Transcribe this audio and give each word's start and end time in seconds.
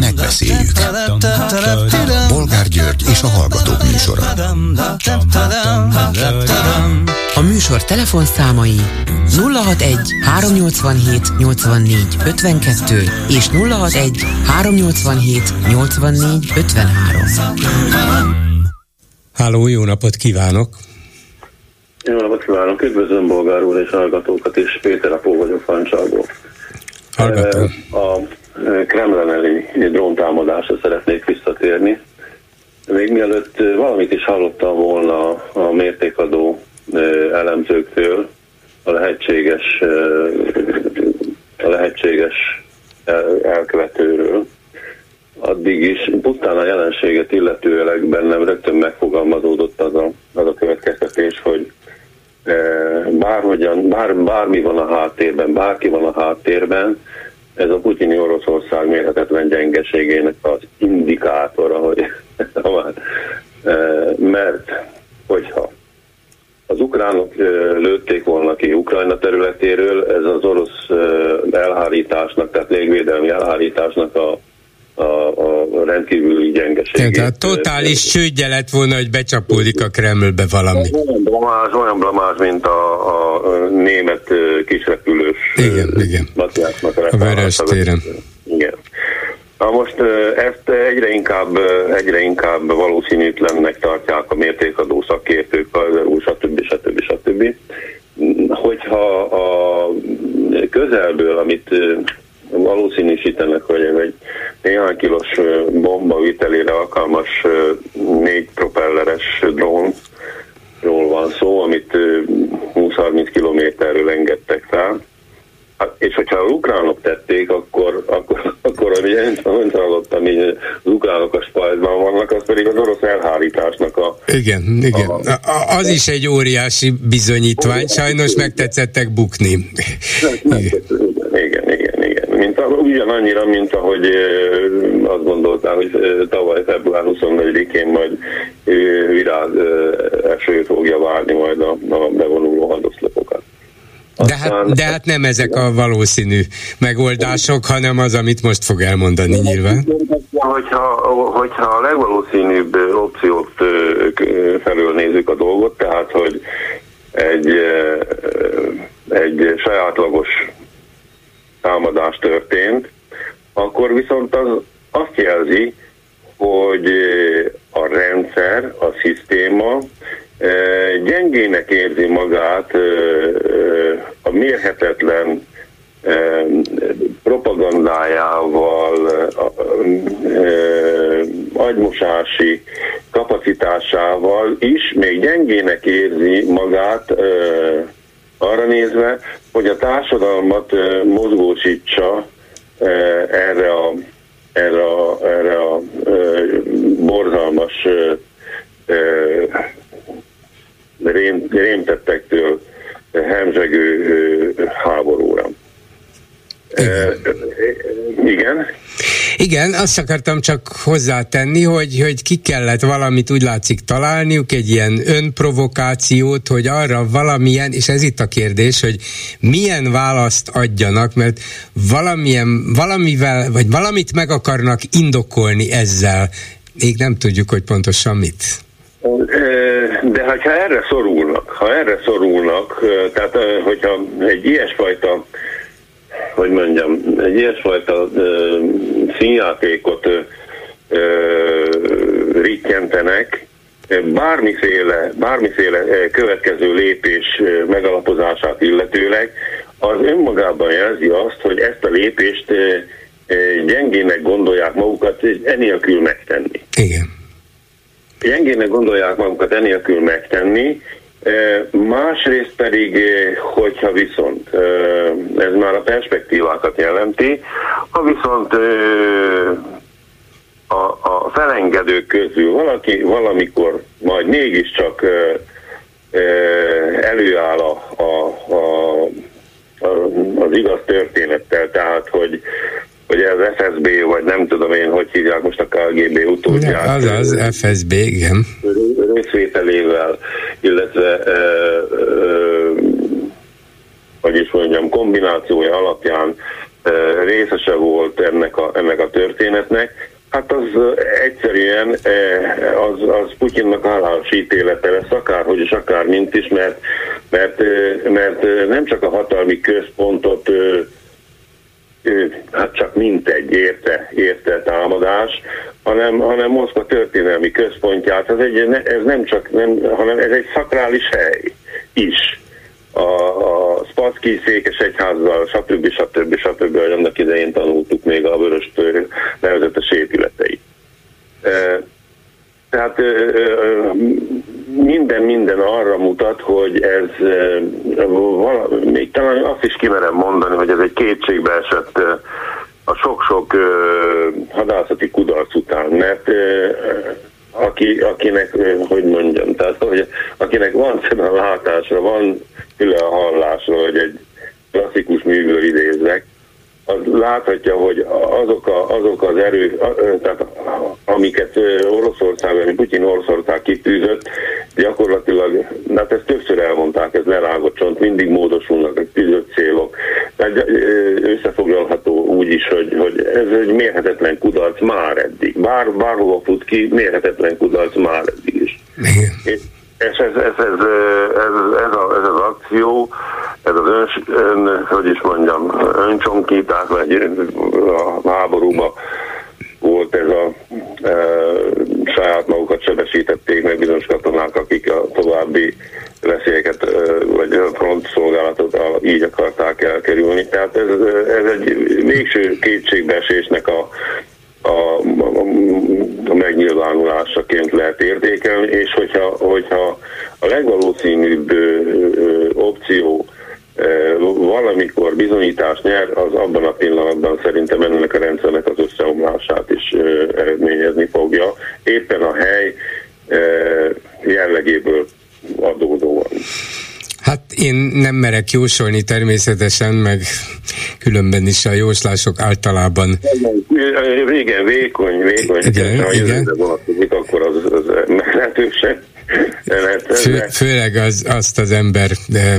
Megbeszéljük. 0.00 0.72
Bolgár 2.28 2.68
György 2.68 3.04
és 3.10 3.22
a 3.22 3.28
Hallgatók 3.28 3.82
műsora. 3.82 4.22
A 7.34 7.40
műsor 7.40 7.84
telefonszámai 7.84 8.80
061 9.36 9.98
387 10.24 11.36
84 11.38 12.16
52 12.26 13.02
és 13.28 13.48
061 13.48 14.24
387 14.46 15.52
84 15.68 16.52
53. 16.56 18.24
Háló, 19.32 19.66
jó 19.66 19.84
napot 19.84 20.16
kívánok! 20.16 20.76
Jó 22.04 22.16
napot 22.16 22.44
kívánok, 22.44 22.82
üdvözlöm 22.82 23.26
Bolgár 23.26 23.62
úr 23.62 23.80
és 23.80 23.90
hallgatókat 23.90 24.56
is, 24.56 24.78
Péter 24.82 25.12
Apó 25.12 25.36
vagyok 25.36 25.60
Fancsalból. 25.60 26.26
Hallgatom. 27.16 27.70
A 27.90 28.18
Kremlen 28.86 29.30
elleni 29.30 29.88
dróntámadásra 29.90 30.78
szeretnék 30.82 31.24
visszatérni. 31.24 32.00
Még 32.88 33.12
mielőtt 33.12 33.56
valamit 33.56 34.12
is 34.12 34.24
hallottam 34.24 34.76
volna 34.76 35.28
a 35.52 35.72
mértékadó 35.72 36.62
elemzőktől, 37.32 38.28
a 38.82 38.90
lehetséges, 38.90 39.80
a 41.58 41.68
lehetséges 41.68 42.34
elkövetőről, 43.42 44.46
addig 45.38 45.82
is 45.82 46.10
pusztán 46.22 46.56
a 46.56 46.64
jelenséget 46.64 47.32
illetőleg 47.32 48.06
bennem 48.06 48.44
rögtön 48.44 48.74
megfogalmazódott 48.74 49.80
az 49.80 49.94
a, 49.94 50.10
az 50.34 50.46
a 50.46 50.54
következtetés, 50.54 51.40
hogy 51.42 51.72
bárhogyan, 53.18 53.88
bár, 53.88 54.16
bármi 54.16 54.60
van 54.60 54.78
a 54.78 54.86
háttérben, 54.86 55.52
bárki 55.52 55.88
van 55.88 56.04
a 56.04 56.20
háttérben, 56.20 56.98
ez 57.54 57.70
a 57.70 57.78
putyini 57.78 58.18
Oroszország 58.18 58.88
mérhetetlen 58.88 59.48
gyengeségének 59.48 60.34
az 60.40 60.58
indikátora, 60.78 61.78
hogy 61.78 62.04
mert 64.16 64.72
hogyha 65.26 65.72
az 66.66 66.80
ukránok 66.80 67.34
lőtték 67.78 68.24
volna 68.24 68.54
ki 68.54 68.72
Ukrajna 68.72 69.18
területéről, 69.18 70.04
ez 70.04 70.24
az 70.24 70.44
orosz 70.44 70.88
elhárításnak, 71.50 72.50
tehát 72.50 72.70
légvédelmi 72.70 73.28
elhárításnak 73.28 74.16
a 74.16 74.38
a, 74.94 75.02
a 75.02 75.84
rendkívüli 75.84 76.50
gyengeségét. 76.50 77.12
Tehát 77.12 77.38
totális 77.38 78.04
csődje 78.04 78.48
lett 78.48 78.70
volna, 78.70 78.94
hogy 78.94 79.10
becsapódik 79.10 79.80
a 79.82 79.88
Kremlbe 79.88 80.44
valami. 80.50 80.88
Olyan 80.92 81.22
blamás, 81.22 81.72
olyan 81.72 81.98
blamás 81.98 82.36
mint 82.38 82.66
a, 82.66 83.06
a 83.06 83.68
német 83.68 84.28
kisrepülős 84.66 85.36
igen, 85.56 85.94
igen. 86.00 86.28
Matthiasnak 86.34 86.96
a, 86.96 87.16
Vörös 87.16 87.56
téren. 87.56 88.02
Igen. 88.44 88.74
Na 89.58 89.70
most 89.70 89.94
ezt 90.36 90.68
egyre 90.88 91.08
inkább, 91.08 91.58
egyre 91.96 92.20
inkább 92.20 92.66
valószínűtlennek 92.66 93.78
tartják 93.78 94.32
a 94.32 94.34
mértékadó 94.34 95.04
szakértők, 95.08 95.76
az 95.76 95.96
EU, 95.96 96.20
stb. 96.20 96.62
stb. 96.64 97.00
stb. 97.02 97.54
Hogyha 98.48 99.22
a 99.22 99.88
közelből, 100.70 101.38
amit 101.38 101.68
valószínűsítenek, 103.14 103.62
hogy 103.62 103.80
egy 103.80 104.14
néhány 104.62 104.96
kilós 104.96 105.40
bomba 105.72 106.20
vitelére 106.20 106.72
alkalmas 106.72 107.46
négy 108.22 108.48
propelleres 108.54 109.40
drónról 109.40 111.08
van 111.08 111.30
szó, 111.30 111.62
amit 111.62 111.90
20-30 112.74 113.28
kilométerről 113.32 114.10
engedtek 114.10 114.66
fel. 114.70 115.02
Hát, 115.78 115.94
és 115.98 116.14
hogyha 116.14 116.36
a 116.36 116.44
ukránok 116.44 117.00
tették, 117.02 117.50
akkor, 117.50 118.04
akkor, 118.06 118.54
akkor 118.62 118.98
ami 118.98 119.08
én 119.08 119.38
hallottam, 119.72 120.22
hogy 120.22 120.38
az 120.38 120.92
ukránok 120.92 121.34
a 121.34 121.42
spajzban 121.48 122.02
vannak, 122.02 122.30
az 122.30 122.42
pedig 122.46 122.66
az 122.66 122.76
orosz 122.76 123.02
elhárításnak 123.02 123.96
a... 123.96 124.18
Igen, 124.26 124.62
igen. 124.82 125.08
A, 125.08 125.76
az 125.76 125.88
is 125.88 126.08
egy 126.08 126.28
óriási 126.28 126.92
bizonyítvány, 127.08 127.86
sajnos 127.86 128.34
megtetszettek 128.34 129.10
bukni. 129.12 129.70
Mint, 130.42 130.82
ugyanannyira, 132.94 133.44
mint 133.44 133.74
ahogy 133.74 134.06
azt 135.04 135.24
gondoltál, 135.24 135.74
hogy 135.74 135.90
tavaly 136.30 136.62
február 136.66 137.02
24-én 137.06 137.86
majd 137.86 138.18
virág 139.08 139.50
eső 140.38 140.62
fogja 140.62 140.98
várni 140.98 141.32
majd 141.32 141.60
a, 141.60 141.70
a 141.70 142.08
bevonuló 142.08 142.70
hadoszlopokat. 142.70 143.42
De 144.26 144.36
hát, 144.36 144.74
de 144.74 144.84
hát 144.84 145.04
nem 145.04 145.24
ezek 145.24 145.56
a 145.56 145.72
valószínű 145.74 146.40
megoldások, 146.78 147.66
hanem 147.66 147.98
az, 147.98 148.14
amit 148.14 148.42
most 148.42 148.64
fog 148.64 148.80
elmondani 148.80 149.38
nyilván. 149.38 149.84
Hogyha, 150.32 150.80
hogyha 151.34 151.64
a 151.64 151.80
legvalószínűbb 151.80 152.76
opciót 152.94 153.50
felől 154.62 154.94
nézzük 154.94 155.28
a 155.28 155.34
dolgot, 155.34 155.76
tehát 155.76 156.10
hogy 156.10 156.40
egy, 157.12 157.48
egy 159.08 159.52
sajátlagos 159.56 160.28
támadás 161.64 162.18
történt, 162.20 162.88
akkor 163.52 163.94
viszont 163.94 164.36
az 164.36 164.48
azt 164.90 165.16
jelzi, 165.16 165.74
hogy 166.36 166.92
a 167.70 167.86
rendszer, 167.86 168.74
a 168.78 168.86
szisztéma 169.02 169.78
gyengének 171.04 171.70
érzi 171.70 172.06
magát 172.06 172.72
a 174.22 174.30
mérhetetlen 174.30 175.46
propagandájával, 177.22 179.30
agymosási 181.52 182.62
kapacitásával 183.10 184.56
is 184.58 184.92
még 184.92 185.20
gyengének 185.20 185.84
érzi 185.84 186.52
magát 186.52 187.12
arra 188.38 188.66
nézve, 188.66 189.18
hogy 189.52 189.66
a 189.66 189.76
társadalmat 189.76 190.72
mozgósítsa 191.04 192.26
erre 193.30 193.72
a, 193.72 193.92
erre 194.52 194.84
a, 194.84 195.26
erre 195.26 195.56
a 195.56 195.80
borzalmas 196.98 197.86
rém, 201.24 201.46
rémtettektől 201.50 202.60
hemzsegő 203.12 204.54
háborúra. 204.84 205.48
Igen. 206.76 207.16
igen. 208.24 208.66
Igen, 209.36 209.72
azt 209.72 209.98
akartam 209.98 210.40
csak 210.40 210.68
hozzátenni, 210.68 211.62
hogy, 211.62 212.00
hogy 212.00 212.22
ki 212.22 212.36
kellett 212.36 212.80
valamit 212.80 213.30
úgy 213.30 213.42
látszik 213.42 213.80
találniuk, 213.80 214.52
egy 214.52 214.70
ilyen 214.70 215.00
önprovokációt, 215.06 216.48
hogy 216.48 216.66
arra 216.66 217.08
valamilyen, 217.08 217.72
és 217.72 217.88
ez 217.88 218.02
itt 218.02 218.20
a 218.20 218.26
kérdés, 218.26 218.80
hogy 218.80 218.96
milyen 219.40 219.92
választ 219.92 220.48
adjanak, 220.48 221.14
mert 221.14 221.40
valamilyen, 221.72 222.72
valamivel, 222.72 223.50
vagy 223.50 223.70
valamit 223.70 224.14
meg 224.14 224.30
akarnak 224.30 224.80
indokolni 224.90 225.72
ezzel, 225.72 226.30
még 226.72 226.96
nem 226.98 227.16
tudjuk, 227.16 227.50
hogy 227.50 227.62
pontosan 227.62 228.16
mit. 228.16 228.63
De 230.02 230.22
ha 230.22 230.52
erre 230.52 230.84
szorulnak, 230.88 231.48
ha 231.48 231.74
erre 231.74 232.00
szorulnak, 232.04 232.80
tehát 233.12 233.38
hogyha 233.64 234.00
egy 234.18 234.46
ilyesfajta 234.46 235.24
hogy 236.34 236.50
mondjam, 236.50 237.00
egy 237.18 237.36
ilyesfajta 237.36 238.08
ö, 238.14 238.58
színjátékot 239.18 240.06
ö, 240.06 240.20
ö, 240.88 241.00
rittyentenek, 242.42 243.46
bármiféle, 244.04 245.12
bármiféle 245.18 246.08
következő 246.12 246.72
lépés 246.72 247.42
megalapozását 247.66 248.62
illetőleg, 248.62 249.32
az 249.78 249.96
önmagában 250.02 250.72
jelzi 250.72 251.06
azt, 251.08 251.40
hogy 251.40 251.58
ezt 251.58 251.84
a 251.84 251.88
lépést 251.88 252.52
gyengének 253.66 254.22
gondolják 254.22 254.74
magukat 254.74 255.20
enélkül 255.44 256.00
megtenni. 256.00 256.62
Igen. 256.76 257.23
Gyengének 258.20 258.68
gondolják 258.68 259.16
magukat 259.16 259.52
enélkül 259.52 260.00
megtenni, 260.00 260.82
Másrészt 261.70 262.52
pedig, 262.56 262.98
hogyha 263.38 263.92
viszont, 263.92 264.54
ez 265.36 265.54
már 265.54 265.74
a 265.74 265.82
perspektívákat 265.82 266.78
jelenti, 266.78 267.42
ha 267.90 268.02
viszont 268.02 268.52
a, 270.68 270.84
a 271.02 271.30
felengedők 271.34 272.06
közül 272.06 272.52
valaki 272.52 273.02
valamikor 273.02 273.82
majd 273.98 274.26
mégiscsak 274.26 275.02
előáll 277.00 277.58
a, 277.58 277.82
a, 277.96 278.26
a, 278.54 279.04
az 280.38 280.52
igaz 280.52 280.80
történettel, 280.86 281.70
tehát 281.70 282.08
hogy 282.08 282.42
hogy 283.06 283.20
ez 283.20 283.36
FSB, 283.56 283.88
vagy 284.06 284.24
nem 284.24 284.46
tudom 284.46 284.72
én, 284.72 284.90
hogy 284.90 285.08
hívják 285.12 285.42
most 285.42 285.60
a 285.60 285.66
KGB 285.68 286.18
utódját. 286.26 286.96
Az 286.96 287.04
az 287.04 287.56
FSB, 287.56 287.92
igen. 287.92 288.46
Részvételével, 289.14 290.18
illetve 290.60 291.18
e, 291.18 291.30
e, 291.30 291.40
hogy 294.20 294.36
is 294.36 294.50
mondjam, 294.50 294.88
kombinációja 294.88 295.76
alapján 295.76 296.34
e, 296.82 296.90
részese 297.24 297.74
volt 297.74 298.20
ennek 298.20 298.56
a, 298.56 298.70
ennek 298.74 299.00
a 299.00 299.10
történetnek, 299.10 300.12
Hát 300.34 300.52
az 300.52 300.80
egyszerűen 301.24 301.88
az, 302.88 303.08
az 303.08 303.30
Putyinnak 303.38 303.86
hálás 303.86 304.32
ítélete 304.32 304.90
lesz, 304.90 305.10
akárhogy 305.10 305.58
és 305.58 305.70
akár 305.70 306.06
mint 306.06 306.34
is, 306.34 306.48
mert, 306.48 306.80
mert, 307.30 307.62
mert 308.10 308.68
nem 308.68 308.84
csak 308.84 309.02
a 309.02 309.08
hatalmi 309.08 309.60
központot 309.60 310.50
hát 312.52 312.74
csak 312.74 312.94
mintegy 312.94 313.52
érte, 313.52 314.10
érte 314.14 314.62
támadás, 314.62 315.40
hanem, 315.82 316.18
hanem 316.18 316.50
Moszkva 316.50 316.86
történelmi 316.86 317.50
központját, 317.50 318.30
ez, 318.30 318.38
egy, 318.38 318.58
ez 318.84 319.04
nem 319.04 319.24
csak, 319.24 319.50
nem, 319.50 319.80
hanem 319.94 320.18
ez 320.18 320.30
egy 320.30 320.46
szakrális 320.54 321.08
hely 321.08 321.52
is. 321.92 322.42
A, 322.92 323.00
a 323.00 323.84
Spacki 323.90 324.40
egyházzal, 324.78 325.46
stb. 325.46 325.90
stb. 325.90 325.92
stb. 325.92 326.36
stb. 326.36 326.76
annak 326.76 327.18
idején 327.18 327.52
tanultuk 327.52 328.04
még 328.04 328.24
a 328.26 328.38
vörös 328.38 328.72
nevezetes 329.40 329.90
épületeit. 329.90 330.60
Tehát 332.74 332.98
minden 334.66 335.22
minden 335.22 335.58
arra 335.58 335.98
mutat, 335.98 336.40
hogy 336.40 336.82
ez 336.82 337.08
valami, 338.36 338.90
még 338.90 339.10
talán 339.10 339.44
azt 339.44 339.64
is 339.64 339.76
kimerem 339.76 340.14
mondani, 340.14 340.56
hogy 340.56 340.70
ez 340.70 340.78
egy 340.78 340.92
kétségbe 340.92 341.52
esett 341.52 341.98
a 342.84 342.94
sok-sok 342.94 343.54
hadászati 344.50 345.10
kudarc 345.10 345.54
után, 345.54 345.90
mert 345.90 346.30
aki, 347.50 348.00
akinek, 348.00 348.50
hogy 348.88 349.04
mondjam, 349.04 349.54
tehát 349.54 349.76
hogy 349.78 350.08
akinek 350.36 350.72
van 350.72 351.00
szeme 351.08 351.28
látásra, 351.28 352.00
van 352.00 352.40
füle 352.76 352.96
a 352.96 353.10
hallásra, 353.10 353.74
hogy 353.74 353.98
egy 353.98 354.18
klasszikus 354.70 355.22
művől 355.22 355.64
idéznek, 355.64 356.26
az 356.84 356.96
láthatja, 357.12 357.74
hogy 357.74 358.06
azok, 358.42 358.66
a, 358.66 358.96
azok 358.96 359.22
az 359.22 359.36
erők, 359.36 359.78
tehát 360.22 360.44
amiket 361.04 361.58
Oroszország, 361.90 362.64
vagy 362.64 362.74
Putyin 362.74 363.04
Oroszország 363.04 363.62
kitűzött, 363.62 364.30
gyakorlatilag, 364.76 365.66
hát 365.96 366.12
ezt 366.12 366.24
többször 366.24 366.58
elmondták, 366.58 367.14
ez 367.14 367.24
lerágott 367.24 367.74
csont, 367.76 367.98
mindig 367.98 368.28
módosulnak 368.28 368.98
a 368.98 369.02
tűzött 369.12 369.52
célok. 369.54 369.96
Tehát 370.36 370.64
összefoglalható 371.22 372.24
úgy 372.24 372.48
is, 372.48 372.68
hogy, 372.68 372.96
hogy 372.98 373.24
ez 373.34 373.58
egy 373.60 373.72
mérhetetlen 373.72 374.38
kudarc 374.38 374.80
már 374.80 375.18
eddig. 375.18 375.58
Bár, 375.58 375.90
bárhova 375.92 376.40
fut 376.44 376.64
ki, 376.64 376.88
mérhetetlen 376.90 377.56
kudarc 377.56 377.96
már 377.96 378.22
eddig 378.26 378.62
is. 378.62 378.78
És 379.98 380.16
ez, 380.16 380.34
ez, 380.34 380.52
ez, 380.58 380.86
ez, 381.36 381.54
ez, 381.86 381.94
a, 381.96 382.16
ez 382.20 382.28
az 382.28 382.40
akció, 382.40 383.08
ez 383.62 383.74
az 383.74 383.88
ön, 383.88 384.66
ön 384.66 384.86
hogy 384.86 385.06
is 385.06 385.20
mondjam, 385.20 385.70
öncsonkítás, 385.94 386.88
vagy 386.88 387.12
a 388.22 388.28
háborúban 388.28 388.92
volt 389.78 390.14
ez 390.14 390.28
a 390.28 390.52
e, 391.08 391.14
saját 392.04 392.46
magukat 392.46 392.82
sebesítették 392.82 393.62
meg 393.62 393.78
bizonyos 393.78 394.06
katonák, 394.06 394.56
akik 394.56 394.90
a 394.90 395.08
további 395.12 395.76
veszélyeket, 396.20 396.82
e, 396.82 397.24
vagy 397.24 397.60
frontszolgálatot 397.72 398.76
így 399.02 399.22
akarták 399.22 399.82
elkerülni. 399.82 400.46
Tehát 400.48 400.76
ez, 400.76 400.88
ez 401.28 401.44
egy 401.44 401.64
végső 402.04 402.58
kétségbeesésnek 402.60 403.68
a, 403.68 403.88
a, 404.62 404.98
a, 405.18 405.38
a 405.38 405.42
megnyilvánulásaként 406.32 407.72
lehet 407.72 408.00
értékelni, 408.02 408.66
és 408.66 408.92
hogyha, 408.94 409.36
hogyha 409.38 409.98
a 410.38 410.46
legvalószínűbb 410.46 411.52
opció 412.54 413.26
valamikor 414.36 415.16
bizonyítás 415.16 415.80
nyer, 415.80 416.10
az 416.18 416.34
abban 416.34 416.64
a 416.64 416.72
pillanatban 416.72 417.40
szerintem 417.42 417.82
ennek 417.82 418.14
a 418.14 418.18
rendszernek 418.18 418.68
az 418.68 418.78
összeomlását 418.78 419.70
is 419.70 419.90
eredményezni 420.36 421.06
fogja. 421.06 421.52
Éppen 421.84 422.22
a 422.22 422.34
hely 422.34 422.74
jellegéből 424.24 425.06
adódóan. 425.60 426.26
Hát 427.24 427.40
én 427.54 427.74
nem 427.74 428.14
merek 428.14 428.50
jósolni 428.50 429.02
természetesen, 429.02 429.94
meg 429.94 430.22
különben 430.98 431.46
is 431.46 431.66
a 431.66 431.72
jóslások 431.72 432.40
általában... 432.40 433.18
Régen 434.26 434.64
vékony, 434.64 435.18
vékony, 435.18 435.62
igen, 435.62 436.02
ha 436.02 436.12
igen. 436.12 436.52
vonatkozik, 436.56 437.12
akkor 437.12 437.42
az, 437.42 437.72
az 437.72 437.82
meglehetősen 438.06 439.02
Fő, 440.14 440.44
főleg 440.50 440.96
az, 440.96 441.24
azt 441.28 441.58
az 441.58 441.70
ember 441.70 442.10
de, 442.26 442.56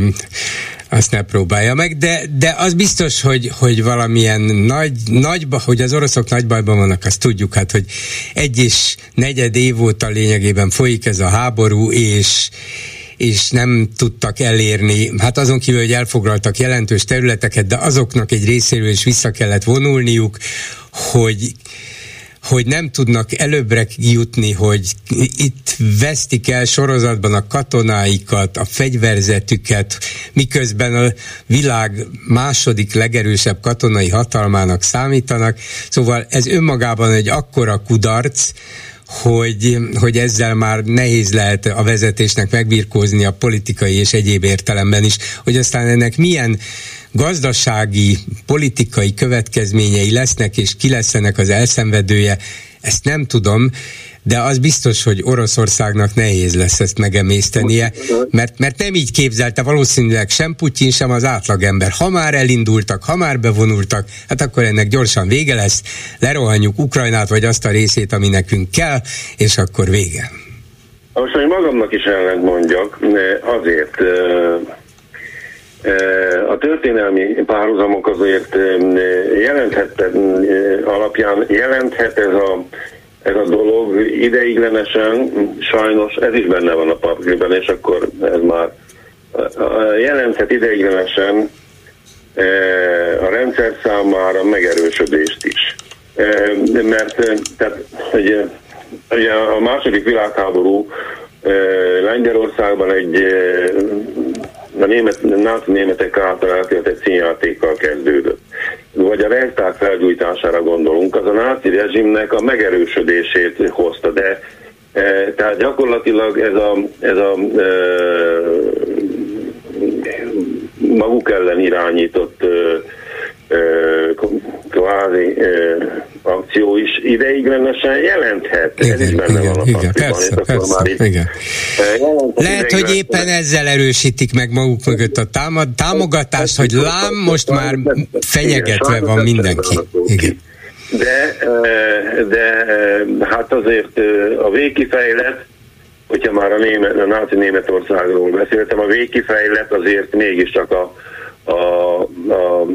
azt 0.90 1.12
ne 1.12 1.22
próbálja 1.22 1.74
meg, 1.74 1.98
de, 1.98 2.22
de 2.38 2.56
az 2.58 2.74
biztos, 2.74 3.22
hogy, 3.22 3.52
hogy 3.60 3.84
valamilyen 3.84 4.42
nagy, 4.42 4.92
nagyba, 5.12 5.62
hogy 5.66 5.82
az 5.82 5.94
oroszok 5.94 6.30
nagy 6.30 6.48
bajban 6.48 6.78
vannak, 6.78 7.06
azt 7.06 7.20
tudjuk, 7.20 7.54
hát, 7.54 7.72
hogy 7.72 7.86
egy 8.34 8.58
és 8.58 8.96
negyed 9.14 9.56
év 9.56 9.82
óta 9.82 10.08
lényegében 10.08 10.70
folyik 10.70 11.06
ez 11.06 11.20
a 11.20 11.28
háború, 11.28 11.92
és, 11.92 12.50
és 13.18 13.50
nem 13.50 13.90
tudtak 13.98 14.40
elérni, 14.40 15.12
hát 15.18 15.38
azon 15.38 15.60
kívül, 15.60 15.80
hogy 15.80 15.92
elfoglaltak 15.92 16.58
jelentős 16.58 17.04
területeket, 17.04 17.68
de 17.68 17.76
azoknak 17.76 18.32
egy 18.32 18.46
részéről 18.46 18.90
is 18.90 19.04
vissza 19.04 19.32
kellett 19.32 19.64
vonulniuk, 19.64 20.38
hogy 20.92 21.56
hogy 22.48 22.66
nem 22.66 22.92
tudnak 22.92 23.40
előbbre 23.40 23.88
jutni, 23.98 24.52
hogy 24.52 24.94
itt 25.36 25.76
vesztik 26.00 26.50
el 26.50 26.66
sorozatban 26.66 27.34
a 27.34 27.48
katonáikat, 27.48 28.58
a 28.58 28.66
fegyverzetüket, 28.66 29.98
miközben 30.34 30.96
a 30.96 31.14
világ 31.46 32.08
második 32.28 32.94
legerősebb 32.94 33.62
katonai 33.62 34.10
hatalmának 34.10 34.84
számítanak. 34.84 35.58
Szóval 35.90 36.26
ez 36.30 36.48
önmagában 36.48 37.12
egy 37.12 37.30
akkora 37.30 37.78
kudarc, 37.78 38.52
hogy, 39.08 39.78
hogy 40.00 40.18
ezzel 40.18 40.54
már 40.54 40.84
nehéz 40.84 41.34
lehet 41.34 41.66
a 41.66 41.84
vezetésnek 41.84 42.52
megbirkózni 42.52 43.26
a 43.26 43.34
politikai 43.34 43.94
és 43.94 44.14
egyéb 44.14 44.44
értelemben 44.44 45.04
is, 45.04 45.18
hogy 45.44 45.58
aztán 45.58 45.88
ennek 45.88 46.18
milyen 46.18 46.60
gazdasági, 47.12 48.18
politikai 48.46 49.14
következményei 49.14 50.12
lesznek, 50.12 50.58
és 50.58 50.76
ki 50.76 50.90
lesz 50.90 51.14
az 51.14 51.50
elszenvedője, 51.50 52.38
ezt 52.82 53.04
nem 53.04 53.26
tudom, 53.26 53.72
de 54.28 54.40
az 54.40 54.58
biztos, 54.58 55.04
hogy 55.04 55.22
Oroszországnak 55.24 56.10
nehéz 56.16 56.56
lesz 56.56 56.80
ezt 56.80 57.00
megemésztenie, 57.00 57.92
mert, 58.32 58.60
mert 58.60 58.78
nem 58.80 58.94
így 58.94 59.12
képzelte 59.12 59.64
valószínűleg 59.64 60.30
sem 60.30 60.56
Putyin, 60.56 60.92
sem 60.92 61.12
az 61.12 61.24
átlagember. 61.24 61.92
Ha 62.00 62.10
már 62.10 62.34
elindultak, 62.34 63.04
ha 63.04 63.16
már 63.16 63.40
bevonultak, 63.40 64.06
hát 64.30 64.42
akkor 64.42 64.64
ennek 64.64 64.88
gyorsan 64.88 65.28
vége 65.28 65.56
lesz, 65.56 65.82
lerohanjuk 66.20 66.80
Ukrajnát, 66.80 67.30
vagy 67.30 67.44
azt 67.44 67.66
a 67.66 67.70
részét, 67.70 68.14
ami 68.14 68.30
nekünk 68.30 68.72
kell, 68.72 68.98
és 69.38 69.58
akkor 69.58 69.90
vége. 69.90 70.32
Most, 71.14 71.34
hogy 71.34 71.48
magamnak 71.48 71.94
is 71.94 72.04
ellent 72.04 72.44
mondjak, 72.44 73.00
azért 73.42 73.96
a 76.50 76.58
történelmi 76.58 77.24
párhuzamok 77.46 78.08
azért 78.08 78.56
jelenthet 79.40 80.04
alapján 80.86 81.46
jelenthet 81.48 82.18
ez 82.18 82.34
a, 82.34 82.66
ez 83.26 83.36
a 83.36 83.44
dolog 83.44 84.00
ideiglenesen, 84.02 85.32
sajnos 85.60 86.16
ez 86.16 86.34
is 86.34 86.46
benne 86.46 86.74
van 86.74 86.90
a 86.90 86.96
papírban, 86.96 87.54
és 87.54 87.68
akkor 87.68 88.10
ez 88.22 88.42
már 88.42 88.72
jelenthet 90.00 90.52
ideiglenesen 90.52 91.50
a 93.22 93.30
rendszer 93.30 93.76
számára 93.84 94.44
megerősödést 94.44 95.46
is. 95.46 95.76
Mert 96.84 97.16
tehát, 97.58 97.78
ugye, 98.14 98.46
ugye 99.12 99.32
a 99.34 99.60
második 99.60 100.04
világháború 100.04 100.90
Lengyelországban 102.04 102.92
egy 102.92 103.26
a 104.80 104.86
német, 104.86 105.22
náci 105.22 105.72
németek 105.72 106.18
által 106.18 106.52
elkövetett 106.52 107.04
színjátékkal 107.04 107.74
kezdődött. 107.74 108.40
Vagy 108.96 109.22
a 109.22 109.28
Reichstag 109.28 109.74
felgyújtására 109.74 110.64
gondolunk, 110.64 111.16
az 111.16 111.26
a 111.26 111.32
náci 111.32 111.70
rezsimnek 111.70 112.34
a 112.34 112.42
megerősödését 112.42 113.70
hozta, 113.70 114.12
de 114.12 114.40
e, 114.94 115.34
tehát 115.34 115.58
gyakorlatilag 115.58 116.40
ez 116.40 116.54
a, 116.54 116.78
ez 117.00 117.18
a 117.18 117.36
e, 117.58 117.68
maguk 120.78 121.32
ellen 121.32 121.60
irányított 121.60 122.44
e, 122.44 122.48
kvázi 124.70 125.38
akció 126.22 126.78
is 126.78 127.00
ideiglenesen 127.04 127.98
jelenthet. 127.98 128.80
Igen, 128.80 128.92
Ez 128.92 129.00
is 129.00 129.16
benne 129.16 129.40
igen, 129.40 129.54
van 129.54 129.62
a 129.62 129.64
igen, 129.66 129.92
persze, 129.94 130.36
persze, 130.36 130.76
már 130.80 131.08
igen. 131.08 131.30
Lehet, 132.36 132.72
hogy 132.72 132.96
éppen 132.96 133.28
ezzel 133.28 133.68
erősítik 133.68 134.34
meg 134.34 134.52
maguk 134.52 134.86
mögött 134.86 135.18
a 135.18 135.26
támad, 135.26 135.70
támogatást, 135.70 136.58
hogy 136.58 136.72
lám, 136.72 137.16
most 137.26 137.50
már 137.50 137.76
fenyegetve 138.20 139.00
van 139.00 139.24
mindenki. 139.24 139.80
Igen. 140.06 140.40
De, 140.92 141.36
de 142.30 142.66
hát 143.26 143.54
azért 143.54 144.00
a 144.38 144.50
végkifejlet, 144.50 145.46
hogyha 146.08 146.32
már 146.32 146.52
a, 146.52 146.58
német, 146.58 147.00
a 147.00 147.06
náci 147.06 147.36
Németországról 147.36 148.32
beszéltem, 148.32 148.80
a 148.80 148.86
végkifejlet 148.86 149.72
azért 149.72 150.16
mégiscsak 150.16 150.72
a, 150.72 150.96
a, 151.52 152.02
a 152.34 152.66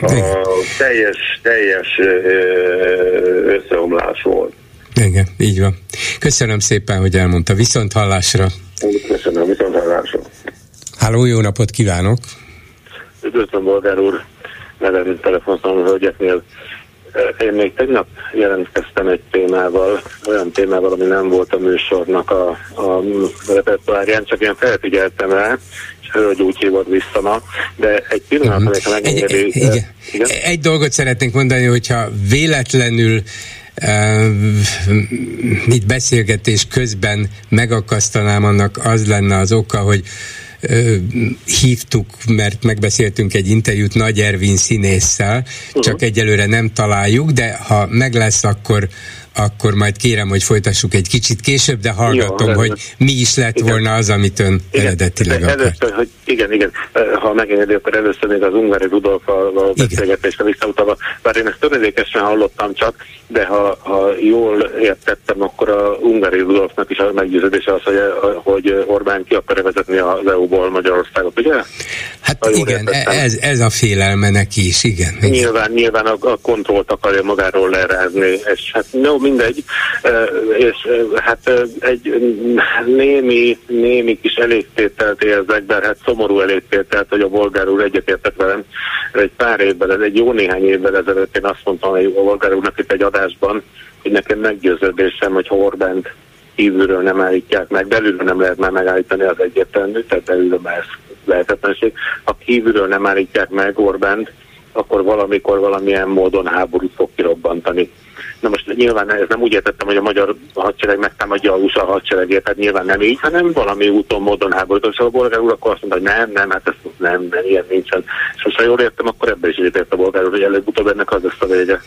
a 0.00 0.48
teljes, 0.78 1.40
teljes 1.42 1.98
összeomlás 3.46 4.22
volt. 4.22 4.52
Igen, 4.94 5.26
így 5.38 5.60
van. 5.60 5.78
Köszönöm 6.18 6.58
szépen, 6.58 7.00
hogy 7.00 7.16
elmondta. 7.16 7.54
Viszont 7.54 7.92
hallásra. 7.92 8.46
Köszönöm, 9.08 9.46
viszont 9.46 9.74
hallásra. 9.74 10.20
Háló, 10.98 11.24
jó 11.24 11.40
napot 11.40 11.70
kívánok! 11.70 12.18
Üdvözlöm, 13.22 13.64
Bolgár 13.64 13.98
úr, 13.98 14.24
nevem 14.78 15.18
telefonszámú 15.20 15.84
hölgyeknél. 15.84 16.42
Én 17.40 17.52
még 17.52 17.74
tegnap 17.74 18.06
jelentkeztem 18.32 19.08
egy 19.08 19.20
témával, 19.30 20.02
olyan 20.26 20.50
témával, 20.50 20.92
ami 20.92 21.04
nem 21.04 21.28
volt 21.28 21.52
a 21.52 21.58
műsornak 21.58 22.30
a, 22.30 22.48
a 22.74 23.02
repertoárján, 23.54 24.24
csak 24.24 24.40
én 24.40 24.54
felfigyeltem 24.54 25.30
rá, 25.30 25.58
hölgy 26.12 26.56
hívott 26.58 26.88
vissza 26.88 27.42
de 27.76 28.02
egy 28.08 28.22
pillanat, 28.28 28.60
uh-huh. 28.60 28.82
Mhm. 28.82 28.90
megengedi. 28.90 29.34
Egy, 29.34 29.84
igen? 30.12 30.28
egy 30.42 30.60
dolgot 30.60 30.92
szeretnénk 30.92 31.34
mondani, 31.34 31.64
hogyha 31.64 32.08
véletlenül 32.28 33.22
mit 35.66 35.86
beszélgetés 35.86 36.66
közben 36.70 37.30
megakasztanám, 37.48 38.44
annak 38.44 38.80
az 38.84 39.06
lenne 39.06 39.36
az 39.38 39.52
oka, 39.52 39.78
hogy 39.78 40.02
hívtuk, 41.60 42.06
mert 42.28 42.64
megbeszéltünk 42.64 43.34
egy 43.34 43.48
interjút 43.48 43.94
Nagy 43.94 44.20
Ervin 44.20 44.56
színésszel, 44.56 45.44
uh-huh. 45.66 45.82
csak 45.82 46.02
egyelőre 46.02 46.46
nem 46.46 46.72
találjuk, 46.72 47.30
de 47.30 47.56
ha 47.56 47.86
meg 47.90 48.14
lesz, 48.14 48.44
akkor 48.44 48.88
akkor 49.34 49.74
majd 49.74 49.96
kérem, 49.96 50.28
hogy 50.28 50.42
folytassuk 50.42 50.94
egy 50.94 51.08
kicsit 51.08 51.40
később, 51.40 51.80
de 51.80 51.90
hallgatom, 51.90 52.48
Jó, 52.48 52.54
hogy 52.54 52.80
mi 52.98 53.12
is 53.12 53.34
lett 53.34 53.56
igen. 53.56 53.70
volna 53.70 53.94
az, 53.94 54.10
amit 54.10 54.38
ön 54.38 54.60
igen. 54.70 54.86
eredetileg 54.86 55.42
akart. 55.42 55.60
Először, 55.60 55.92
hogy 55.92 56.08
igen, 56.28 56.52
igen, 56.52 56.72
ha 57.20 57.32
megengedi, 57.32 57.74
akkor 57.74 57.96
először 57.96 58.28
még 58.28 58.42
az 58.42 58.54
Ungari 58.54 58.86
Rudolfal 58.86 59.72
beszélgetésre 59.76 60.44
visszautalva, 60.44 60.96
bár 61.22 61.36
én 61.36 61.46
ezt 61.46 61.60
töredékesen 61.60 62.22
hallottam 62.22 62.74
csak, 62.74 62.94
de 63.26 63.44
ha, 63.44 63.78
ha 63.80 64.10
jól 64.20 64.60
értettem, 64.80 65.42
akkor 65.42 65.68
a 65.68 65.96
Ungari 66.00 66.38
Rudolfnak 66.38 66.90
is 66.90 66.98
a 66.98 67.12
meggyőződése 67.14 67.74
az, 67.74 67.82
hogy, 67.82 68.00
hogy 68.34 68.84
Orbán 68.86 69.24
ki 69.24 69.34
akar 69.34 69.62
vezetni 69.62 69.96
az 69.96 70.26
EU-ból 70.26 70.70
Magyarországot, 70.70 71.38
ugye? 71.38 71.54
Hát 72.20 72.48
igen, 72.52 72.88
ez, 73.04 73.38
ez 73.40 73.60
a 73.60 73.70
félelme 73.70 74.30
neki 74.30 74.66
is, 74.66 74.84
igen. 74.84 75.14
igen. 75.16 75.30
Nyilván, 75.30 75.70
nyilván 75.70 76.06
a, 76.06 76.16
a 76.20 76.38
kontrollt 76.42 76.90
akarja 76.90 77.22
magáról 77.22 77.70
lerázni, 77.70 78.30
és 78.54 78.70
hát 78.72 78.86
no, 78.90 79.18
mindegy, 79.18 79.64
és 80.58 80.88
hát 81.14 81.50
egy 81.80 82.32
némi, 82.86 83.58
némi 83.66 84.20
kis 84.20 84.34
elégtételt 84.34 85.22
érzek, 85.22 85.66
de 85.66 85.74
hát 85.74 85.96
szomorú 86.04 86.17
elégtételt, 86.40 87.08
hogy 87.08 87.20
a 87.20 87.28
bolgár 87.28 87.68
úr 87.68 87.82
egyetértett 87.82 88.36
velem. 88.36 88.64
Egy 89.12 89.30
pár 89.36 89.60
évvel, 89.60 89.92
ez 89.92 90.00
egy 90.00 90.16
jó 90.16 90.32
néhány 90.32 90.64
évvel 90.64 90.96
ezelőtt 90.96 91.36
én 91.36 91.44
azt 91.44 91.60
mondtam 91.64 91.90
hogy 91.90 92.14
a 92.16 92.22
bolgár 92.22 92.54
úrnak 92.54 92.78
itt 92.78 92.92
egy 92.92 93.02
adásban, 93.02 93.62
hogy 94.02 94.10
nekem 94.10 94.38
meggyőződésem, 94.38 95.32
hogy 95.32 95.48
ha 95.48 95.56
Orbánt 95.56 96.12
kívülről 96.54 97.02
nem 97.02 97.20
állítják 97.20 97.68
meg, 97.68 97.86
belülről 97.86 98.24
nem 98.24 98.40
lehet 98.40 98.56
már 98.56 98.70
megállítani 98.70 99.22
az 99.22 99.40
egyértelmű, 99.40 100.00
tehát 100.00 100.24
belülről 100.24 100.60
már 100.62 100.78
ez 100.78 100.84
lehetetlenség. 101.24 101.92
Ha 102.24 102.36
kívülről 102.44 102.86
nem 102.86 103.06
állítják 103.06 103.50
meg 103.50 103.78
Orbánt, 103.78 104.32
akkor 104.72 105.02
valamikor 105.02 105.58
valamilyen 105.58 106.08
módon 106.08 106.46
háborút 106.46 106.92
fog 106.94 107.08
kirobbantani. 107.14 107.90
Na 108.40 108.48
most 108.48 108.74
nyilván 108.74 109.12
ez 109.12 109.28
nem 109.28 109.40
úgy 109.40 109.52
értettem, 109.52 109.86
hogy 109.86 109.96
a 109.96 110.02
magyar 110.02 110.34
hadsereg 110.54 110.98
megtámadja 110.98 111.52
a 111.52 111.56
USA 111.56 111.84
hadseregét, 111.84 112.42
tehát 112.42 112.58
nyilván 112.58 112.86
nem 112.86 113.00
így, 113.00 113.18
hanem 113.20 113.52
valami 113.52 113.88
úton, 113.88 114.22
módon 114.22 114.52
háborúton. 114.52 114.92
Szóval 114.92 115.06
a 115.06 115.18
bolgár 115.18 115.40
úr 115.40 115.52
akkor 115.52 115.72
azt 115.72 115.80
mondta, 115.80 115.98
hogy 115.98 116.18
nem, 116.18 116.30
nem, 116.32 116.50
hát 116.50 116.62
ez 116.64 116.74
nem, 116.96 117.28
nem, 117.30 117.44
ilyen 117.44 117.64
nincsen. 117.70 118.04
És 118.36 118.44
most 118.44 118.56
ha 118.56 118.62
jól 118.62 118.80
értem, 118.80 119.06
akkor 119.06 119.28
ebben 119.28 119.50
is 119.50 119.56
egyetért 119.56 119.92
a 119.92 119.96
bolgár 119.96 120.24
úr, 120.24 120.30
hogy 120.30 120.42
előbb-utóbb 120.42 120.86
ennek 120.86 121.12
az 121.12 121.22
lesz 121.22 121.34
a 121.38 121.46
vége. 121.46 121.82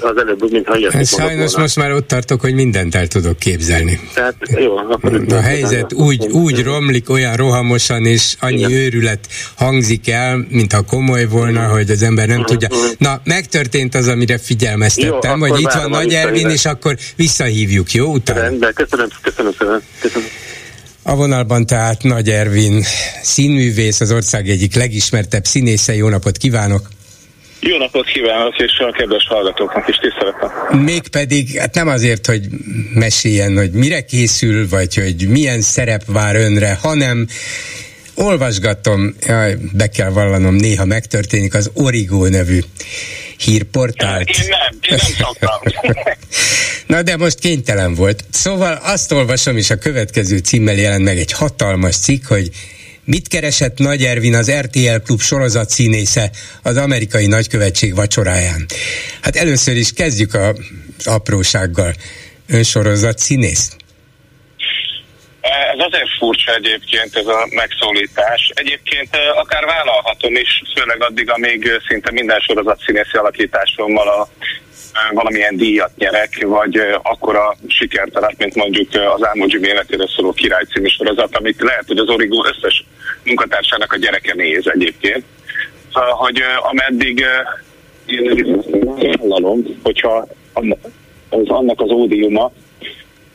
Az 0.00 0.16
előbb, 0.16 0.50
mintha 0.50 0.76
ilyet 0.76 1.06
Sajnos 1.06 1.56
most 1.56 1.76
már 1.76 1.92
ott 1.92 2.06
tartok, 2.06 2.40
hogy 2.40 2.54
mindent 2.54 2.94
el 2.94 3.06
tudok 3.06 3.38
képzelni. 3.38 4.00
Tehát 4.14 4.34
jó, 4.58 4.76
akkor 4.76 5.24
a 5.28 5.40
helyzet 5.40 5.92
úgy, 5.92 6.26
úgy 6.26 6.62
romlik 6.62 7.10
olyan 7.10 7.34
rohamosan, 7.36 8.06
és 8.06 8.34
annyi 8.40 8.58
Igen. 8.58 8.70
őrület 8.70 9.26
hangzik 9.56 10.08
el, 10.08 10.46
mintha 10.48 10.82
komoly 10.82 11.24
volna, 11.24 11.66
hogy 11.66 11.90
az 11.90 12.02
ember 12.02 12.28
nem 12.28 12.44
tudja. 12.44 12.68
Na, 12.98 13.20
megtörtént 13.24 13.94
az, 13.94 14.08
amire 14.08 14.38
figyelmeztettem, 14.38 15.40
jó, 15.40 15.46
hogy 15.46 15.60
itt 15.60 15.72
van 15.72 15.91
Nagy 15.92 16.14
Ervin, 16.14 16.50
és 16.50 16.64
akkor 16.64 16.96
visszahívjuk, 17.16 17.92
jó? 17.92 18.12
Utána. 18.12 18.40
Rendben, 18.40 18.72
köszönöm, 18.74 19.08
köszönöm 19.22 19.52
szépen. 19.58 19.82
Köszönöm. 20.00 20.28
A 21.02 21.14
vonalban 21.16 21.66
tehát 21.66 22.02
Nagy 22.02 22.28
Ervin 22.28 22.82
színművész, 23.22 24.00
az 24.00 24.12
ország 24.12 24.48
egyik 24.48 24.74
legismertebb 24.74 25.44
színésze. 25.44 25.94
Jó 25.94 26.08
napot 26.08 26.36
kívánok! 26.36 26.88
Jó 27.60 27.76
napot 27.76 28.06
kívánok, 28.06 28.58
és 28.58 28.78
a 28.78 28.92
kedves 28.92 29.26
hallgatóknak 29.28 29.88
is 29.88 29.96
tiszteletem. 29.96 30.78
Mégpedig, 30.84 31.58
hát 31.58 31.74
nem 31.74 31.88
azért, 31.88 32.26
hogy 32.26 32.42
meséljen, 32.94 33.56
hogy 33.56 33.70
mire 33.70 34.00
készül, 34.00 34.68
vagy 34.68 34.94
hogy 34.94 35.28
milyen 35.28 35.60
szerep 35.60 36.02
vár 36.06 36.36
önre, 36.36 36.78
hanem 36.82 37.26
olvasgatom, 38.14 39.14
jaj, 39.26 39.56
be 39.72 39.86
kell 39.86 40.10
vallanom, 40.10 40.54
néha 40.54 40.84
megtörténik 40.84 41.54
az 41.54 41.70
Origo 41.74 42.28
nevű 42.28 42.58
hírportált. 43.42 44.28
Én 44.28 44.48
nem, 44.48 44.98
én 44.98 44.98
nem 45.18 45.94
Na 46.86 47.02
de 47.02 47.16
most 47.16 47.38
kénytelen 47.38 47.94
volt. 47.94 48.24
Szóval 48.30 48.80
azt 48.82 49.12
olvasom, 49.12 49.56
és 49.56 49.70
a 49.70 49.76
következő 49.76 50.38
címmel 50.38 50.74
jelent 50.74 51.04
meg 51.04 51.18
egy 51.18 51.32
hatalmas 51.32 51.96
cikk, 51.96 52.26
hogy 52.26 52.50
Mit 53.04 53.28
keresett 53.28 53.78
Nagy 53.78 54.04
Ervin 54.04 54.34
az 54.34 54.50
RTL 54.50 54.96
Klub 55.04 55.20
sorozat 55.20 55.70
színésze 55.70 56.30
az 56.62 56.76
amerikai 56.76 57.26
nagykövetség 57.26 57.94
vacsoráján? 57.94 58.66
Hát 59.20 59.36
először 59.36 59.76
is 59.76 59.92
kezdjük 59.92 60.34
a, 60.34 60.48
az 60.98 61.06
aprósággal. 61.06 61.94
Ön 62.46 62.62
sorozat 62.62 63.18
színész? 63.18 63.70
Ez 65.42 65.78
azért 65.78 66.16
furcsa 66.18 66.54
egyébként 66.54 67.16
ez 67.16 67.26
a 67.26 67.46
megszólítás. 67.50 68.50
Egyébként 68.54 69.08
akár 69.34 69.64
vállalhatom 69.64 70.34
is, 70.34 70.62
főleg 70.76 71.02
addig, 71.02 71.30
amíg 71.30 71.80
szinte 71.88 72.10
minden 72.10 72.40
sorozat 72.40 72.80
színészi 72.86 73.16
alakításommal 73.16 74.08
a 74.08 74.28
valamilyen 75.12 75.56
díjat 75.56 75.96
nyerek, 75.96 76.38
vagy 76.46 76.80
akkora 77.02 77.56
sikert 77.66 78.36
mint 78.38 78.54
mondjuk 78.54 78.88
az 79.14 79.26
Álmogyi 79.26 79.58
életére 79.62 80.08
szóló 80.16 80.32
király 80.32 80.64
című 80.64 80.88
sorozat, 80.88 81.36
amit 81.36 81.60
lehet, 81.60 81.84
hogy 81.86 81.98
az 81.98 82.08
Origo 82.08 82.46
összes 82.46 82.84
munkatársának 83.24 83.92
a 83.92 83.96
gyereke 83.96 84.34
néz 84.34 84.66
egyébként. 84.66 85.24
Szóval, 85.92 86.10
hogy 86.10 86.42
ameddig 86.58 87.24
én 88.06 89.18
vállalom, 89.18 89.80
hogyha 89.82 90.26
az 91.28 91.48
annak 91.48 91.80
az 91.80 91.90
ódiuma, 91.90 92.52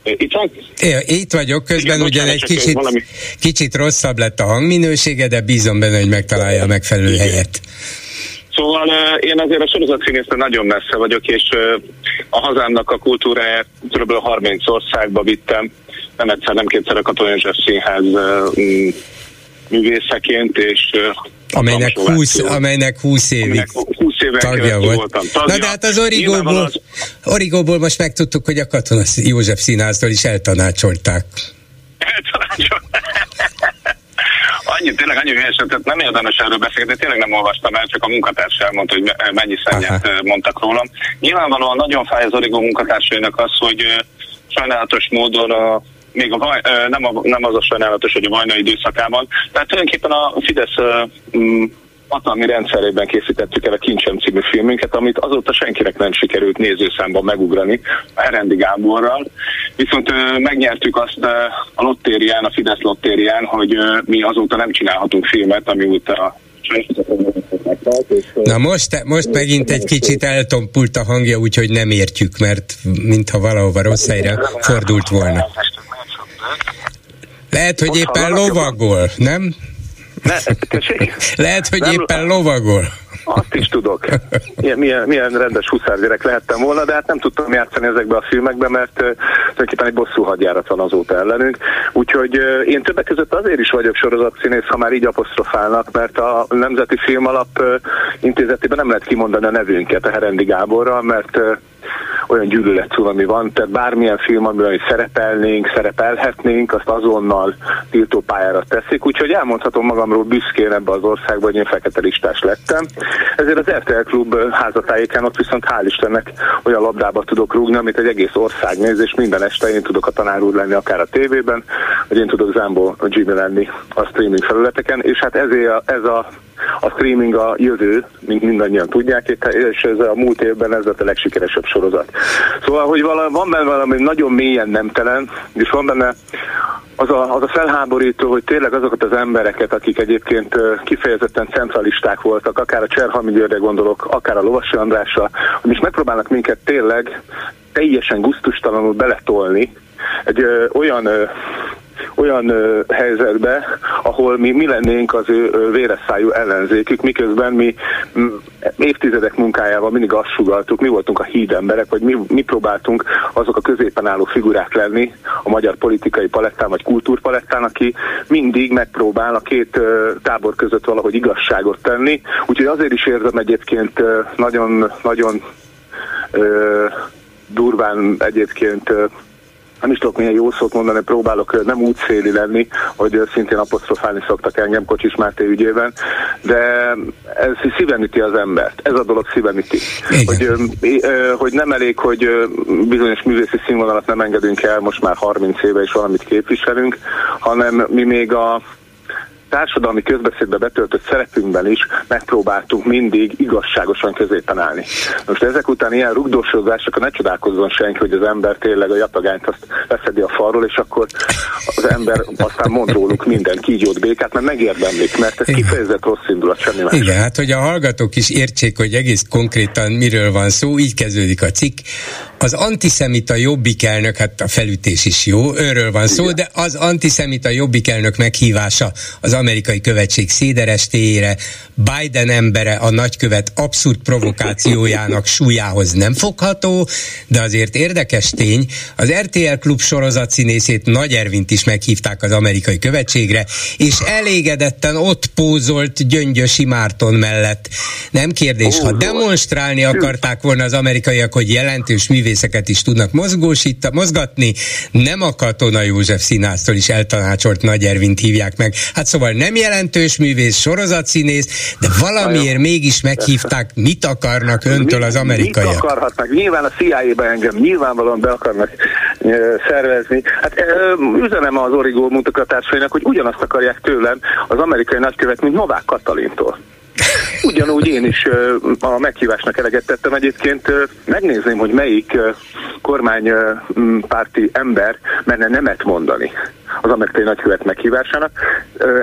itt 0.03 0.33
van? 0.33 0.51
É, 0.81 1.03
itt 1.05 1.33
vagyok, 1.33 1.63
közben 1.63 1.95
Igen, 1.95 2.07
ugyan 2.07 2.27
egy 2.27 2.43
kicsit, 2.43 2.73
valami... 2.73 3.03
kicsit 3.39 3.75
rosszabb 3.75 4.17
lett 4.17 4.39
a 4.39 4.43
hangminősége, 4.43 5.27
de 5.27 5.41
bízom 5.41 5.79
benne, 5.79 5.99
hogy 5.99 6.09
megtalálja 6.09 6.63
a 6.63 6.67
megfelelő 6.67 7.13
Igen. 7.13 7.27
helyet. 7.27 7.61
Szóval 8.55 8.87
én 9.19 9.39
azért 9.39 9.61
a 9.61 9.67
sorozatszínésztől 9.67 10.37
nagyon 10.37 10.65
messze 10.65 10.97
vagyok, 10.97 11.25
és 11.25 11.43
a 12.29 12.39
hazámnak 12.39 12.91
a 12.91 12.97
kultúráját 12.97 13.65
kb. 13.89 14.11
30 14.11 14.67
országba 14.67 15.23
vittem, 15.23 15.71
nem 16.17 16.29
egyszer, 16.29 16.55
nem 16.55 16.65
kétszer 16.65 16.97
a 16.97 17.01
Katonai 17.01 17.31
József 17.31 17.55
Színház 17.65 18.03
művészeként, 19.69 20.57
és 20.57 20.91
amelynek 21.49 21.97
20, 21.99 22.39
amelynek 22.39 22.99
20 22.99 23.31
évig 23.31 23.45
amelynek 23.45 23.69
20 23.71 24.15
tagja 24.39 24.79
volt. 24.79 24.95
Voltam 24.95 25.25
tagja. 25.33 25.53
Na 25.53 25.59
de 25.59 25.67
hát 25.67 25.83
az 25.83 25.99
Origóból, 25.99 26.65
az... 26.65 26.79
Origóból 27.23 27.79
most 27.79 27.97
megtudtuk, 27.97 28.45
hogy 28.45 28.59
a 28.59 28.67
Katona 28.67 29.03
József 29.15 29.59
Színháztól 29.59 30.09
is 30.09 30.23
eltanácsolták. 30.23 31.25
Eltanácsolták. 31.97 33.17
annyi, 34.65 34.93
tényleg 34.93 35.17
annyi 35.17 35.31
hülyeset, 35.31 35.67
tehát 35.67 35.85
nem 35.85 35.99
érdemes 35.99 36.37
erről 36.37 36.57
beszélni, 36.57 36.95
tényleg 36.95 37.17
nem 37.17 37.31
olvastam 37.31 37.75
el, 37.75 37.85
csak 37.85 38.03
a 38.03 38.07
munkatárs 38.07 38.57
elmondta, 38.57 38.93
hogy 38.93 39.13
mennyi 39.33 39.55
szennyet 39.63 40.21
mondtak 40.23 40.59
rólam. 40.59 40.89
Nyilvánvalóan 41.19 41.75
nagyon 41.75 42.05
fáj 42.05 42.23
az 42.23 42.33
Origó 42.33 42.59
munkatársainak 42.59 43.39
az, 43.39 43.51
hogy 43.57 44.05
sajnálatos 44.47 45.07
módon 45.11 45.51
a 45.51 45.81
még 46.17 46.31
a 46.31 46.61
nem, 46.89 47.05
a, 47.05 47.11
nem 47.23 47.43
az 47.43 47.55
a 47.55 47.61
sajnálatos, 47.61 48.13
hogy 48.13 48.25
a 48.25 48.29
vajna 48.29 48.57
időszakában. 48.57 49.27
Tehát 49.51 49.67
tulajdonképpen 49.67 50.11
a 50.11 50.33
Fidesz 50.39 50.75
mm, 51.37 51.63
hatalmi 52.07 52.45
rendszerében 52.45 53.07
készítettük 53.07 53.65
el 53.65 53.73
a 53.73 53.77
Kincsem 53.77 54.17
című 54.17 54.39
filmünket, 54.51 54.95
amit 54.95 55.19
azóta 55.19 55.53
senkinek 55.53 55.97
nem 55.97 56.11
sikerült 56.11 56.57
nézőszámban 56.57 57.23
megugrani, 57.23 57.79
a 58.13 58.21
Herendi 58.21 58.55
Gáborral. 58.55 59.27
Viszont 59.75 60.11
ö, 60.11 60.37
megnyertük 60.39 60.97
azt 60.97 61.17
ö, 61.21 61.27
a 61.73 61.83
lottérián, 61.83 62.43
a 62.43 62.51
Fidesz 62.51 62.81
lottérián, 62.81 63.45
hogy 63.45 63.75
ö, 63.75 63.97
mi 64.05 64.21
azóta 64.21 64.55
nem 64.55 64.71
csinálhatunk 64.71 65.25
filmet, 65.25 65.69
amióta 65.69 66.35
Na 68.43 68.57
most, 68.57 69.03
most 69.03 69.31
megint 69.31 69.71
egy 69.71 69.83
kicsit 69.83 70.23
eltompult 70.23 70.97
a 70.97 71.03
hangja, 71.03 71.37
úgyhogy 71.37 71.69
nem 71.69 71.89
értjük, 71.89 72.37
mert 72.37 72.73
mintha 73.03 73.39
valahova 73.39 73.81
rossz 73.81 74.07
helyre 74.07 74.39
fordult 74.59 75.09
volna. 75.09 75.45
Lehet, 77.49 77.79
hogy 77.79 77.97
éppen 77.97 78.31
lovagol, 78.31 79.09
nem? 79.17 79.55
Ne, 80.23 80.35
Lehet, 81.35 81.67
hogy 81.67 81.79
nem, 81.79 81.91
éppen 81.91 82.25
lovagol. 82.25 82.83
Azt 83.23 83.53
is 83.55 83.67
tudok. 83.67 84.05
Milyen, 84.55 84.77
milyen, 84.77 85.07
milyen 85.07 85.29
rendes 85.29 85.69
huszárgyerek 85.69 86.23
lehettem 86.23 86.61
volna, 86.61 86.85
de 86.85 86.93
hát 86.93 87.07
nem 87.07 87.19
tudtam 87.19 87.53
játszani 87.53 87.87
ezekbe 87.87 88.15
a 88.15 88.25
filmekbe, 88.29 88.69
mert 88.69 88.93
tulajdonképpen 88.93 89.85
egy 89.85 89.93
bosszú 89.93 90.23
hadjárat 90.23 90.67
van 90.67 90.79
azóta 90.79 91.17
ellenünk. 91.17 91.57
Úgyhogy 91.93 92.33
én 92.65 92.83
többek 92.83 93.05
között 93.05 93.33
azért 93.33 93.59
is 93.59 93.69
vagyok 93.69 93.95
sorozatszínész, 93.95 94.67
ha 94.67 94.77
már 94.77 94.93
így 94.93 95.05
apostrofálnak, 95.05 95.91
mert 95.91 96.17
a 96.17 96.45
Nemzeti 96.49 96.97
Filmalap 96.97 97.63
intézetében 98.19 98.77
nem 98.77 98.87
lehet 98.87 99.05
kimondani 99.05 99.45
a 99.45 99.51
nevünket 99.51 100.05
a 100.05 100.09
Herendi 100.09 100.43
Gáborral, 100.43 101.01
mert 101.01 101.39
olyan 102.27 102.47
gyűlölet 102.47 102.93
ami 102.93 103.25
van, 103.25 103.51
tehát 103.53 103.71
bármilyen 103.71 104.17
film, 104.17 104.45
amiben 104.45 104.81
szerepelnénk, 104.89 105.71
szerepelhetnénk, 105.75 106.73
azt 106.73 106.89
azonnal 106.89 107.55
tiltó 107.89 108.19
pályára 108.19 108.63
teszik, 108.67 109.05
úgyhogy 109.05 109.31
elmondhatom 109.31 109.85
magamról 109.85 110.23
büszkén 110.23 110.71
ebbe 110.71 110.91
az 110.91 111.03
országban, 111.03 111.41
hogy 111.41 111.55
én 111.55 111.65
fekete 111.65 112.01
listás 112.01 112.41
lettem. 112.41 112.85
Ezért 113.35 113.57
az 113.57 113.69
RTL 113.69 114.01
Klub 114.03 114.51
házatájéken 114.51 115.23
ott 115.23 115.37
viszont 115.37 115.65
hál' 115.67 115.85
Istennek 115.85 116.31
olyan 116.63 116.81
labdába 116.81 117.23
tudok 117.23 117.53
rúgni, 117.53 117.75
amit 117.75 117.97
egy 117.97 118.07
egész 118.07 118.35
ország 118.35 118.77
néz, 118.77 118.99
és 118.99 119.13
minden 119.15 119.43
este 119.43 119.67
én 119.67 119.81
tudok 119.81 120.07
a 120.07 120.11
tanár 120.11 120.41
úr 120.41 120.53
lenni 120.53 120.73
akár 120.73 120.99
a 120.99 121.05
tévében, 121.05 121.63
vagy 122.07 122.17
én 122.17 122.27
tudok 122.27 122.53
Zámbó 122.53 122.95
Jimmy 123.07 123.33
lenni 123.33 123.69
a 123.89 124.03
streaming 124.03 124.43
felületeken, 124.43 125.01
és 125.01 125.19
hát 125.19 125.35
ezért 125.35 125.69
a, 125.69 125.81
ez 125.85 126.03
a 126.03 126.25
a 126.79 126.89
streaming 126.89 127.35
a 127.35 127.55
jövő, 127.57 128.05
mint 128.19 128.41
mindannyian 128.41 128.89
tudják, 128.89 129.37
és 129.51 129.81
ez 129.81 129.99
a 129.99 130.15
múlt 130.15 130.41
évben 130.41 130.73
ez 130.73 130.83
lett 130.83 131.01
a 131.01 131.05
legsikeresebb 131.05 131.65
sorozat. 131.65 132.11
Szóval, 132.65 132.85
hogy 132.85 133.01
vala, 133.01 133.29
van 133.29 133.49
benne 133.49 133.63
valami 133.63 134.01
nagyon 134.01 134.31
mélyen 134.31 134.69
nemtelen, 134.69 135.29
és 135.53 135.69
van 135.69 135.85
benne 135.85 136.13
az 136.95 137.09
a, 137.09 137.35
az 137.35 137.41
a 137.41 137.47
felháborító, 137.47 138.29
hogy 138.31 138.43
tényleg 138.43 138.73
azokat 138.73 139.03
az 139.03 139.13
embereket, 139.13 139.73
akik 139.73 139.99
egyébként 139.99 140.55
kifejezetten 140.83 141.47
centralisták 141.51 142.21
voltak, 142.21 142.59
akár 142.59 142.83
a 142.83 142.87
Cserhalmi 142.87 143.31
Györgyre 143.31 143.57
gondolok, 143.57 144.05
akár 144.05 144.37
a 144.37 144.41
Lovasi 144.41 144.75
Andrásra, 144.75 145.29
is 145.63 145.79
megpróbálnak 145.79 146.29
minket 146.29 146.57
tényleg 146.65 147.21
teljesen 147.73 148.21
guztustalanul 148.21 148.93
beletolni 148.93 149.73
egy 150.23 150.41
ö, 150.41 150.65
olyan 150.73 151.05
ö, 151.05 151.23
olyan 152.15 152.49
ö, 152.49 152.81
helyzetbe, 152.89 153.65
ahol 154.03 154.37
mi, 154.37 154.51
mi 154.51 154.67
lennénk 154.67 155.13
az 155.13 155.29
ő 155.29 155.49
ö, 155.51 155.71
véresszájú 155.71 156.29
ellenzékük, 156.29 157.01
miközben 157.01 157.53
mi 157.53 157.75
évtizedek 158.77 159.35
munkájával 159.35 159.89
mindig 159.89 160.13
azt 160.13 160.33
sugaltuk, 160.35 160.81
mi 160.81 160.87
voltunk 160.87 161.19
a 161.19 161.23
hídemberek, 161.23 161.85
vagy 161.89 162.01
mi, 162.01 162.17
mi 162.27 162.41
próbáltunk 162.41 163.03
azok 163.33 163.57
a 163.57 163.61
középen 163.61 164.07
álló 164.07 164.23
figurák 164.23 164.73
lenni 164.73 165.13
a 165.43 165.49
magyar 165.49 165.75
politikai 165.75 166.27
palettán, 166.27 166.69
vagy 166.69 166.83
kultúrpalettán, 166.83 167.63
aki 167.63 167.93
mindig 168.27 168.71
megpróbál 168.71 169.35
a 169.35 169.39
két 169.39 169.77
ö, 169.77 170.11
tábor 170.21 170.55
között 170.55 170.85
valahogy 170.85 171.13
igazságot 171.13 171.79
tenni. 171.81 172.21
Úgyhogy 172.45 172.65
azért 172.65 172.93
is 172.93 173.05
érzem 173.05 173.37
egyébként 173.37 174.01
nagyon, 174.35 174.91
nagyon 175.03 175.41
ö, 176.31 176.85
durván 177.47 178.15
egyébként 178.19 178.93
nem 179.81 179.91
is 179.91 179.97
tudok 179.97 180.17
milyen 180.17 180.33
jó 180.33 180.51
szót 180.51 180.73
mondani, 180.73 181.01
próbálok 181.01 181.65
nem 181.65 181.81
úgy 181.81 181.95
széli 182.07 182.31
lenni, 182.31 182.67
hogy 182.95 183.21
szintén 183.33 183.57
apostrofálni 183.57 184.23
szoktak 184.27 184.57
engem 184.57 184.85
Kocsis 184.85 185.15
Máté 185.15 185.45
ügyében, 185.45 185.93
de 186.41 186.91
ez 187.35 187.71
szíven 187.77 188.03
üti 188.03 188.19
az 188.19 188.33
embert. 188.33 188.81
Ez 188.83 188.93
a 188.93 189.03
dolog 189.03 189.27
szíven 189.33 189.57
üti. 189.57 189.77
Hogy, 190.25 190.49
hogy 191.37 191.53
nem 191.53 191.71
elég, 191.71 191.97
hogy 191.99 192.29
bizonyos 192.87 193.23
művészi 193.23 193.59
színvonalat 193.65 194.05
nem 194.05 194.21
engedünk 194.21 194.61
el, 194.61 194.79
most 194.79 195.01
már 195.01 195.15
30 195.15 195.63
éve 195.63 195.81
is 195.81 195.91
valamit 195.91 196.23
képviselünk, 196.23 196.97
hanem 197.39 197.85
mi 197.89 198.03
még 198.03 198.33
a 198.33 198.61
társadalmi 199.49 200.01
közbeszédbe 200.01 200.57
betöltött 200.57 201.03
szerepünkben 201.09 201.71
is 201.71 201.87
megpróbáltunk 202.07 202.85
mindig 202.85 203.33
igazságosan 203.37 204.13
középen 204.13 204.59
állni. 204.59 204.85
Most 205.27 205.43
ezek 205.43 205.67
után 205.67 205.93
ilyen 205.93 206.13
rugdósodásokkal 206.13 207.03
ne 207.03 207.09
csodálkozzon 207.09 207.69
senki, 207.69 207.97
hogy 207.99 208.11
az 208.11 208.27
ember 208.27 208.55
tényleg 208.57 208.91
a 208.91 208.95
jatagányt 208.95 209.47
azt 209.47 209.67
leszedi 209.87 210.21
a 210.21 210.27
falról, 210.27 210.65
és 210.65 210.75
akkor 210.75 211.07
az 211.75 211.89
ember 211.89 212.21
aztán 212.37 212.71
mond 212.71 212.91
róluk 212.91 213.25
minden 213.25 213.57
kígyót 213.57 213.99
békát, 213.99 214.33
mert 214.33 214.45
megérdemlik, 214.45 215.17
mert 215.17 215.41
ez 215.41 215.55
kifejezett 215.55 216.05
rossz 216.05 216.27
indulat, 216.27 216.59
semmi 216.59 216.81
más. 216.81 216.93
Igen, 216.93 217.17
hát 217.17 217.35
hogy 217.35 217.51
a 217.51 217.59
hallgatók 217.59 218.15
is 218.15 218.29
értsék, 218.29 218.77
hogy 218.77 218.93
egész 218.93 219.23
konkrétan 219.29 219.91
miről 219.91 220.31
van 220.31 220.49
szó, 220.49 220.79
így 220.79 220.93
kezdődik 220.93 221.41
a 221.41 221.51
cikk. 221.51 221.77
Az 222.39 222.53
antiszemita 222.53 223.35
jobbik 223.35 223.83
elnök, 223.83 224.17
hát 224.17 224.41
a 224.41 224.47
felütés 224.47 225.05
is 225.05 225.25
jó, 225.25 225.57
őről 225.57 225.91
van 225.91 226.07
szó, 226.07 226.23
Igen. 226.23 226.35
de 226.35 226.49
az 226.53 226.75
antiszemita 226.75 227.49
jobbik 227.49 227.87
elnök 227.87 228.17
meghívása 228.17 228.91
az 229.21 229.33
amerikai 229.33 229.81
követség 229.81 230.29
széderestéjére, 230.29 231.37
Biden 231.73 232.29
embere 232.29 232.73
a 232.73 232.89
nagykövet 232.89 233.51
abszurd 233.55 233.97
provokációjának 233.97 235.25
súlyához 235.37 235.91
nem 235.91 236.13
fogható, 236.13 236.89
de 237.27 237.41
azért 237.41 237.75
érdekes 237.75 238.29
tény, 238.29 238.65
az 238.95 239.11
RTL 239.11 239.53
klub 239.59 239.81
sorozat 239.81 240.31
színészét 240.31 240.85
Nagy 240.85 241.13
Ervint 241.13 241.51
is 241.51 241.63
meghívták 241.63 242.23
az 242.23 242.31
amerikai 242.31 242.79
követségre, 242.79 243.45
és 243.77 243.95
elégedetten 244.05 244.95
ott 244.95 245.25
pózolt 245.25 246.07
Gyöngyösi 246.07 246.65
Márton 246.65 247.13
mellett. 247.13 247.69
Nem 248.11 248.31
kérdés, 248.31 248.79
ha 248.79 248.91
demonstrálni 248.91 249.83
akarták 249.83 250.41
volna 250.41 250.63
az 250.63 250.73
amerikaiak, 250.73 251.33
hogy 251.33 251.49
jelentős 251.49 252.07
művészeket 252.27 252.69
is 252.69 252.81
tudnak 252.81 253.11
mozgósít, 253.11 253.91
mozgatni, 253.91 254.53
nem 254.91 255.21
a 255.21 255.35
Katona 255.35 255.81
József 255.81 256.21
színásztól 256.21 256.75
is 256.75 256.89
eltanácsolt 256.89 257.61
Nagy 257.61 257.83
Ervint 257.83 258.19
hívják 258.19 258.57
meg. 258.57 258.73
Hát 258.93 259.05
szóval 259.05 259.31
nem 259.31 259.55
jelentős 259.55 260.17
művész, 260.17 260.57
sorozatszínész, 260.57 261.75
de 261.79 261.87
valamiért 261.99 262.57
mégis 262.57 263.01
meghívták, 263.01 263.69
mit 263.75 264.05
akarnak 264.05 264.65
öntől 264.65 265.03
az 265.03 265.15
amerikaiak? 265.15 265.69
Mit 265.69 265.83
akarhatnak? 265.83 266.29
Nyilván 266.33 266.63
a 266.63 266.69
CIA-be 266.69 267.23
engem 267.23 267.55
nyilvánvalóan 267.55 268.19
be 268.19 268.29
akarnak 268.29 268.69
szervezni. 269.69 270.21
Hát 270.41 270.53
üzenem 271.23 271.57
az 271.57 271.71
Origó 271.71 272.09
munkatársainak, 272.09 272.91
hogy 272.91 273.01
ugyanazt 273.03 273.41
akarják 273.41 273.79
tőlem 273.81 274.19
az 274.47 274.57
amerikai 274.57 274.99
nagykövet, 274.99 275.41
mint 275.41 275.53
Novák 275.53 275.85
Katalintól. 275.85 276.57
Ugyanúgy 277.49 277.87
én 277.87 278.05
is 278.05 278.25
a 278.79 278.99
meghívásnak 278.99 279.57
eleget 279.57 279.85
tettem. 279.85 280.13
Egyébként 280.13 280.71
megnézném, 281.05 281.57
hogy 281.57 281.71
melyik 281.71 282.17
kormánypárti 282.81 284.49
ember 284.53 284.97
menne 285.23 285.47
nemet 285.47 285.83
mondani 285.83 286.31
az 286.81 286.91
amerikai 286.91 287.23
nagykövet 287.23 287.63
meghívásának. 287.63 288.31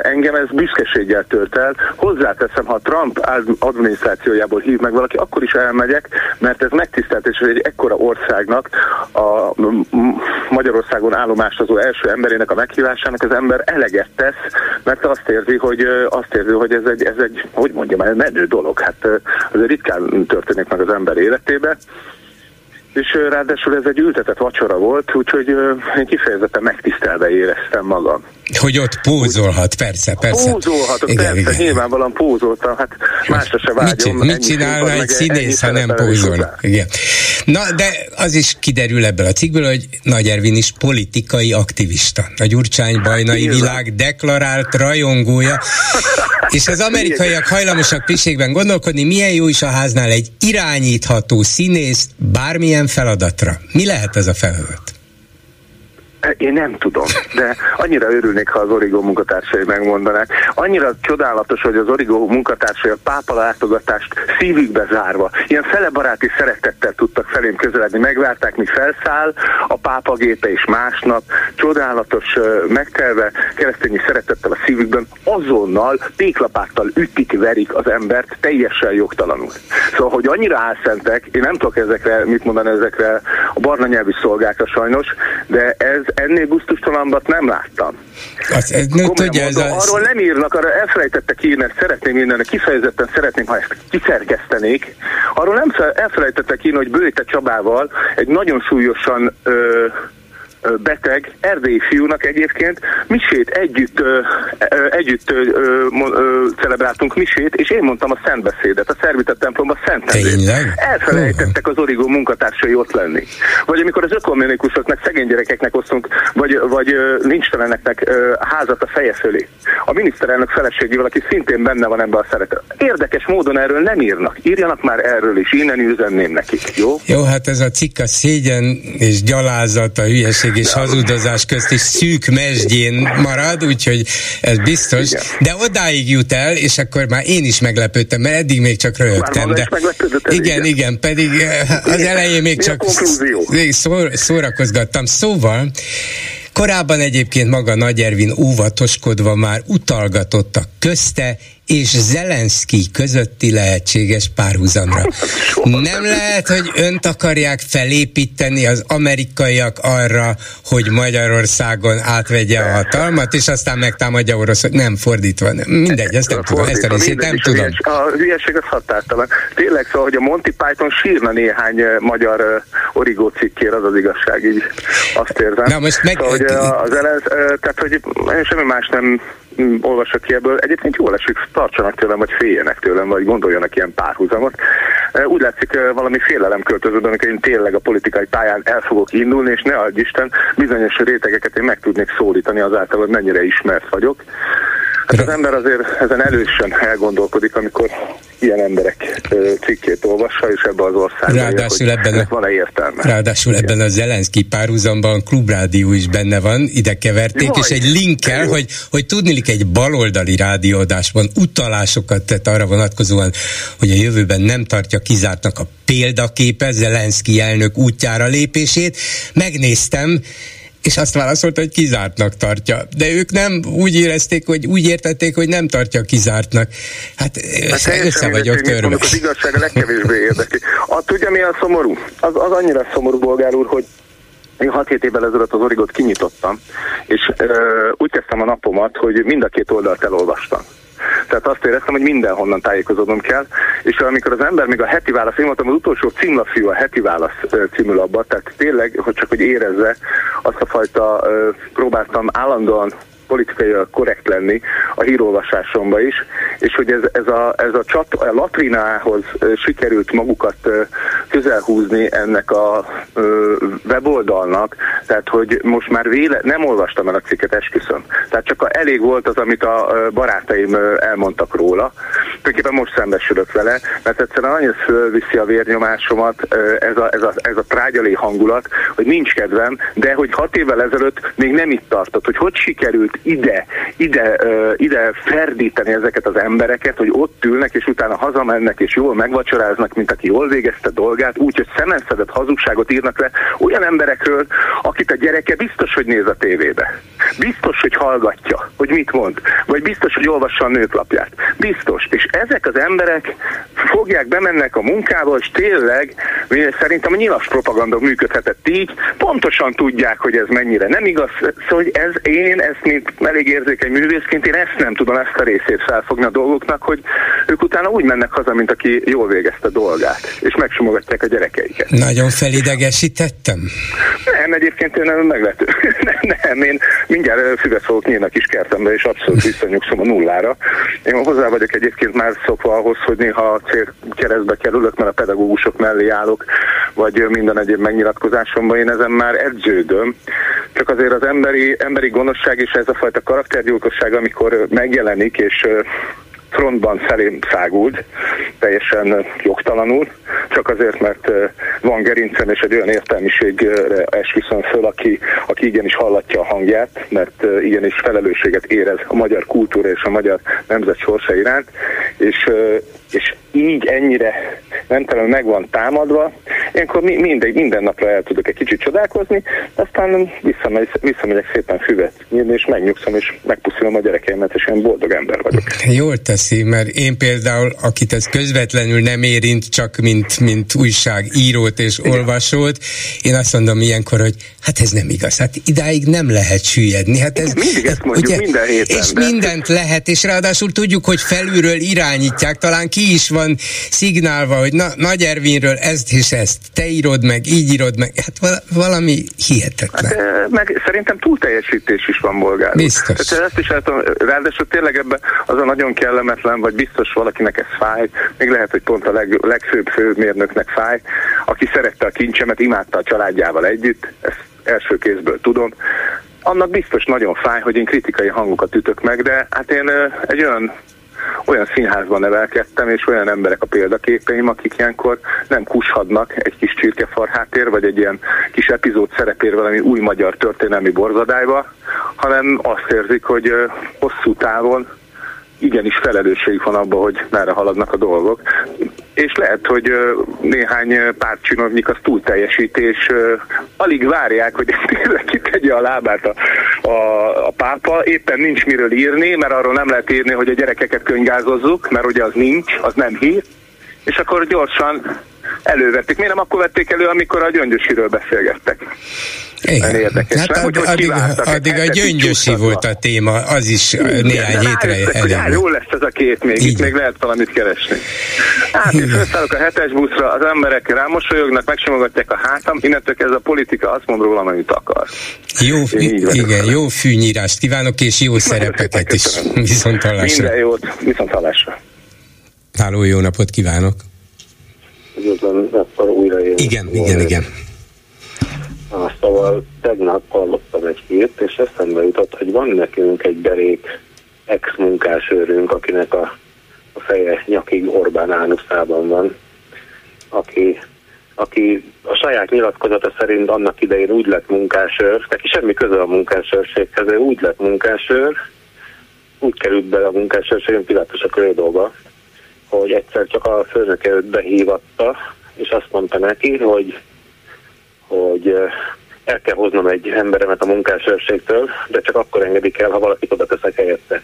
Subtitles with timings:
[0.03, 1.75] Engem ez büszkeséggel tölt el.
[1.97, 7.61] Hozzáteszem, ha Trump adminisztrációjából hív meg valaki, akkor is elmegyek, mert ez megtiszteltetés, hogy egy
[7.65, 8.69] ekkora országnak
[9.13, 9.55] a
[10.51, 16.35] Magyarországon állomásozó első emberének a meghívásának az ember eleget tesz, mert azt érzi, hogy azt
[16.35, 18.81] érzi, hogy ez egy, ez egy hogy mondjam, egy menő dolog.
[18.81, 19.09] Hát
[19.53, 21.77] azért ritkán történik meg az ember életébe
[22.95, 28.25] és ráadásul ez egy ültetett vacsora volt, úgyhogy én kifejezetten megtisztelve éreztem magam.
[28.53, 30.51] Hogy ott pózolhat, persze, persze.
[30.51, 31.55] Pózolhatok, igen, persze, igen.
[31.55, 32.89] nyilvánvalóan pózoltam, hát
[33.29, 34.17] másra se vágyom.
[34.17, 36.57] Mit, mit csinálna egy színész, ha nem pózol?
[36.61, 36.87] Igen.
[37.45, 42.25] Na, de az is kiderül ebből a cikkből, hogy Nagy Ervin is politikai aktivista.
[42.37, 45.61] A Gyurcsány bajnai világ deklarált rajongója,
[46.49, 52.87] és az amerikaiak hajlamosak piségben gondolkodni, milyen jó is a háznál egy irányítható színész bármilyen
[52.87, 53.61] feladatra.
[53.73, 54.94] Mi lehet ez a feladat?
[56.37, 60.29] Én nem tudom, de annyira örülnék, ha az Origo munkatársai megmondanák.
[60.55, 67.27] Annyira csodálatos, hogy az Origo munkatársai a pápa látogatást szívükbe zárva, ilyen felebaráti szeretettel tudtak
[67.27, 67.99] felém közeledni.
[67.99, 69.33] Megvárták, mi felszáll
[69.69, 71.23] a pápa gépe és másnap.
[71.55, 79.53] Csodálatos megtelve keresztényi szeretettel a szívükben azonnal péklapáttal ütik, verik az embert teljesen jogtalanul.
[79.93, 83.21] Szóval, hogy annyira álszentek, én nem tudok ezekre mit mondani ezekre
[83.55, 85.07] a barna nyelvű szolgákra sajnos,
[85.47, 87.97] de ez ennél gusztustalanbat nem láttam.
[88.51, 92.45] Az, ez, no, tudja, mondom, ez arról nem írnak, arra elfelejtettek írni, ezt szeretném írni,
[92.45, 94.97] kifejezetten szeretném, ha ezt kiszerkesztenék.
[95.35, 99.87] Arról nem elfelejtettek írni, hogy Bőte Csabával egy nagyon súlyosan ö,
[100.83, 104.03] beteg erdélyi fiúnak egyébként misét együtt,
[104.91, 105.35] együtt
[106.61, 110.51] celebráltunk misét, és én mondtam a szentbeszédet, a szervitett templomban szentendét.
[110.77, 113.23] Elfelejtettek az origó munkatársai ott lenni.
[113.67, 119.49] Vagy amikor az ökommunikusoknak, szegény gyerekeknek osztunk, vagy, vagy nincsteleneknek házat a feje fölé.
[119.85, 122.63] A miniszterelnök feleségével, aki szintén benne van ebben a szeretet.
[122.79, 124.39] Érdekes módon erről nem írnak.
[124.43, 126.97] Írjanak már erről is, innen üzenném nekik, jó?
[127.07, 128.65] Jó, hát ez a cikk a szégyen
[128.99, 134.07] és gyalázat, a hülyeség és hazudozás közt is szűk mesdjén marad, úgyhogy
[134.41, 135.11] ez biztos.
[135.11, 135.23] Igen.
[135.41, 139.53] De odáig jut el, és akkor már én is meglepődtem, mert eddig még csak röhögtem.
[139.53, 139.69] De
[140.31, 142.85] igen, igen, pedig eh, az elején még csak
[144.13, 145.05] szórakozgattam.
[145.05, 145.71] Szóval
[146.55, 155.03] Korábban egyébként maga Nagy Ervin óvatoskodva már utalgatott a közte és Zelenszky közötti lehetséges párhuzamra.
[155.65, 163.49] Nem lehet, hogy önt akarják felépíteni az amerikaiak arra, hogy Magyarországon átvegye a hatalmat, és
[163.49, 164.73] aztán megtámadja Oroszot.
[164.73, 165.53] Nem fordítva.
[165.53, 165.69] Nem.
[165.69, 166.67] Mindegy, ezt nem tudom.
[166.67, 167.67] Ezt a részét nem tudom.
[167.79, 169.29] A hülyeség az határtalan.
[169.55, 174.63] Tényleg szóval, hogy a Monty Python sírna néhány magyar origó cikkér, az az igazság, így
[175.15, 175.65] azt érzem.
[175.67, 176.17] Na most meg...
[176.19, 176.45] Szóval, hogy
[176.91, 177.23] az ellen,
[177.61, 178.01] tehát, hogy
[178.45, 179.21] semmi más nem
[179.81, 180.57] olvasok ki ebből.
[180.59, 184.55] Egyébként jól esik, tartsanak tőlem, vagy féljenek tőlem, vagy gondoljanak ilyen párhuzamot.
[185.25, 189.63] Úgy látszik, valami félelem költöződ, amikor én tényleg a politikai pályán el fogok indulni, és
[189.63, 194.25] ne adj Isten, bizonyos rétegeket én meg tudnék szólítani azáltal, hogy mennyire ismert vagyok.
[195.07, 197.91] Hát az ember azért ezen elősen elgondolkodik, amikor
[198.39, 199.21] ilyen emberek
[199.67, 203.03] cikkét olvassa, és ebbe az országban ráadásul ér, ebben a, van-e értelme.
[203.03, 203.65] Ráadásul Igen.
[203.65, 208.67] ebben a Zelenszky párhuzamban klubrádió is benne van, ide keverték, Jaj, és egy linkkel, hogy,
[208.91, 213.33] hogy tudnilik egy baloldali rádióadásban utalásokat tett arra vonatkozóan,
[213.79, 218.97] hogy a jövőben nem tartja kizártnak a példaképe Zelenszky elnök útjára lépését.
[219.35, 220.21] Megnéztem,
[220.85, 222.77] és azt válaszolta, hogy kizártnak tartja.
[222.97, 226.69] De ők nem úgy érezték, hogy úgy értették, hogy nem tartja kizártnak.
[227.17, 228.97] Hát, hát össze vagyok törve.
[229.01, 230.59] Az igazság a legkevésbé érdekli.
[230.87, 231.97] A, tudja, mi a szomorú?
[232.21, 233.85] Az, az annyira szomorú, bolgár úr, hogy
[234.59, 236.61] én 6-7 évvel ezelőtt az Origot kinyitottam,
[237.07, 240.61] és ö, úgy kezdtem a napomat, hogy mind a két oldalt elolvastam.
[241.29, 243.47] Tehát azt éreztem, hogy mindenhonnan tájékozódnom kell,
[243.83, 247.01] és amikor az ember még a heti válasz, én mondtam, az utolsó címlapfiú a heti
[247.01, 247.41] válasz
[247.73, 249.97] című labba, tehát tényleg, hogy csak hogy érezze
[250.43, 251.25] azt a fajta,
[251.73, 252.93] próbáltam állandóan
[253.35, 254.61] politikai korrekt lenni
[254.95, 256.15] a hírolvasásomba is,
[256.59, 259.25] és hogy ez, ez, a, ez a, csat, a latrinához
[259.57, 260.57] sikerült magukat
[261.29, 262.87] közelhúzni ennek a
[263.89, 268.05] weboldalnak, tehát hogy most már véle, nem olvastam el a cikket, esküszöm.
[268.31, 271.93] Tehát csak a, elég volt az, amit a barátaim elmondtak róla.
[272.43, 277.57] Tulajdonképpen most szembesülök vele, mert egyszerűen annyira fölviszi a vérnyomásomat ez a, ez, a, ez
[277.57, 282.25] a trágyalé hangulat, hogy nincs kedvem, de hogy hat évvel ezelőtt még nem itt tartott,
[282.25, 284.37] hogy hogy sikerült ide, ide,
[284.77, 290.11] ide ferdíteni ezeket az embereket, hogy ott ülnek, és utána hazamennek, és jól megvacsoráznak, mint
[290.11, 294.47] aki jól végezte dolgát, úgy, hogy szemenszedett hazugságot írnak le olyan emberekről,
[294.83, 297.01] akit a gyereke biztos, hogy néz a tévébe.
[297.39, 299.41] Biztos, hogy hallgatja, hogy mit mond.
[299.67, 301.31] Vagy biztos, hogy olvassa a nőklapját.
[301.57, 302.07] Biztos.
[302.11, 303.35] És ezek az emberek
[303.75, 306.15] fogják, bemennek a munkába, és tényleg,
[306.81, 311.31] szerintem a nyilas propaganda működhetett így, pontosan tudják, hogy ez mennyire nem igaz.
[311.41, 315.43] Szóval, hogy ez én ezt, mint elég érzékeny művészként, én ezt nem tudom ezt a
[315.43, 317.01] részét felfogni a dolgoknak, hogy
[317.47, 321.91] ők utána úgy mennek haza, mint aki jól végezte dolgát, és megsimogatják a gyerekeiket.
[321.91, 323.61] Nagyon felidegesítettem?
[324.41, 325.67] Nem, egyébként én nem meglepő.
[326.09, 330.57] nem, nem, én mindjárt füvet fogok nyílni a kis kertembe, és abszolút visszanyugszom a nullára.
[331.05, 335.79] Én hozzá vagyok egyébként már szokva ahhoz, hogy néha cél keresztbe kerülök, mert a pedagógusok
[335.79, 336.45] mellé állok,
[336.95, 340.15] vagy minden egyéb megnyilatkozásomban én ezen már edződöm.
[340.73, 345.67] Csak azért az emberi, emberi gonoszság és ez a fajta karaktergyilkosság, amikor megjelenik, és
[346.55, 348.05] frontban felém száguld,
[348.59, 350.09] teljesen jogtalanul,
[350.49, 351.31] csak azért, mert
[351.81, 357.45] van gerincem és egy olyan értelmiségre esküszöm föl, aki, aki igenis hallatja a hangját, mert
[357.63, 361.69] igenis felelősséget érez a magyar kultúra és a magyar nemzet sorsa iránt,
[362.19, 362.51] és,
[363.11, 366.33] és így ennyire nem tudom, meg van támadva,
[366.73, 369.43] ilyenkor mi, mindegy, minden napra el tudok egy kicsit csodálkozni,
[369.75, 375.13] aztán visszamegy, visszamegyek szépen füvet nyírni, és megnyugszom, és megpuszilom a gyerekeimet, és ilyen boldog
[375.13, 375.63] ember vagyok.
[375.85, 376.17] Jól
[376.49, 382.13] teszi, mert én például, akit ez közvetlenül nem érint, csak mint, mint újságírót és Igen.
[382.13, 382.79] olvasót,
[383.23, 387.19] én azt mondom ilyenkor, hogy hát ez nem igaz, hát idáig nem lehet süllyedni.
[387.19, 388.99] Hát ez, Igen, mindig ezt mondjuk, ugye, minden héten.
[388.99, 389.21] És de...
[389.21, 393.57] mindent lehet, és ráadásul tudjuk, hogy felülről irányítják, talán ki is van
[393.91, 398.63] szignálva, hogy na, Nagy Ervinről ezt és ezt, te írod meg, így írod meg, hát
[398.73, 400.13] valami hihetetlen.
[400.13, 402.75] Hát, meg szerintem túlteljesítés is van bolgár.
[402.75, 403.27] Biztos.
[403.27, 405.95] Tehát ezt is látom, ráadásul tényleg ebben az a nagyon
[406.35, 411.01] kellemetlen, vagy biztos valakinek ez fáj, még lehet, hogy pont a leg, legfőbb főmérnöknek fáj,
[411.45, 415.75] aki szerette a kincsemet, imádta a családjával együtt, ezt első kézből tudom,
[416.43, 419.91] annak biztos nagyon fáj, hogy én kritikai hangokat ütök meg, de hát én
[420.27, 420.73] egy olyan
[421.47, 425.19] olyan színházban nevelkedtem, és olyan emberek a példaképeim, akik ilyenkor
[425.49, 428.19] nem kushadnak egy kis csirkefarhátér, vagy egy ilyen
[428.53, 431.73] kis epizód szerepér valami új magyar történelmi borzadályba,
[432.15, 433.53] hanem azt érzik, hogy
[433.99, 434.87] hosszú távon
[435.65, 438.41] igenis felelősség van abban, hogy merre haladnak a dolgok.
[439.15, 439.93] És lehet, hogy
[440.41, 442.81] néhány pártcsinovnyik az túl teljesít,
[443.77, 446.35] alig várják, hogy tényleg kitegye a lábát a,
[446.89, 448.03] a, a pápa.
[448.05, 452.25] Éppen nincs miről írni, mert arról nem lehet írni, hogy a gyerekeket könygázozzuk, mert ugye
[452.25, 453.43] az nincs, az nem hír.
[454.05, 455.21] És akkor gyorsan
[455.63, 456.17] elővették.
[456.17, 458.85] Miért nem akkor vették elő, amikor a gyöngyösiről beszélgettek?
[459.65, 459.95] Igen.
[459.95, 461.11] Érdekes, hát addig, addig,
[461.45, 465.53] addig a gyöngyösi volt a téma, az is Igen, néhány hétre elég.
[465.53, 466.69] Jó lesz ez a két még, Igen.
[466.69, 467.97] itt még lehet valamit keresni.
[468.73, 473.39] Hát én felszállok a hetes buszra, az emberek rámosolyognak, megsimogatják a hátam, innentől ez a
[473.39, 475.07] politika azt mond róla, amit akar.
[475.61, 475.83] Jó,
[476.33, 479.25] igen, jó fűnyírást kívánok, és jó szerepeket is.
[479.55, 480.43] Viszont hallásra.
[480.43, 481.79] Minden jót, viszont hallásra.
[482.79, 483.95] Háló, jó napot kívánok!
[485.19, 486.39] Üdvözlöm, újra.
[486.57, 487.45] Igen, igen, igen.
[489.21, 494.01] Szóval tegnap hallottam egy hírt, és eszembe jutott, hogy van nekünk egy derék
[494.45, 496.37] ex-munkásőrünk, akinek a,
[496.93, 499.37] a feje nyakig Orbán ánuszában van,
[500.29, 500.79] aki,
[501.35, 507.09] aki a saját nyilatkozata szerint annak idején úgy lett munkásőr, neki semmi köze a munkásőrséghez,
[507.09, 508.37] ő úgy lett munkásőr,
[509.39, 511.93] úgy került bele a munkásőrségen, Pilátus a köré dolga,
[512.69, 515.17] hogy egyszer csak a főnöke őt behívatta,
[515.55, 516.99] és azt mondta neki, hogy
[518.35, 518.55] hogy
[519.25, 523.47] el kell hoznom egy emberemet a munkásőrségtől, de csak akkor engedik el, ha valakit oda
[523.47, 524.23] teszek helyette.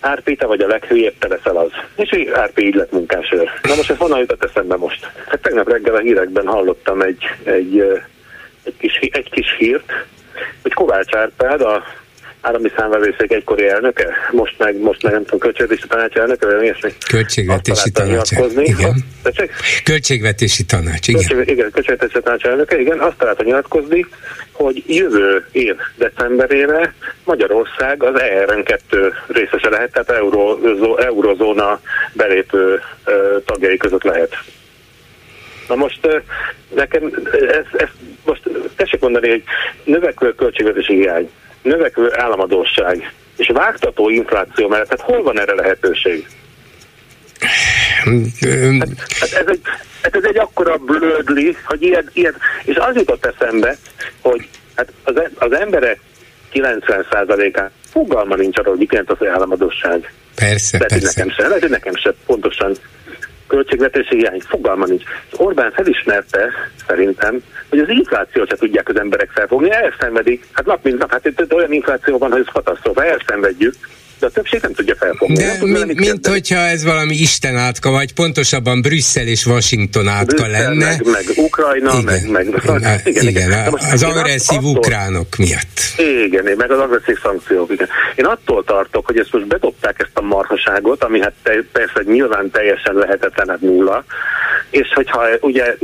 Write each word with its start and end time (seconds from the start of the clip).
Árpi, 0.00 0.36
te 0.36 0.46
vagy 0.46 0.60
a 0.60 0.66
leghülyébb, 0.66 1.18
te 1.18 1.28
leszel 1.28 1.56
az. 1.56 1.70
És 1.96 2.28
Árpi 2.32 2.66
így 2.66 2.74
lett 2.74 2.92
munkásőr. 2.92 3.50
Na 3.62 3.74
most 3.74 3.90
ez 3.90 3.96
honnan 3.96 4.18
jutott 4.18 4.44
eszembe 4.44 4.76
most? 4.76 5.10
Hát 5.26 5.40
tegnap 5.40 5.68
reggel 5.68 5.94
a 5.94 5.98
hírekben 5.98 6.46
hallottam 6.46 7.00
egy, 7.00 7.24
egy, 7.42 7.80
egy, 8.62 8.76
kis, 8.78 8.96
egy 8.96 9.30
kis 9.30 9.54
hírt, 9.58 9.92
hogy 10.62 10.72
Kovács 10.72 11.14
Árpád, 11.14 11.60
a 11.60 11.84
állami 12.44 12.70
számvevőszék 12.76 13.32
egykori 13.32 13.68
elnöke, 13.68 14.08
most 14.30 14.54
meg, 14.58 14.76
most 14.78 15.02
meg 15.02 15.12
nem 15.12 15.24
tudom, 15.24 15.38
költségvetési 15.38 15.86
tanács 15.88 16.14
elnöke, 16.14 16.46
vagy 16.46 16.62
ilyesmi. 16.62 16.90
Költségvetési 17.10 17.90
tanács. 17.90 18.30
Igen. 18.56 19.04
Költségvetési 19.84 20.64
tanács, 20.64 21.08
igen. 21.08 21.22
Költség, 21.28 21.48
igen, 21.48 21.70
költségvetési 21.70 22.20
tanács 22.22 22.44
elnöke, 22.44 22.80
igen, 22.80 22.98
azt 22.98 23.16
találta 23.16 23.42
nyilatkozni, 23.42 24.06
hogy 24.52 24.82
jövő 24.86 25.46
év 25.52 25.74
decemberére 25.96 26.94
Magyarország 27.24 28.02
az 28.02 28.14
ERN2 28.14 29.12
részese 29.26 29.68
lehet, 29.68 29.92
tehát 29.92 30.10
euró, 30.10 30.58
eurozóna 30.96 31.80
belépő 32.12 32.80
tagjai 33.44 33.76
között 33.76 34.02
lehet. 34.02 34.36
Na 35.68 35.74
most 35.74 36.22
nekem 36.74 37.02
ez, 37.32 37.64
ez 37.80 37.88
most 38.24 38.42
tessék 38.76 39.00
mondani, 39.00 39.28
hogy 39.28 39.42
növekvő 39.84 40.34
költségvetési 40.34 40.94
hiány, 40.94 41.30
növekvő 41.64 42.10
államadóság 42.12 43.12
és 43.36 43.50
vágtató 43.54 44.08
infláció 44.08 44.68
mellett, 44.68 44.88
tehát 44.88 45.04
hol 45.04 45.22
van 45.22 45.40
erre 45.40 45.54
lehetőség? 45.54 46.26
Hát, 48.78 48.88
hát 49.20 49.32
ez, 49.32 49.46
egy, 49.46 49.60
hát 50.02 50.16
ez 50.16 50.24
egy 50.24 50.38
akkora 50.38 50.76
blödli, 50.76 51.56
hogy 51.64 51.82
ilyen, 51.82 52.10
ilyen, 52.12 52.34
és 52.64 52.76
az 52.76 52.94
jutott 52.94 53.26
eszembe, 53.26 53.76
hogy 54.20 54.48
hát 54.74 54.92
az, 55.04 55.14
az 55.34 55.52
emberek 55.52 56.00
90%-án 56.52 57.70
fogalma 57.90 58.34
nincs 58.34 58.58
arról, 58.58 58.76
hogy 58.76 58.86
mi 58.90 58.98
az 59.06 59.26
államadóság. 59.26 60.12
Persze, 60.34 60.78
lehet, 60.78 60.92
persze. 60.92 61.06
Nekem 61.06 61.34
sem, 61.34 61.46
lehet, 61.46 61.62
hogy 61.62 61.70
nekem 61.70 61.94
sem 61.94 62.12
pontosan 62.26 62.76
költségvetési 63.46 64.16
hiány, 64.16 64.40
fogalma 64.40 64.86
nincs. 64.86 65.02
Orbán 65.36 65.72
felismerte 65.72 66.50
szerintem, 66.86 67.42
hogy 67.68 67.78
az 67.78 67.88
inflációt 67.88 68.48
se 68.48 68.56
tudják 68.56 68.88
az 68.88 68.98
emberek 68.98 69.30
felfogni, 69.30 69.72
elszenvedik. 69.72 70.46
Hát 70.52 70.66
nap 70.66 70.84
mint 70.84 70.98
nap, 70.98 71.10
hát 71.10 71.26
itt 71.26 71.52
olyan 71.54 71.72
infláció 71.72 72.18
van, 72.18 72.30
hogy 72.30 72.40
ez 72.40 72.52
katasztrófa, 72.52 73.04
elszenvedjük 73.04 73.74
de 74.24 74.30
a 74.30 74.32
többség 74.32 74.60
nem 74.60 74.72
tudja 74.72 74.94
felfogni. 74.96 75.34
De 75.34 75.56
nem 75.60 75.68
mint, 75.68 75.94
mint 75.94 76.26
hogyha 76.26 76.56
ez 76.56 76.84
valami 76.84 77.14
Isten 77.14 77.56
átka, 77.56 77.90
vagy 77.90 78.14
pontosabban 78.14 78.82
Brüsszel 78.82 79.26
és 79.26 79.46
Washington 79.46 80.08
átka 80.08 80.34
Brüsszel, 80.34 80.50
lenne. 80.50 80.86
Meg, 80.86 81.06
meg 81.06 81.24
Ukrajna, 81.36 81.98
igen. 81.98 82.04
meg... 82.04 82.28
meg 82.28 82.46
igen, 82.46 83.00
igen, 83.04 83.28
igen, 83.28 83.50
igen. 83.50 83.74
az 83.92 84.02
agresszív 84.02 84.58
attól, 84.58 84.76
ukránok 84.76 85.36
miatt. 85.36 85.76
Igen, 86.26 86.56
meg 86.56 86.70
az 86.70 86.78
agresszív 86.78 87.18
szankciók. 87.22 87.72
Igen. 87.72 87.88
Én 88.14 88.24
attól 88.24 88.64
tartok, 88.64 89.06
hogy 89.06 89.18
ezt 89.18 89.32
most 89.32 89.46
bedobták 89.46 89.96
ezt 89.98 90.10
a 90.14 90.22
marhaságot, 90.22 91.04
ami 91.04 91.20
hát 91.20 91.32
te, 91.42 91.52
persze 91.72 92.02
nyilván 92.04 92.50
teljesen 92.50 92.94
lehetetlen, 92.94 93.48
hát 93.48 93.60
nulla, 93.60 94.04
és 94.74 94.92
hogyha 94.94 95.26
ugye 95.40 95.76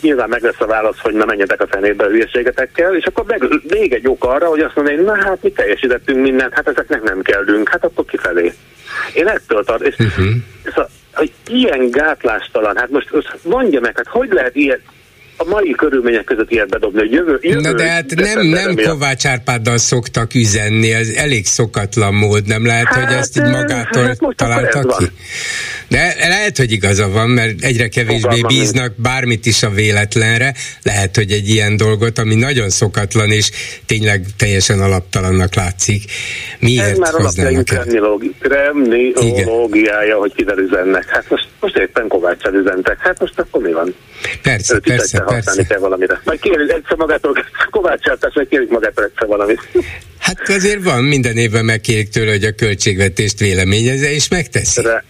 nyilván 0.00 0.28
meg 0.28 0.42
lesz 0.42 0.60
a 0.60 0.66
válasz, 0.66 0.98
hogy 0.98 1.14
ne 1.14 1.24
menjetek 1.24 1.60
a 1.60 1.66
fenébe 1.66 2.04
a 2.04 2.08
hülyeségetekkel, 2.08 2.96
és 2.96 3.04
akkor 3.04 3.24
meg, 3.26 3.42
még 3.68 3.92
egy 3.92 4.08
ok 4.08 4.24
arra, 4.24 4.46
hogy 4.46 4.60
azt 4.60 4.74
mondja, 4.74 4.96
hogy 4.96 5.04
na 5.04 5.14
hát 5.14 5.42
mi 5.42 5.50
teljesítettünk 5.50 6.22
mindent, 6.22 6.54
hát 6.54 6.68
ezeknek 6.68 7.02
nem 7.02 7.22
kellünk, 7.22 7.68
hát 7.68 7.84
akkor 7.84 8.04
kifelé. 8.04 8.52
Én 9.14 9.26
ettől 9.26 9.64
tart, 9.64 9.82
és 9.82 9.94
uh-huh. 9.98 10.26
a, 10.64 10.88
hogy 11.12 11.32
ilyen 11.48 11.90
gátlástalan, 11.90 12.76
hát 12.76 12.90
most, 12.90 13.12
most 13.12 13.38
mondja 13.42 13.80
meg, 13.80 13.96
hát 13.96 14.08
hogy 14.08 14.28
lehet 14.32 14.56
ilyet, 14.56 14.80
a 15.36 15.44
mai 15.44 15.70
körülmények 15.70 16.24
között 16.24 16.50
ilyet 16.50 16.68
bedobni, 16.68 16.98
hogy 16.98 17.12
jövő, 17.12 17.38
jövő 17.40 17.60
Na 17.60 17.72
de 17.72 17.88
hát 17.88 18.14
nem, 18.14 18.46
nem 18.46 18.76
Kovács 18.76 19.26
Árpáddal 19.26 19.78
szoktak 19.78 20.34
üzenni, 20.34 20.92
ez 20.92 21.08
elég 21.08 21.46
szokatlan 21.46 22.14
mód, 22.14 22.46
nem 22.46 22.66
lehet, 22.66 22.86
hát, 22.86 23.04
hogy 23.04 23.14
ezt 23.16 23.36
így 23.38 23.50
magától 23.50 24.02
hát 24.02 24.18
találtak 24.36 24.96
ki? 24.98 25.04
De 25.88 26.14
lehet, 26.18 26.56
hogy 26.56 26.72
igaza 26.72 27.08
van, 27.08 27.30
mert 27.30 27.62
egyre 27.62 27.88
kevésbé 27.88 28.40
bíznak 28.46 28.92
bármit 28.96 29.46
is 29.46 29.62
a 29.62 29.70
véletlenre. 29.70 30.54
Lehet, 30.82 31.16
hogy 31.16 31.30
egy 31.30 31.48
ilyen 31.48 31.76
dolgot, 31.76 32.18
ami 32.18 32.34
nagyon 32.34 32.70
szokatlan 32.70 33.30
és 33.30 33.50
tényleg 33.86 34.24
teljesen 34.36 34.80
alaptalannak 34.80 35.54
látszik. 35.54 36.02
Miért 36.58 36.90
Ez 36.90 36.98
már 36.98 37.14
alapján 37.14 37.64
kremniológiája, 38.38 40.16
hogy 40.18 40.32
kivel 40.34 40.58
üzennek. 40.58 41.08
Hát 41.08 41.30
most, 41.30 41.48
most 41.60 41.76
éppen 41.76 42.08
Kovács 42.08 42.44
üzentek. 42.52 42.98
Hát 42.98 43.20
most 43.20 43.38
akkor 43.38 43.62
mi 43.62 43.72
van? 43.72 43.94
Persze, 44.42 44.74
Őt 44.74 44.86
persze, 44.86 45.20
persze. 45.20 45.64
kell 45.64 45.78
valamire. 45.78 46.20
Majd 46.24 46.40
kérjük 46.40 46.70
egyszer 46.70 46.96
magától, 46.96 47.44
Kovács 47.70 48.04
vagy 48.34 48.48
kérjük 48.48 48.70
magától 48.70 49.04
egyszer 49.04 49.26
valamit. 49.26 49.60
Hát 50.18 50.48
azért 50.48 50.82
van, 50.82 51.04
minden 51.04 51.36
évben 51.36 51.64
megkérik 51.64 52.08
tőle, 52.08 52.30
hogy 52.30 52.44
a 52.44 52.52
költségvetést 52.52 53.38
véleményezze, 53.38 54.10
és 54.12 54.28
megteszi. 54.28 54.82
De 54.82 55.04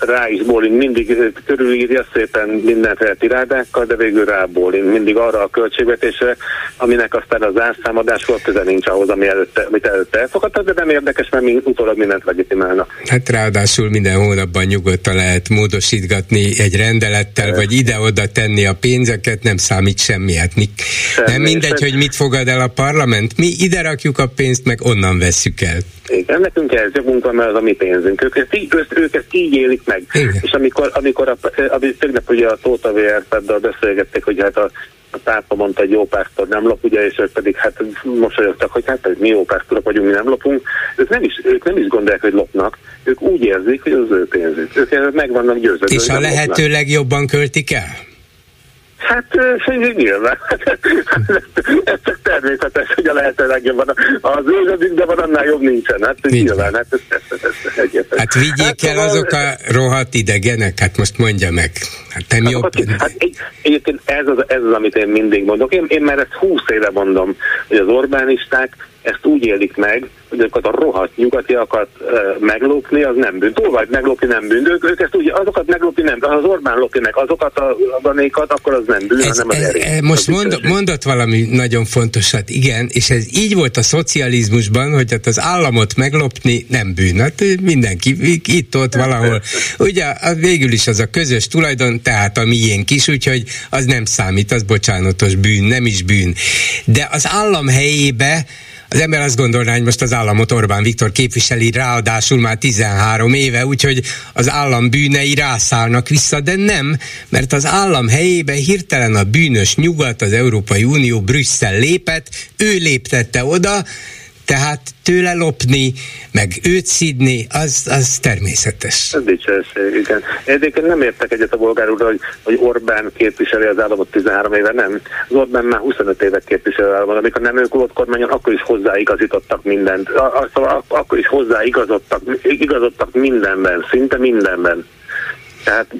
rá 0.00 0.28
is 0.28 0.42
bólint, 0.42 0.76
mindig 0.76 1.32
körülírja 1.46 2.06
szépen 2.14 2.48
mindenféle 2.48 3.14
tirádákkal, 3.14 3.84
de 3.84 3.96
végül 3.96 4.24
rá 4.24 4.44
bólint, 4.44 4.92
mindig 4.92 5.16
arra 5.16 5.42
a 5.42 5.48
költségvetésre, 5.48 6.36
aminek 6.76 7.14
aztán 7.14 7.42
az 7.42 7.60
árszámadás 7.60 8.24
volt 8.24 8.42
köze 8.42 8.62
nincs 8.62 8.86
ahhoz, 8.86 9.08
ami 9.08 9.26
előtte, 9.26 9.62
amit 9.62 9.86
előtte 9.86 10.18
elfogadtak, 10.20 10.64
de 10.64 10.72
nem 10.76 10.90
érdekes, 10.90 11.28
mert 11.30 11.44
mi 11.44 11.60
utólag 11.64 11.98
mindent 11.98 12.24
legitimálnak. 12.24 13.00
Hát 13.06 13.28
ráadásul 13.28 13.90
minden 13.90 14.16
hónapban 14.16 14.64
nyugodtan 14.64 15.14
lehet 15.14 15.48
módosítgatni 15.48 16.60
egy 16.60 16.76
rendelettel, 16.76 17.50
de. 17.50 17.56
vagy 17.56 17.72
ide-oda 17.72 18.26
tenni 18.26 18.66
a 18.66 18.74
pénzeket, 18.74 19.42
nem 19.42 19.56
számít 19.56 19.98
semmi. 19.98 20.34
Hát 20.34 20.54
mi, 20.54 20.68
semmi. 21.14 21.30
Nem 21.30 21.42
mindegy, 21.42 21.78
semmi. 21.78 21.90
hogy 21.90 21.98
mit 21.98 22.14
fogad 22.14 22.48
el 22.48 22.60
a 22.60 22.68
parlament, 22.68 23.36
mi 23.36 23.46
ide 23.58 23.82
rakjuk 23.82 24.18
a 24.18 24.26
pénzt, 24.26 24.64
meg 24.64 24.80
onnan 24.82 25.18
vesszük 25.18 25.60
el. 25.60 25.78
Igen, 26.10 26.40
nekünk 26.40 26.72
ez 26.72 26.90
jogunk 26.92 27.24
van, 27.24 27.34
mert 27.34 27.48
az 27.48 27.54
a 27.54 27.60
mi 27.60 27.72
pénzünk. 27.72 28.22
Ők 28.24 28.36
ezt 28.36 28.54
így, 28.54 28.74
ők 28.88 29.14
ezt 29.14 29.34
így 29.34 29.54
élik 29.54 29.82
meg. 29.84 30.02
Igen. 30.12 30.34
És 30.42 30.52
amikor, 30.52 30.90
amikor 30.94 31.28
a, 31.28 31.36
a, 31.56 31.78
tegnap 31.98 32.30
ugye 32.30 32.48
a 32.48 32.56
Tóta 32.62 32.92
VR-teddel 32.92 33.58
beszélgették, 33.58 34.24
hogy 34.24 34.40
hát 34.40 34.56
a, 34.56 34.70
a 35.10 35.18
pápa 35.24 35.54
mondta, 35.54 35.80
hogy 35.80 35.90
jó 35.90 36.06
pásztor 36.06 36.48
nem 36.48 36.66
lop, 36.66 36.84
ugye, 36.84 37.06
és 37.06 37.18
ők 37.18 37.32
pedig 37.32 37.56
hát 37.56 37.82
mosolyogtak, 38.02 38.70
hogy 38.70 38.84
hát 38.86 39.08
mi 39.18 39.28
jó 39.28 39.44
pásztorok 39.44 39.84
vagyunk, 39.84 40.06
mi 40.06 40.12
nem 40.12 40.28
lopunk. 40.28 40.62
Ők 40.96 41.08
nem 41.08 41.22
is, 41.22 41.40
ők 41.44 41.64
nem 41.64 41.76
is 41.76 41.86
gondolják, 41.86 42.20
hogy 42.20 42.32
lopnak, 42.32 42.78
ők 43.04 43.22
úgy 43.22 43.44
érzik, 43.44 43.82
hogy 43.82 43.92
az 43.92 44.10
ő 44.10 44.26
pénzük. 44.26 44.76
Ők 44.76 45.12
meg 45.12 45.30
vannak 45.30 45.58
győződve. 45.58 45.94
És 45.94 46.08
a 46.08 46.20
lehető 46.20 46.68
legjobban 46.68 47.26
költik 47.26 47.72
el? 47.72 48.08
Hát 49.00 49.24
nyilván. 49.96 50.38
Ez 51.84 51.98
csak 52.04 52.18
természetes, 52.22 52.92
hogy 52.94 53.06
a 53.06 53.12
lehető 53.12 53.46
legjobban 53.46 53.88
az 54.20 54.44
de 54.94 55.04
van 55.04 55.18
annál 55.18 55.44
jobb 55.44 55.60
nincsen. 55.60 56.02
Hát 56.02 56.16
Nincs. 56.22 56.44
nyilván, 56.44 56.74
hát 56.74 56.86
ez, 56.90 57.00
ez, 57.08 57.40
ez, 57.42 57.50
ez 57.76 58.18
Hát 58.18 58.34
vigyék 58.34 58.80
hát, 58.80 58.82
el 58.82 58.98
azok 58.98 59.30
a 59.30 59.56
rohadt 59.72 60.14
idegenek, 60.14 60.78
hát 60.78 60.96
most 60.96 61.18
mondja 61.18 61.50
meg. 61.50 61.70
Hát 62.10 62.24
nem 62.28 62.44
hát, 62.44 62.52
jobb. 62.52 62.90
Hát 62.98 63.14
egyébként 63.62 64.00
ez 64.04 64.26
az, 64.26 64.44
ez 64.46 64.62
az, 64.62 64.72
amit 64.72 64.96
én 64.96 65.08
mindig 65.08 65.44
mondok. 65.44 65.72
Én, 65.72 65.84
én 65.88 66.02
már 66.02 66.18
ezt 66.18 66.32
húsz 66.32 66.64
éve 66.66 66.90
mondom, 66.92 67.36
hogy 67.68 67.76
az 67.76 67.88
Orbánisták 67.88 68.76
ezt 69.02 69.26
úgy 69.26 69.44
élik 69.44 69.76
meg, 69.76 70.08
hogy 70.28 70.40
azokat 70.40 70.66
a 70.66 70.70
rohadt 70.70 71.16
nyugatiakat 71.16 71.88
e, 72.00 72.04
meglopni, 72.40 73.02
az 73.02 73.16
nem 73.16 73.38
bűn. 73.38 73.52
Túl 73.52 73.70
vagy 73.70 73.88
meglopni 73.90 74.26
nem 74.26 74.48
bűn. 74.48 74.66
Ők, 74.70 74.84
ők 74.84 75.00
ezt 75.00 75.14
úgy, 75.16 75.32
azokat 75.34 75.66
meglopni 75.66 76.02
nem, 76.02 76.18
az 76.20 76.44
Orbán 76.44 76.78
lopni 76.78 77.00
meg 77.00 77.16
azokat 77.16 77.58
a 77.58 77.76
danékat, 78.02 78.52
akkor 78.52 78.74
az 78.74 78.82
nem 78.86 79.06
bűn, 79.06 79.20
ez, 79.20 79.38
hanem 79.38 79.48
az 79.48 79.64
ez, 79.64 79.74
ez, 79.74 80.00
Most 80.00 80.26
mond, 80.26 80.58
mondott 80.62 81.02
valami 81.02 81.40
nagyon 81.50 81.84
fontosat, 81.84 82.50
igen, 82.50 82.88
és 82.92 83.10
ez 83.10 83.36
így 83.36 83.54
volt 83.54 83.76
a 83.76 83.82
szocializmusban, 83.82 84.94
hogy 84.94 85.10
hát 85.10 85.26
az 85.26 85.40
államot 85.40 85.96
meglopni 85.96 86.66
nem 86.68 86.94
bűn. 86.94 87.20
Hát 87.20 87.44
mindenki 87.60 88.16
itt-ott 88.44 88.94
valahol. 88.94 89.42
Ugye 89.78 90.04
végül 90.34 90.72
is 90.72 90.86
az 90.86 90.98
a 90.98 91.06
közös 91.06 91.48
tulajdon, 91.48 92.02
tehát 92.02 92.38
a 92.38 92.44
miénk 92.44 92.90
is, 92.90 93.08
úgyhogy 93.08 93.44
az 93.70 93.84
nem 93.84 94.04
számít, 94.04 94.52
az 94.52 94.62
bocsánatos 94.62 95.34
bűn, 95.34 95.64
nem 95.64 95.86
is 95.86 96.02
bűn. 96.02 96.34
De 96.84 97.08
az 97.12 97.26
állam 97.28 97.68
helyébe 97.68 98.46
az 98.92 99.00
ember 99.00 99.20
azt 99.20 99.36
gondolná, 99.36 99.72
hogy 99.72 99.82
most 99.82 100.02
az 100.02 100.12
államot 100.12 100.52
Orbán 100.52 100.82
Viktor 100.82 101.12
képviseli, 101.12 101.70
ráadásul 101.70 102.40
már 102.40 102.58
13 102.58 103.34
éve, 103.34 103.66
úgyhogy 103.66 104.02
az 104.32 104.50
állam 104.50 104.90
bűnei 104.90 105.34
rászállnak 105.34 106.08
vissza, 106.08 106.40
de 106.40 106.56
nem, 106.56 106.98
mert 107.28 107.52
az 107.52 107.66
állam 107.66 108.08
helyébe 108.08 108.52
hirtelen 108.52 109.14
a 109.14 109.24
bűnös 109.24 109.74
nyugat, 109.74 110.22
az 110.22 110.32
Európai 110.32 110.84
Unió, 110.84 111.20
Brüsszel 111.20 111.78
lépett, 111.78 112.28
ő 112.56 112.76
léptette 112.76 113.44
oda, 113.44 113.84
tehát 114.50 114.80
tőle 115.02 115.34
lopni, 115.34 115.92
meg 116.32 116.48
őt 116.64 116.86
szidni, 116.86 117.46
az, 117.50 117.86
az 117.90 118.18
természetes. 118.18 119.12
Ez 119.12 119.22
dicsőség, 119.22 119.94
igen. 119.94 120.22
Egyébként 120.44 120.86
nem 120.86 121.02
értek 121.02 121.32
egyet 121.32 121.52
a 121.52 121.56
bolgár 121.56 121.90
úr, 121.90 122.02
hogy, 122.02 122.20
hogy 122.42 122.58
Orbán 122.60 123.10
képviseli 123.16 123.66
az 123.66 123.78
államot 123.78 124.10
13 124.10 124.52
éve, 124.52 124.72
nem. 124.72 125.00
Az 125.28 125.34
Orbán 125.34 125.64
már 125.64 125.80
25 125.80 126.22
évet 126.22 126.44
képviseli 126.44 126.88
az 126.88 126.94
államot. 126.94 127.16
Amikor 127.16 127.42
nem 127.42 127.58
ők 127.58 127.74
volt 127.74 127.92
kormányon, 127.92 128.30
akkor 128.30 128.52
is 128.52 128.62
hozzáigazítottak 128.62 129.62
mindent. 129.62 130.08
Szóval 130.54 130.84
akkor 130.88 131.18
is 131.18 131.26
hozzáigazodtak 131.26 132.22
igazodtak 132.42 133.12
mindenben, 133.12 133.86
szinte 133.90 134.18
mindenben. 134.18 134.86
Tehát 135.64 135.94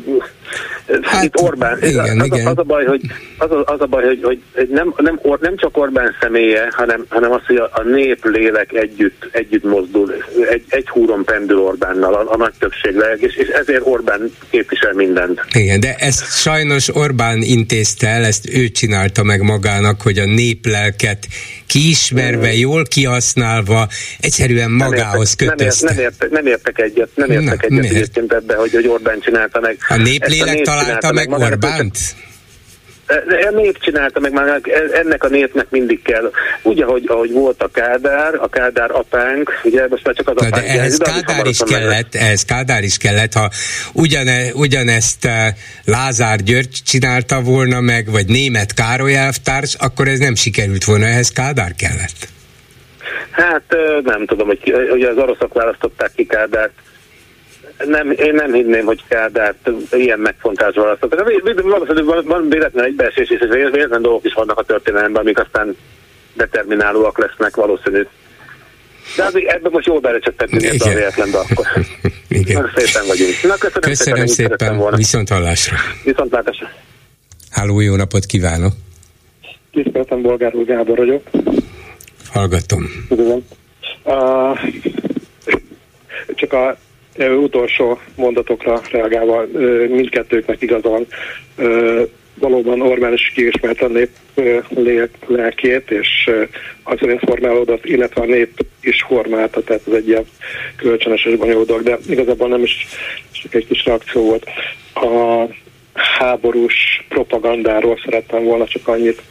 hát, 1.02 1.24
itt 1.24 1.36
Orbán, 1.36 1.78
igen, 1.82 2.20
az, 2.20 2.26
igen. 2.26 2.46
Az, 2.46 2.58
a 2.58 2.62
baj, 2.62 2.84
hogy, 2.84 3.00
az, 3.38 3.50
a, 3.50 3.62
az 3.64 3.80
a 3.80 3.86
baj, 3.86 4.04
hogy, 4.04 4.20
hogy 4.22 4.68
nem, 4.68 4.94
nem, 4.96 5.20
nem 5.40 5.56
csak 5.56 5.76
Orbán 5.76 6.16
személye, 6.20 6.68
hanem, 6.70 7.04
hanem 7.08 7.32
az, 7.32 7.40
hogy 7.46 7.56
a, 7.56 7.70
a 7.72 7.82
nép 7.82 8.24
lélek 8.24 8.72
együtt, 8.72 9.28
együtt 9.32 9.64
mozdul, 9.64 10.14
egy, 10.50 10.64
egy 10.68 10.88
húron 10.88 11.24
pendül 11.24 11.58
Orbánnal, 11.58 12.14
a, 12.14 12.32
a 12.32 12.36
nagy 12.36 12.52
többségleg, 12.58 13.22
és, 13.22 13.36
és 13.36 13.48
ezért 13.48 13.82
Orbán 13.84 14.32
képvisel 14.50 14.92
mindent. 14.92 15.44
Igen, 15.52 15.80
de 15.80 15.94
ezt 15.98 16.40
sajnos 16.40 16.94
Orbán 16.96 17.42
intézte 17.42 18.08
el, 18.08 18.24
ezt 18.24 18.48
ő 18.54 18.68
csinálta 18.68 19.22
meg 19.22 19.42
magának, 19.42 20.00
hogy 20.00 20.18
a 20.18 20.24
néplelket 20.24 21.26
kiismerve, 21.66 22.54
jól 22.54 22.84
kihasználva, 22.84 23.88
egyszerűen 24.20 24.70
magához 24.70 25.34
kötözte. 25.34 25.86
Nem, 25.86 25.98
ért, 25.98 26.18
nem, 26.18 26.28
ért, 26.28 26.32
nem 26.32 26.46
értek 26.46 26.78
egyet, 26.78 27.08
nem 27.14 27.30
értek 27.30 27.68
Na, 27.68 27.78
egyet 27.78 27.90
egyébként 27.90 28.32
ebbe, 28.32 28.54
hogy, 28.54 28.72
hogy 28.72 28.86
Orbán 28.86 29.20
csinálta 29.20 29.60
meg. 29.60 29.76
A 29.88 29.96
néplélek 29.96 30.39
a 30.48 30.60
találta 30.62 31.12
meg 31.12 31.30
Orbánt? 31.30 31.98
A 33.50 33.50
nép 33.54 33.78
csinálta 33.80 34.20
meg 34.20 34.32
már, 34.32 34.60
ennek 34.92 35.24
a 35.24 35.28
népnek 35.28 35.70
mindig 35.70 36.02
kell, 36.02 36.30
úgy, 36.62 36.80
ahogy, 36.80 37.04
ahogy 37.06 37.32
volt 37.32 37.62
a 37.62 37.68
Kádár, 37.68 38.34
a 38.34 38.48
Kádár 38.48 38.90
apánk, 38.90 39.60
ugye 39.64 39.86
most 39.88 40.04
már 40.04 40.14
csak 40.14 40.28
az 40.28 40.36
apánk. 40.36 40.54
De 40.54 40.72
ehhez 40.72 40.96
Kádár 40.96 41.46
is 41.46 41.58
kellett, 41.68 42.14
ehhez 42.14 42.44
Kádár 42.44 42.82
is 42.82 42.96
kellett, 42.96 43.32
ha 43.32 43.50
ugyane, 43.92 44.52
ugyanezt 44.54 45.28
Lázár 45.84 46.42
György 46.42 46.78
csinálta 46.84 47.40
volna 47.40 47.80
meg, 47.80 48.10
vagy 48.10 48.26
német 48.26 48.74
Károly 48.74 49.16
elvtárs, 49.16 49.74
akkor 49.78 50.08
ez 50.08 50.18
nem 50.18 50.34
sikerült 50.34 50.84
volna, 50.84 51.06
ehhez 51.06 51.30
Kádár 51.30 51.74
kellett. 51.74 52.28
Hát 53.30 53.76
nem 54.02 54.26
tudom, 54.26 54.46
hogy 54.46 54.74
ugye 54.92 55.08
az 55.08 55.16
oroszok 55.16 55.54
választották 55.54 56.10
ki 56.16 56.26
Kádárt, 56.26 56.72
nem, 57.84 58.10
én 58.10 58.34
nem 58.34 58.52
hinném, 58.52 58.84
hogy 58.84 59.02
Kádárt 59.08 59.70
ilyen 59.90 60.18
megfontás 60.18 60.74
választottak. 60.74 61.32
Valószínűleg 61.62 62.04
van, 62.04 62.24
van 62.24 62.48
véletlen 62.48 62.84
egybeesés, 62.84 63.30
és 63.30 63.38
véletlen 63.48 64.02
dolgok 64.02 64.24
is 64.24 64.32
vannak 64.32 64.58
a 64.58 64.62
történelemben, 64.62 65.22
amik 65.22 65.38
aztán 65.38 65.76
determinálóak 66.34 67.18
lesznek 67.18 67.56
valószínű. 67.56 68.06
De 69.16 69.24
azért 69.24 69.50
ebben 69.50 69.72
most 69.72 69.86
jól 69.86 70.00
belecsöttek 70.00 70.50
mindent 70.50 70.82
a 70.82 70.88
véletlen, 70.88 71.30
de 71.30 71.38
akkor. 71.38 71.66
Igen. 72.28 72.70
Szépen 72.76 73.06
vagyunk. 73.06 73.42
Na, 73.42 73.54
köszönöm, 73.54 73.80
köszönöm 73.80 74.26
szépen, 74.26 74.26
szépen. 74.26 74.76
Volna. 74.76 74.96
viszont 74.96 75.28
hallásra. 75.28 75.76
Viszont 76.04 76.32
látásra. 76.32 76.70
Háló, 77.50 77.80
jó 77.80 77.96
napot 77.96 78.24
kívánok! 78.26 78.72
Tiszteltem, 79.72 80.22
Bolgár 80.22 80.54
úr 80.54 80.64
Gábor 80.64 80.96
vagyok. 80.96 81.22
Hallgatom. 82.32 82.90
Üdvözlöm. 83.10 83.46
Uh, 84.04 84.58
csak 86.34 86.52
a 86.52 86.76
utolsó 87.28 87.98
mondatokra 88.16 88.80
reagálva 88.90 89.46
mindkettőknek 89.88 90.62
igazán 90.62 91.06
valóban 92.40 92.80
Orbán 92.80 93.12
is 93.12 93.32
kiismerte 93.34 93.84
a 93.84 93.88
nép 93.88 94.10
lelkét, 95.26 95.90
és 95.90 96.30
az 96.82 96.98
formálódott, 97.18 97.84
illetve 97.84 98.22
a 98.22 98.26
nép 98.26 98.64
is 98.80 99.02
formálta, 99.02 99.62
tehát 99.62 99.82
ez 99.86 99.92
egy 99.92 100.08
ilyen 100.08 100.24
kölcsönös 100.76 101.24
és 101.24 101.36
bonyolult 101.36 101.82
de 101.82 101.98
igazából 102.08 102.48
nem 102.48 102.62
is 102.62 102.86
csak 103.32 103.54
egy 103.54 103.66
kis 103.66 103.84
reakció 103.84 104.22
volt. 104.22 104.46
A 104.94 105.44
háborús 105.92 107.04
propagandáról 107.08 108.00
szerettem 108.04 108.44
volna 108.44 108.66
csak 108.66 108.88
annyit 108.88 109.22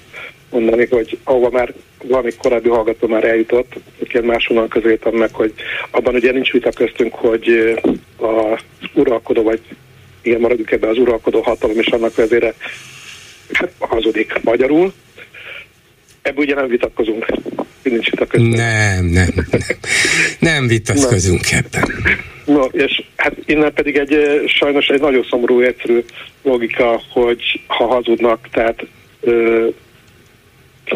mondani, 0.51 0.87
hogy 0.89 1.17
ahova 1.23 1.49
már 1.49 1.73
valami 2.03 2.31
korábbi 2.37 2.69
hallgató 2.69 3.07
már 3.07 3.23
eljutott, 3.23 3.73
én 4.13 4.23
máshonnan 4.23 4.67
közöltem 4.67 5.13
meg, 5.13 5.33
hogy 5.33 5.53
abban 5.91 6.15
ugye 6.15 6.31
nincs 6.31 6.51
vita 6.51 6.69
köztünk, 6.71 7.13
hogy 7.13 7.75
az 8.17 8.59
uralkodó, 8.93 9.43
vagy 9.43 9.61
igen, 10.21 10.39
maradjuk 10.39 10.71
ebben 10.71 10.89
az 10.89 10.97
uralkodó 10.97 11.41
hatalom 11.41 11.79
és 11.79 11.87
annak 11.87 12.15
vezére 12.15 12.53
hát 13.53 13.71
hazudik 13.79 14.33
magyarul. 14.43 14.93
Ebből 16.21 16.43
ugye 16.43 16.55
nem 16.55 16.67
vitatkozunk. 16.67 17.25
nincs 17.83 18.07
itt 18.07 18.19
a 18.19 18.25
közben. 18.25 18.49
Nem, 18.49 19.05
nem, 19.05 19.29
nem. 19.35 19.77
Nem 20.39 20.67
vitatkozunk 20.67 21.51
ebben. 21.51 21.83
No, 22.45 22.63
és 22.63 23.03
hát 23.15 23.33
innen 23.45 23.73
pedig 23.73 23.97
egy 23.97 24.43
sajnos 24.47 24.87
egy 24.87 25.01
nagyon 25.01 25.25
szomorú, 25.29 25.61
egyszerű 25.61 26.03
logika, 26.43 27.01
hogy 27.09 27.61
ha 27.67 27.85
hazudnak, 27.85 28.47
tehát 28.51 28.85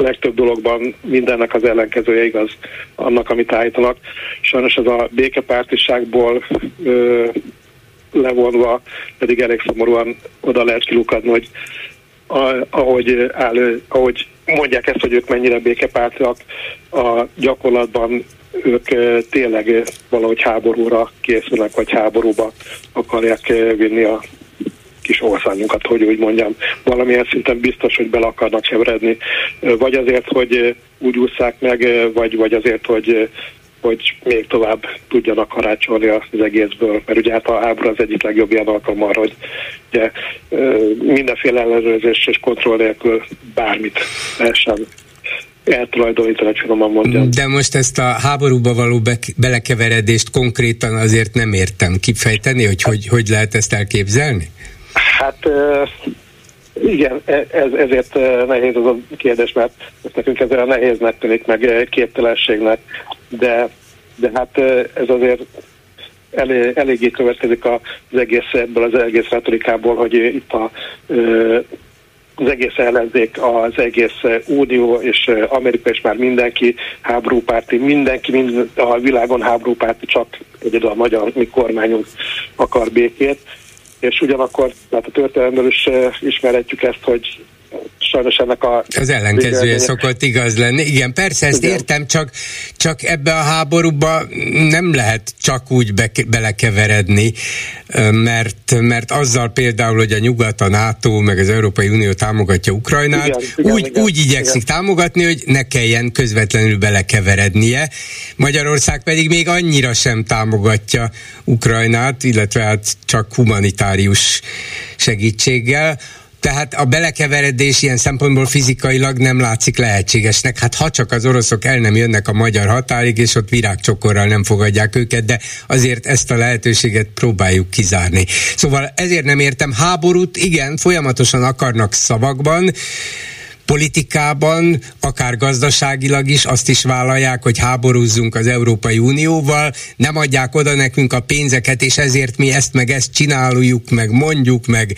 legtöbb 0.02 0.36
dologban 0.36 0.96
mindennek 1.02 1.54
az 1.54 1.64
ellenkezője 1.64 2.26
igaz 2.26 2.52
annak, 2.96 3.30
amit 3.30 3.54
állítanak. 3.54 3.98
Sajnos 4.42 4.76
ez 4.76 4.86
a 4.86 5.10
békepártiságból 5.12 6.44
ö, 6.84 7.28
levonva 8.12 8.82
pedig 9.18 9.40
elég 9.40 9.62
szomorúan 9.66 10.16
oda 10.40 10.64
lehet 10.64 10.84
kilukadni, 10.84 11.30
hogy 11.30 11.50
a, 12.28 12.66
ahogy, 12.70 13.30
áll, 13.34 13.82
ahogy 13.88 14.28
mondják 14.46 14.88
ezt, 14.88 15.00
hogy 15.02 15.14
ők 15.14 15.30
mennyire 15.30 15.60
békepártiak, 15.60 16.38
a 16.92 17.24
gyakorlatban 17.36 18.26
ők 18.64 18.88
tényleg 19.30 19.84
valahogy 20.10 20.42
háborúra 20.42 21.12
készülnek, 21.22 21.76
vagy 21.76 21.92
háborúba 21.92 22.52
akarják 22.92 23.48
vinni 23.78 24.04
a 24.04 24.22
kis 25.04 25.22
országunkat, 25.22 25.86
hogy 25.86 26.04
úgy 26.04 26.18
mondjam. 26.18 26.56
Valamilyen 26.84 27.28
szinten 27.30 27.60
biztos, 27.60 27.96
hogy 27.96 28.10
bele 28.10 28.26
akarnak 28.26 28.62
keveredni. 28.62 29.18
Vagy 29.60 29.94
azért, 29.94 30.28
hogy 30.28 30.76
úgy 30.98 31.18
ússzák 31.18 31.56
meg, 31.60 31.88
vagy, 32.14 32.36
vagy 32.36 32.54
azért, 32.54 32.86
hogy 32.86 33.30
hogy 33.84 34.16
még 34.24 34.48
tovább 34.48 34.86
tudjanak 35.10 35.48
karácsolni 35.48 36.08
az 36.08 36.40
egészből, 36.44 37.02
mert 37.06 37.20
ugye 37.20 37.32
hát 37.32 37.46
a 37.46 37.60
háború 37.60 37.90
az 37.90 37.96
egyik 37.98 38.24
legjobb 38.24 38.52
ilyen 38.52 38.68
alkalom 38.68 39.04
arra, 39.04 39.20
hogy 39.20 39.36
ugye, 39.92 40.12
mindenféle 41.00 41.62
ellenőrzés 41.62 42.28
és 42.28 42.38
kontroll 42.38 42.78
nélkül 42.78 43.24
bármit 43.54 44.00
lehessen 44.38 44.88
eltulajdonítani, 45.64 46.54
mondjam. 46.68 47.30
De 47.30 47.48
most 47.48 47.76
ezt 47.76 47.98
a 48.00 48.04
háborúba 48.04 48.74
való 48.74 49.00
be- 49.00 49.20
belekeveredést 49.36 50.32
konkrétan 50.32 50.96
azért 50.96 51.34
nem 51.34 51.54
értem 51.54 51.98
kifejteni, 52.00 52.66
hogy, 52.66 52.82
hogy 52.82 53.08
hogy 53.08 53.28
lehet 53.28 53.56
ezt 53.56 53.74
elképzelni? 53.74 54.50
Hát 54.94 55.50
igen, 56.82 57.22
e, 57.26 57.46
ez, 57.52 57.74
ezért 57.74 58.14
nehéz 58.48 58.76
az 58.76 58.86
a 58.86 58.98
kérdés, 59.18 59.52
mert 59.54 59.74
ezt 60.04 60.16
nekünk 60.16 60.40
ezzel 60.40 60.66
nehéznek 60.66 61.18
tűnik, 61.18 61.46
meg 61.46 61.88
képtelenségnek, 61.92 62.80
de, 63.30 63.70
de 64.16 64.32
hát 64.34 64.58
ez 64.94 65.10
azért 65.10 65.42
elég, 66.32 66.78
eléggé 66.78 67.10
következik 67.10 67.66
az 67.66 67.80
egész 68.18 68.52
ebből 68.52 68.84
az 68.84 69.00
egész 69.00 69.30
retorikából, 69.30 69.96
hogy 69.96 70.14
itt 70.14 70.54
a 70.54 70.72
az 72.36 72.50
egész 72.50 72.78
ellenzék, 72.78 73.42
az 73.42 73.74
egész 73.76 74.22
Unió 74.46 74.96
és 74.96 75.32
Amerika 75.48 75.90
és 75.90 76.02
már 76.02 76.16
mindenki 76.16 76.76
háborúpárti, 77.02 77.78
mindenki 77.78 78.32
mind 78.32 78.70
a 78.76 79.00
világon 79.00 79.42
háborúpárti, 79.42 80.06
csak 80.06 80.38
egyedül 80.64 80.90
a 80.90 80.94
magyar 80.94 81.32
mi 81.36 81.48
kormányunk 81.48 82.08
akar 82.56 82.92
békét 82.92 83.40
és 84.04 84.22
ugyanakkor, 84.22 84.74
hát 84.92 85.08
a 85.08 85.12
történelemből 85.12 85.68
is 85.68 85.90
ismerhetjük 86.20 86.84
ezt, 86.84 87.04
hogy 87.04 87.44
sajnos 88.14 88.36
ennek 88.36 88.64
a... 88.64 88.84
Az 89.00 89.10
ellenkezője 89.10 89.80
szokott 89.80 90.22
igaz 90.22 90.58
lenni. 90.58 90.82
Igen, 90.82 91.14
persze, 91.14 91.48
ezt 91.48 91.64
Igen. 91.64 91.72
értem, 91.72 92.08
csak, 92.08 92.32
csak 92.78 93.04
ebbe 93.04 93.34
a 93.34 93.42
háborúba 93.42 94.24
nem 94.70 94.94
lehet 94.94 95.34
csak 95.42 95.72
úgy 95.72 95.94
be, 95.94 96.12
belekeveredni, 96.28 97.34
mert, 98.12 98.80
mert 98.80 99.12
azzal 99.12 99.50
például, 99.50 99.98
hogy 99.98 100.12
a 100.12 100.20
Nyugat, 100.20 100.62
a 100.62 100.70
NATO, 100.70 101.20
meg 101.20 101.38
az 101.40 101.50
Európai 101.50 101.90
Unió 101.90 102.12
támogatja 102.12 102.74
Ukrajnát, 102.74 103.28
igen, 103.28 103.42
igen, 103.56 103.72
úgy, 103.72 103.86
igen, 103.88 104.04
úgy 104.04 104.18
igyekszik 104.18 104.62
igen. 104.62 104.76
támogatni, 104.76 105.24
hogy 105.24 105.44
ne 105.46 105.68
kelljen 105.68 106.12
közvetlenül 106.12 106.78
belekeverednie. 106.78 107.90
Magyarország 108.36 109.04
pedig 109.04 109.30
még 109.30 109.48
annyira 109.48 109.94
sem 109.94 110.24
támogatja 110.24 111.10
Ukrajnát, 111.44 112.24
illetve 112.24 112.62
hát 112.62 112.98
csak 113.06 113.34
humanitárius 113.34 114.42
segítséggel, 114.96 116.00
tehát 116.44 116.74
a 116.74 116.86
belekeveredés 116.86 117.82
ilyen 117.82 117.98
szempontból 117.98 118.46
fizikailag 118.46 119.18
nem 119.18 119.40
látszik 119.40 119.78
lehetségesnek. 119.78 120.60
Hát 120.60 120.76
ha 120.76 120.90
csak 120.90 121.12
az 121.12 121.26
oroszok 121.26 121.66
el 121.66 121.80
nem 121.80 121.96
jönnek 121.96 122.28
a 122.28 122.34
magyar 122.34 122.68
határig, 122.68 123.18
és 123.18 123.36
ott 123.36 123.50
virágcsokorral 123.50 124.26
nem 124.26 124.44
fogadják 124.44 124.96
őket, 124.96 125.26
de 125.26 125.40
azért 125.68 126.06
ezt 126.06 126.32
a 126.32 126.36
lehetőséget 126.36 127.08
próbáljuk 127.14 127.70
kizárni. 127.70 128.26
Szóval 128.56 128.92
ezért 128.96 129.26
nem 129.26 129.40
értem 129.40 129.72
háborút, 129.72 130.38
igen, 130.38 130.78
folyamatosan 130.78 131.44
akarnak 131.44 131.94
szavakban, 131.94 132.72
politikában, 133.66 134.82
akár 135.00 135.38
gazdaságilag 135.38 136.30
is 136.30 136.46
azt 136.46 136.70
is 136.70 136.84
vállalják, 136.84 137.44
hogy 137.44 137.58
háborúzzunk 137.58 138.36
az 138.36 138.48
Európai 138.48 139.00
Unióval, 139.00 139.72
nem 139.96 140.18
adják 140.18 140.56
oda 140.56 140.76
nekünk 140.76 141.14
a 141.14 141.20
pénzeket, 141.20 141.82
és 141.82 141.98
ezért 141.98 142.38
mi 142.38 142.52
ezt 142.52 142.74
meg 142.74 142.90
ezt 142.90 143.14
csináljuk, 143.14 143.90
meg 143.90 144.12
mondjuk 144.12 144.66
meg, 144.66 144.96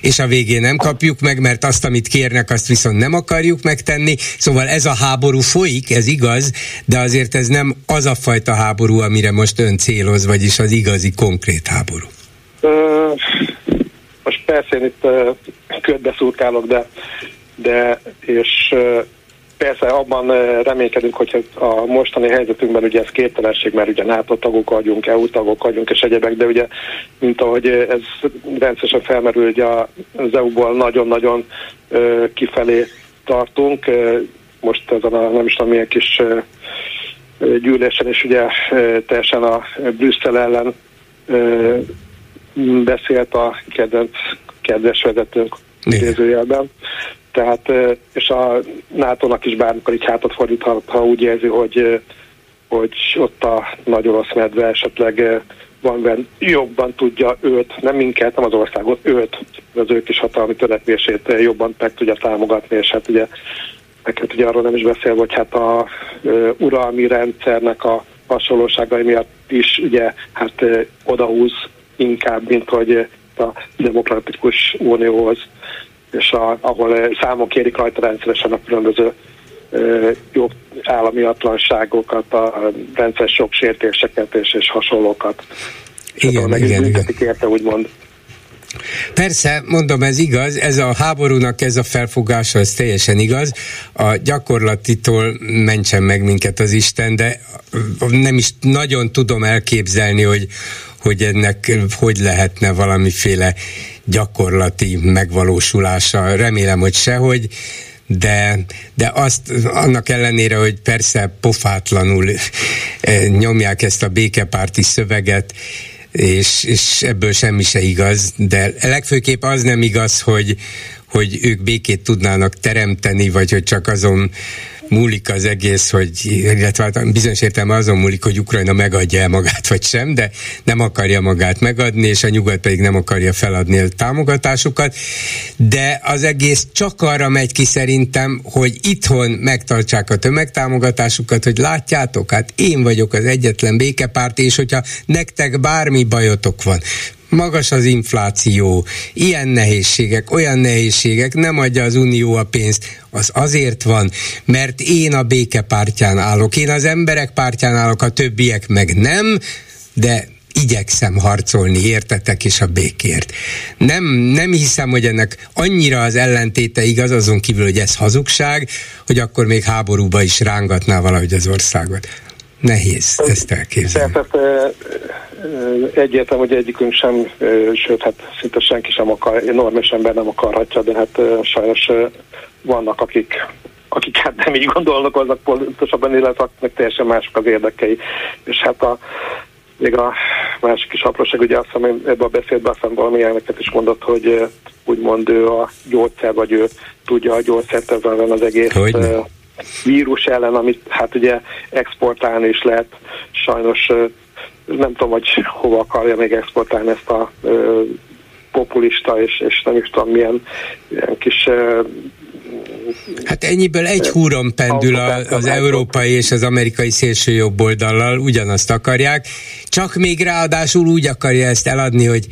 és 0.00 0.18
a 0.18 0.26
végén 0.26 0.60
nem 0.60 0.76
kapjuk 0.76 1.20
meg, 1.20 1.40
mert 1.40 1.64
azt, 1.64 1.84
amit 1.84 2.08
kérnek, 2.08 2.50
azt 2.50 2.68
viszont 2.68 2.98
nem 2.98 3.12
akarjuk 3.12 3.62
megtenni. 3.62 4.16
Szóval 4.38 4.68
ez 4.68 4.86
a 4.86 4.94
háború 4.94 5.40
folyik, 5.40 5.90
ez 5.90 6.06
igaz, 6.06 6.52
de 6.84 6.98
azért 6.98 7.34
ez 7.34 7.46
nem 7.46 7.76
az 7.86 8.06
a 8.06 8.14
fajta 8.14 8.54
háború, 8.54 8.98
amire 9.00 9.32
most 9.32 9.60
ön 9.60 9.78
céloz, 9.78 10.26
vagyis 10.26 10.58
az 10.58 10.70
igazi, 10.70 11.10
konkrét 11.10 11.66
háború. 11.66 12.06
most 14.24 14.42
persze 14.44 14.76
én 14.76 14.84
itt 14.84 15.06
ködbe 15.80 16.14
szurkálok, 16.18 16.66
de 16.66 16.86
de 17.56 18.00
és 18.20 18.74
persze 19.56 19.86
abban 19.86 20.26
reménykedünk, 20.62 21.14
hogy 21.14 21.44
a 21.54 21.84
mostani 21.86 22.28
helyzetünkben 22.28 22.84
ugye 22.84 23.00
ez 23.00 23.08
képtelenség, 23.08 23.72
mert 23.72 23.88
ugye 23.88 24.04
NATO 24.04 24.36
tagok 24.36 24.70
vagyunk, 24.70 25.06
EU 25.06 25.28
tagok 25.28 25.62
vagyunk 25.62 25.90
és 25.90 26.00
egyebek, 26.00 26.36
de 26.36 26.44
ugye, 26.44 26.66
mint 27.18 27.40
ahogy 27.40 27.66
ez 27.66 28.30
rendszeresen 28.58 29.02
felmerül, 29.02 29.48
ugye 29.48 29.64
az 30.16 30.34
EU-ból 30.34 30.76
nagyon-nagyon 30.76 31.44
kifelé 32.34 32.86
tartunk, 33.24 33.84
most 34.60 34.90
ezen 34.90 35.12
a 35.12 35.28
nem 35.28 35.46
is 35.46 35.54
tudom 35.54 35.70
milyen 35.70 35.88
kis 35.88 36.22
gyűlésen, 37.38 38.06
és 38.06 38.24
ugye 38.24 38.46
teljesen 39.06 39.42
a 39.42 39.64
Brüsszel 39.96 40.38
ellen 40.38 40.74
beszélt 42.84 43.34
a 43.34 43.56
kedvenc, 43.68 44.10
kedves 44.60 45.02
vezetőnk 45.02 45.54
idézőjelben. 45.84 46.70
Tehát, 47.34 47.72
és 48.12 48.28
a 48.28 48.58
NATO-nak 48.94 49.44
is 49.44 49.56
bármikor 49.56 49.94
így 49.94 50.04
hátat 50.04 50.34
fordíthat, 50.34 50.82
ha 50.86 51.04
úgy 51.04 51.22
érzi, 51.22 51.46
hogy, 51.46 52.00
hogy 52.68 52.94
ott 53.16 53.44
a 53.44 53.76
nagy 53.84 54.08
orosz 54.08 54.32
medve 54.34 54.66
esetleg 54.66 55.42
van 55.80 56.02
benne, 56.02 56.24
jobban 56.38 56.94
tudja 56.94 57.36
őt, 57.40 57.72
nem 57.80 57.96
minket, 57.96 58.36
nem 58.36 58.44
az 58.44 58.52
országot, 58.52 58.98
őt, 59.02 59.38
az 59.74 59.90
ő 59.90 60.02
kis 60.02 60.18
hatalmi 60.18 60.54
törekvését 60.54 61.34
jobban 61.40 61.74
meg 61.78 61.94
tudja 61.94 62.14
támogatni, 62.14 62.76
és 62.76 62.90
hát 62.90 63.08
ugye 63.08 63.26
neked 64.04 64.32
ugye 64.32 64.46
arról 64.46 64.62
nem 64.62 64.76
is 64.76 64.82
beszél, 64.82 65.16
hogy 65.16 65.34
hát 65.34 65.54
a 65.54 65.86
uh, 66.22 66.50
uralmi 66.58 67.06
rendszernek 67.06 67.84
a 67.84 68.04
hasonlóságai 68.26 69.02
miatt 69.02 69.30
is 69.48 69.78
ugye 69.78 70.12
hát 70.32 70.64
odahúz 71.04 71.52
inkább, 71.96 72.48
mint 72.48 72.68
hogy 72.68 73.06
a 73.36 73.48
demokratikus 73.76 74.76
unióhoz 74.78 75.38
és 76.18 76.30
a, 76.30 76.58
ahol 76.60 76.98
eh, 76.98 77.08
számon 77.20 77.48
kérik 77.48 77.76
rajta 77.76 78.00
rendszeresen 78.00 78.52
a 78.52 78.60
különböző 78.64 79.12
eh, 79.70 80.16
állami 80.82 81.22
atlanságokat, 81.22 82.32
a 82.32 82.70
rendszeres 82.94 83.38
jogsértéseket 83.38 84.34
és, 84.34 84.54
és 84.54 84.70
hasonlókat. 84.70 85.42
Igen, 86.14 86.48
meg 86.48 86.62
igen, 86.62 86.84
igen. 86.84 87.04
érte, 87.18 87.48
úgymond. 87.48 87.88
Persze, 89.14 89.62
mondom, 89.66 90.02
ez 90.02 90.18
igaz, 90.18 90.56
ez 90.56 90.78
a 90.78 90.94
háborúnak 90.94 91.60
ez 91.60 91.76
a 91.76 91.82
felfogása, 91.82 92.58
ez 92.58 92.74
teljesen 92.74 93.18
igaz. 93.18 93.52
A 93.92 94.16
gyakorlatitól 94.16 95.36
mentsen 95.40 96.02
meg 96.02 96.22
minket 96.22 96.60
az 96.60 96.72
Isten, 96.72 97.16
de 97.16 97.40
nem 98.08 98.36
is 98.36 98.50
nagyon 98.60 99.12
tudom 99.12 99.44
elképzelni, 99.44 100.22
hogy, 100.22 100.46
hogy 101.00 101.22
ennek 101.22 101.72
hogy 101.98 102.18
lehetne 102.18 102.72
valamiféle 102.72 103.54
gyakorlati 104.04 104.96
megvalósulása. 104.96 106.36
Remélem, 106.36 106.80
hogy 106.80 106.94
sehogy, 106.94 107.48
de, 108.06 108.64
de 108.94 109.10
azt 109.14 109.50
annak 109.64 110.08
ellenére, 110.08 110.56
hogy 110.56 110.80
persze 110.80 111.36
pofátlanul 111.40 112.30
eh, 113.00 113.28
nyomják 113.28 113.82
ezt 113.82 114.02
a 114.02 114.08
békepárti 114.08 114.82
szöveget, 114.82 115.54
és, 116.12 116.64
és 116.64 117.02
ebből 117.02 117.32
semmi 117.32 117.62
se 117.62 117.80
igaz, 117.80 118.32
de 118.36 118.74
legfőképp 118.80 119.42
az 119.42 119.62
nem 119.62 119.82
igaz, 119.82 120.20
hogy, 120.20 120.56
hogy 121.08 121.38
ők 121.42 121.62
békét 121.62 122.00
tudnának 122.00 122.60
teremteni, 122.60 123.30
vagy 123.30 123.50
hogy 123.50 123.62
csak 123.62 123.88
azon 123.88 124.30
múlik 124.88 125.30
az 125.30 125.44
egész, 125.44 125.90
hogy 125.90 126.10
illetve 126.24 126.84
hát 126.84 127.12
bizonyos 127.12 127.40
értelme 127.40 127.74
azon 127.74 127.98
múlik, 127.98 128.24
hogy 128.24 128.38
Ukrajna 128.38 128.72
megadja 128.72 129.20
el 129.20 129.28
magát, 129.28 129.68
vagy 129.68 129.82
sem, 129.82 130.14
de 130.14 130.30
nem 130.64 130.80
akarja 130.80 131.20
magát 131.20 131.60
megadni, 131.60 132.06
és 132.06 132.24
a 132.24 132.28
nyugat 132.28 132.58
pedig 132.58 132.80
nem 132.80 132.94
akarja 132.94 133.32
feladni 133.32 133.78
a 133.78 133.88
támogatásukat, 133.88 134.94
de 135.56 136.00
az 136.04 136.22
egész 136.22 136.66
csak 136.72 137.02
arra 137.02 137.28
megy 137.28 137.52
ki 137.52 137.64
szerintem, 137.64 138.40
hogy 138.42 138.78
itthon 138.82 139.30
megtartsák 139.30 140.10
a 140.10 140.16
tömegtámogatásukat, 140.16 141.44
hogy 141.44 141.58
látjátok, 141.58 142.30
hát 142.30 142.52
én 142.56 142.82
vagyok 142.82 143.12
az 143.12 143.24
egyetlen 143.24 143.76
békepárt, 143.76 144.38
és 144.38 144.56
hogyha 144.56 144.82
nektek 145.06 145.60
bármi 145.60 146.04
bajotok 146.04 146.62
van, 146.62 146.80
magas 147.34 147.72
az 147.72 147.84
infláció, 147.84 148.86
ilyen 149.12 149.48
nehézségek, 149.48 150.30
olyan 150.30 150.58
nehézségek, 150.58 151.34
nem 151.34 151.58
adja 151.58 151.84
az 151.84 151.94
Unió 151.94 152.34
a 152.34 152.44
pénzt, 152.44 152.84
az 153.10 153.30
azért 153.32 153.82
van, 153.82 154.10
mert 154.44 154.80
én 154.80 155.14
a 155.14 155.22
békepártján 155.22 156.18
állok, 156.18 156.56
én 156.56 156.70
az 156.70 156.84
emberek 156.84 157.30
pártján 157.30 157.76
állok, 157.76 158.02
a 158.02 158.08
többiek 158.08 158.68
meg 158.68 158.96
nem, 158.96 159.38
de 159.92 160.28
igyekszem 160.62 161.18
harcolni, 161.18 161.78
értetek 161.78 162.44
is 162.44 162.60
a 162.60 162.66
békért. 162.66 163.32
Nem, 163.78 164.04
nem 164.14 164.52
hiszem, 164.52 164.90
hogy 164.90 165.06
ennek 165.06 165.48
annyira 165.52 166.02
az 166.02 166.14
ellentéte 166.14 166.84
igaz, 166.84 167.10
azon 167.10 167.40
kívül, 167.40 167.64
hogy 167.64 167.78
ez 167.78 167.94
hazugság, 167.94 168.68
hogy 169.06 169.18
akkor 169.18 169.46
még 169.46 169.62
háborúba 169.62 170.22
is 170.22 170.40
rángatná 170.40 171.00
valahogy 171.00 171.34
az 171.34 171.46
országot. 171.46 172.08
Nehéz 172.60 173.22
ezt 173.26 173.50
elképzelni. 173.50 174.12
Tehát 174.12 174.74
egyértelmű, 175.94 176.46
hogy 176.46 176.56
egyikünk 176.56 176.92
sem, 176.92 177.30
sőt, 177.86 178.02
hát 178.02 178.32
szinte 178.40 178.60
senki 178.60 178.90
sem 178.90 179.10
akar, 179.10 179.42
normális 179.42 179.88
ember 179.88 180.14
nem 180.14 180.28
akarhatja, 180.28 180.82
de 180.82 180.94
hát 180.94 181.20
sajnos 181.42 181.90
vannak, 182.62 183.00
akik 183.00 183.34
akik 183.94 184.16
hát 184.16 184.44
nem 184.44 184.54
így 184.54 184.64
gondolnak, 184.64 185.16
azok 185.16 185.42
pontosabban, 185.42 186.16
illetve 186.16 186.44
akiknek 186.44 186.74
teljesen 186.74 187.06
mások 187.06 187.36
az 187.36 187.46
érdekei. 187.46 187.98
És 188.44 188.56
hát 188.56 188.82
a, 188.82 188.98
még 189.76 189.96
a 189.96 190.12
másik 190.60 190.88
kis 190.88 191.02
apróság, 191.02 191.40
ugye 191.40 191.58
azt 191.58 191.68
hiszem, 191.72 192.02
ebbe 192.06 192.24
a 192.24 192.28
beszédben 192.28 192.72
aztán 192.72 192.94
valami 192.94 193.18
ilyeneket 193.18 193.58
is 193.60 193.70
mondott, 193.70 194.02
hogy 194.02 194.48
úgymond 194.84 195.28
ő 195.28 195.48
a 195.48 195.70
gyógyszer, 195.90 196.34
vagy 196.34 196.52
ő 196.52 196.68
tudja 197.06 197.34
a 197.34 197.40
gyógyszert 197.40 197.90
ezen 197.90 198.30
az 198.30 198.42
egész 198.42 198.72
Hogyne? 198.72 199.22
Vírus 199.84 200.24
ellen, 200.24 200.54
amit 200.54 200.80
hát 200.88 201.14
ugye 201.14 201.40
exportálni 201.70 202.48
is 202.48 202.62
lehet. 202.62 202.86
Sajnos 203.30 203.86
nem 204.64 204.92
tudom, 204.92 205.10
hogy 205.10 205.28
hova 205.46 205.78
akarja 205.78 206.16
még 206.16 206.32
exportálni 206.32 206.90
ezt 206.90 207.10
a 207.10 207.30
ö, 207.42 207.82
populista, 208.52 209.22
és, 209.22 209.42
és 209.48 209.62
nem 209.64 209.76
is 209.76 209.90
tudom 209.90 210.08
milyen 210.08 210.42
ilyen 210.88 211.16
kis 211.18 211.46
ö, 211.46 211.80
Hát 213.24 213.44
ennyiből 213.44 213.86
egy 213.86 214.08
húron 214.08 214.54
pendül 214.54 214.94
az 215.30 215.46
európai 215.46 216.10
és 216.10 216.30
az 216.30 216.42
amerikai 216.42 216.90
szélső 216.90 217.32
jobb 217.32 217.60
oldallal, 217.60 218.18
ugyanazt 218.18 218.70
akarják, 218.70 219.26
csak 219.64 219.94
még 219.94 220.20
ráadásul 220.20 220.86
úgy 220.86 221.06
akarja 221.06 221.46
ezt 221.46 221.66
eladni, 221.66 222.04
hogy 222.04 222.26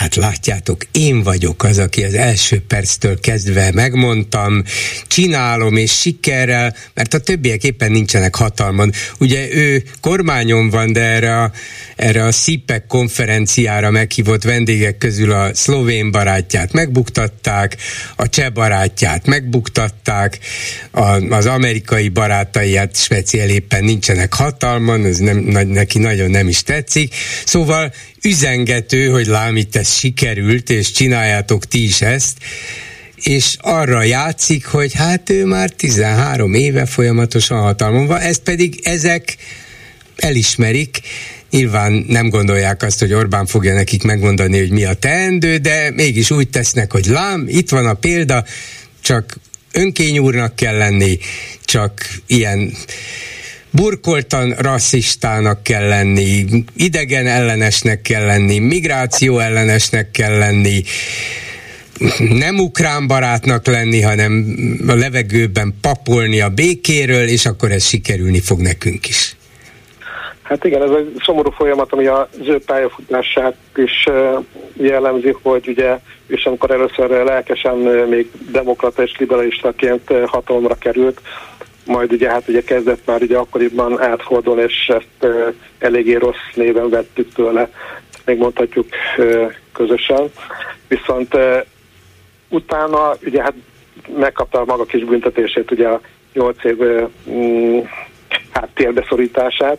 Hát 0.00 0.14
látjátok, 0.14 0.84
én 0.92 1.22
vagyok 1.22 1.64
az, 1.64 1.78
aki 1.78 2.04
az 2.04 2.14
első 2.14 2.62
perctől 2.66 3.20
kezdve 3.20 3.70
megmondtam, 3.72 4.62
csinálom 5.06 5.76
és 5.76 6.00
sikerrel, 6.00 6.74
mert 6.94 7.14
a 7.14 7.18
többiek 7.18 7.64
éppen 7.64 7.90
nincsenek 7.90 8.34
hatalmon. 8.34 8.92
Ugye 9.18 9.54
ő 9.54 9.82
kormányon 10.00 10.70
van, 10.70 10.92
de 10.92 11.00
erre 11.00 11.42
a, 11.42 11.52
erre 11.96 12.24
a 12.24 12.32
SZIPEC 12.32 12.86
konferenciára 12.88 13.90
meghívott 13.90 14.42
vendégek 14.42 14.98
közül 14.98 15.32
a 15.32 15.54
szlovén 15.54 16.10
barátját 16.10 16.72
megbuktatták, 16.72 17.76
a 18.16 18.28
cseh 18.28 18.50
barátját 18.50 19.26
megbuktatták, 19.26 20.38
a, 20.90 21.34
az 21.34 21.46
amerikai 21.46 22.08
barátai 22.08 22.76
hát 22.76 22.96
speciál 22.96 23.48
éppen 23.48 23.84
nincsenek 23.84 24.34
hatalmon, 24.34 25.04
ez 25.04 25.18
nem, 25.18 25.38
neki 25.68 25.98
nagyon 25.98 26.30
nem 26.30 26.48
is 26.48 26.62
tetszik. 26.62 27.14
Szóval 27.44 27.92
üzengető, 28.22 29.08
hogy 29.08 29.26
lám 29.26 29.56
itt 29.56 29.76
ez 29.76 29.92
sikerült, 29.92 30.70
és 30.70 30.92
csináljátok 30.92 31.66
ti 31.66 31.84
is 31.84 32.00
ezt, 32.00 32.36
és 33.22 33.56
arra 33.60 34.02
játszik, 34.02 34.66
hogy 34.66 34.92
hát 34.92 35.30
ő 35.30 35.44
már 35.44 35.70
13 35.70 36.54
éve 36.54 36.86
folyamatosan 36.86 37.60
hatalmon 37.60 38.06
van, 38.06 38.20
ezt 38.20 38.40
pedig 38.40 38.80
ezek 38.82 39.36
elismerik, 40.16 41.00
Nyilván 41.50 42.04
nem 42.08 42.28
gondolják 42.28 42.82
azt, 42.82 42.98
hogy 42.98 43.12
Orbán 43.12 43.46
fogja 43.46 43.74
nekik 43.74 44.02
megmondani, 44.02 44.58
hogy 44.58 44.70
mi 44.70 44.84
a 44.84 44.94
teendő, 44.94 45.56
de 45.56 45.90
mégis 45.90 46.30
úgy 46.30 46.48
tesznek, 46.48 46.92
hogy 46.92 47.06
lám, 47.06 47.44
itt 47.48 47.70
van 47.70 47.86
a 47.86 47.94
példa, 47.94 48.44
csak 49.00 49.36
önkényúrnak 49.72 50.56
kell 50.56 50.76
lenni, 50.76 51.18
csak 51.64 52.08
ilyen 52.26 52.74
burkoltan 53.70 54.54
rasszistának 54.58 55.62
kell 55.62 55.88
lenni, 55.88 56.44
idegen 56.76 57.26
ellenesnek 57.26 58.02
kell 58.02 58.26
lenni, 58.26 58.58
migráció 58.58 59.38
ellenesnek 59.38 60.10
kell 60.10 60.38
lenni, 60.38 60.82
nem 62.18 62.58
ukrán 62.58 63.06
barátnak 63.06 63.66
lenni, 63.66 64.00
hanem 64.00 64.56
a 64.88 64.94
levegőben 64.94 65.74
papolni 65.80 66.40
a 66.40 66.48
békéről, 66.48 67.28
és 67.28 67.46
akkor 67.46 67.70
ez 67.70 67.84
sikerülni 67.84 68.40
fog 68.40 68.60
nekünk 68.60 69.08
is. 69.08 69.36
Hát 70.42 70.64
igen, 70.64 70.82
ez 70.82 70.90
egy 70.90 71.20
szomorú 71.24 71.50
folyamat, 71.50 71.92
ami 71.92 72.06
az 72.06 72.26
ő 72.46 72.58
pályafutását 72.66 73.54
is 73.76 74.08
jellemzi, 74.72 75.34
hogy 75.42 75.68
ugye, 75.68 75.98
és 76.26 76.44
amikor 76.44 76.70
először 76.70 77.24
lelkesen 77.24 77.76
még 78.08 78.30
demokrata 78.52 79.02
és 79.02 79.16
liberalistaként 79.18 80.12
hatalomra 80.26 80.74
került, 80.74 81.20
majd 81.86 82.12
ugye 82.12 82.30
hát 82.30 82.48
ugye 82.48 82.62
kezdett 82.62 83.06
már 83.06 83.22
ugye 83.22 83.38
akkoriban 83.38 84.00
átfordulni, 84.00 84.62
és 84.62 84.88
ezt 84.88 85.32
uh, 85.32 85.54
eléggé 85.78 86.14
rossz 86.14 86.54
néven 86.54 86.88
vettük 86.88 87.34
tőle, 87.34 87.70
még 88.24 88.38
mondhatjuk 88.38 88.86
közösen. 89.72 90.30
Viszont 90.88 91.34
uh, 91.34 91.56
utána 92.48 93.16
ugye 93.24 93.42
hát 93.42 93.54
megkapta 94.18 94.60
a 94.60 94.64
maga 94.64 94.84
kis 94.84 95.04
büntetését, 95.04 95.70
ugye 95.70 95.88
a 95.88 96.00
nyolc 96.32 96.64
év 96.64 96.80
uh, 96.80 97.88
háttérbeszorítását, 98.52 99.78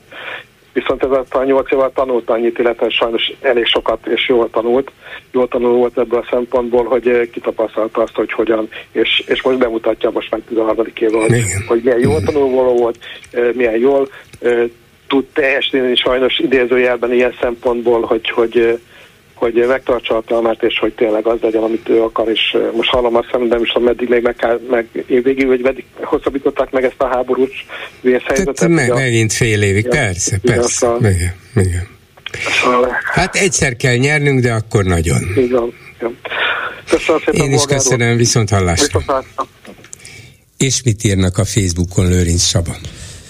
viszont 0.73 1.03
ez 1.03 1.09
a 1.29 1.43
nyolc 1.43 1.71
évvel 1.71 1.91
tanult 1.93 2.29
annyit, 2.29 2.59
illetve 2.59 2.89
sajnos 2.89 3.31
elég 3.41 3.65
sokat 3.65 4.07
és 4.07 4.27
jól 4.27 4.49
tanult. 4.49 4.91
Jól 5.31 5.47
tanul 5.47 5.73
volt 5.73 5.97
ebből 5.97 6.19
a 6.19 6.27
szempontból, 6.29 6.83
hogy 6.83 7.07
eh, 7.07 7.25
kitapasztalta 7.31 8.01
azt, 8.01 8.15
hogy 8.15 8.31
hogyan, 8.31 8.69
és, 8.91 9.23
és 9.25 9.41
most 9.41 9.57
bemutatja 9.57 10.11
most 10.11 10.31
már 10.31 10.41
13. 10.47 10.85
évvel, 10.99 11.21
hogy, 11.21 11.43
hogy 11.67 11.81
milyen 11.83 11.99
jól 11.99 12.21
tanuló 12.21 12.77
volt, 12.77 12.97
eh, 13.31 13.49
milyen 13.53 13.77
jól 13.77 14.07
eh, 14.39 14.63
tud 15.07 15.25
teljesíteni 15.33 15.95
sajnos 15.95 16.39
idézőjelben 16.39 17.13
ilyen 17.13 17.35
szempontból, 17.41 18.01
hogy, 18.01 18.29
hogy 18.29 18.79
hogy 19.41 19.65
megtartsa 19.67 20.17
a 20.17 20.23
talmát, 20.27 20.63
és 20.63 20.79
hogy 20.79 20.93
tényleg 20.93 21.25
az 21.25 21.37
legyen, 21.41 21.63
amit 21.63 21.89
ő 21.89 22.01
akar, 22.01 22.29
és 22.29 22.57
most 22.75 22.89
hallom 22.89 23.15
azt, 23.15 23.31
de 23.31 23.37
nem 23.37 23.63
is 23.63 23.71
tudom, 23.71 23.87
meddig 23.87 24.09
még 24.09 24.21
meg, 24.21 24.35
kell, 24.35 24.59
meg 24.69 24.87
végig, 25.07 25.47
hogy 25.47 25.61
meddig 25.61 25.85
hosszabbították 26.01 26.71
meg 26.71 26.83
ezt 26.83 27.01
a 27.01 27.07
háborús 27.07 27.65
vészhelyzetet. 28.01 28.67
Me, 28.67 28.87
megint 28.87 29.33
fél 29.33 29.61
évig, 29.61 29.83
ja, 29.83 29.89
persze, 29.89 30.39
persze. 30.41 30.87
A... 30.87 30.97
Igen, 30.99 31.33
igen. 31.55 31.87
Hát 33.13 33.35
egyszer 33.35 33.75
kell 33.75 33.95
nyernünk, 33.95 34.39
de 34.39 34.53
akkor 34.53 34.83
nagyon. 34.83 35.21
Igen. 35.35 35.73
Köszönöm 36.89 37.21
szépen, 37.25 37.45
Én 37.45 37.53
is 37.53 37.65
köszönöm, 37.65 38.17
viszont 38.17 38.49
hallásra. 38.49 38.99
Viszont 38.99 39.25
És 40.57 40.83
mit 40.83 41.03
írnak 41.03 41.37
a 41.37 41.45
Facebookon 41.45 42.07
Lőrinc 42.07 42.41
Saba? 42.41 42.75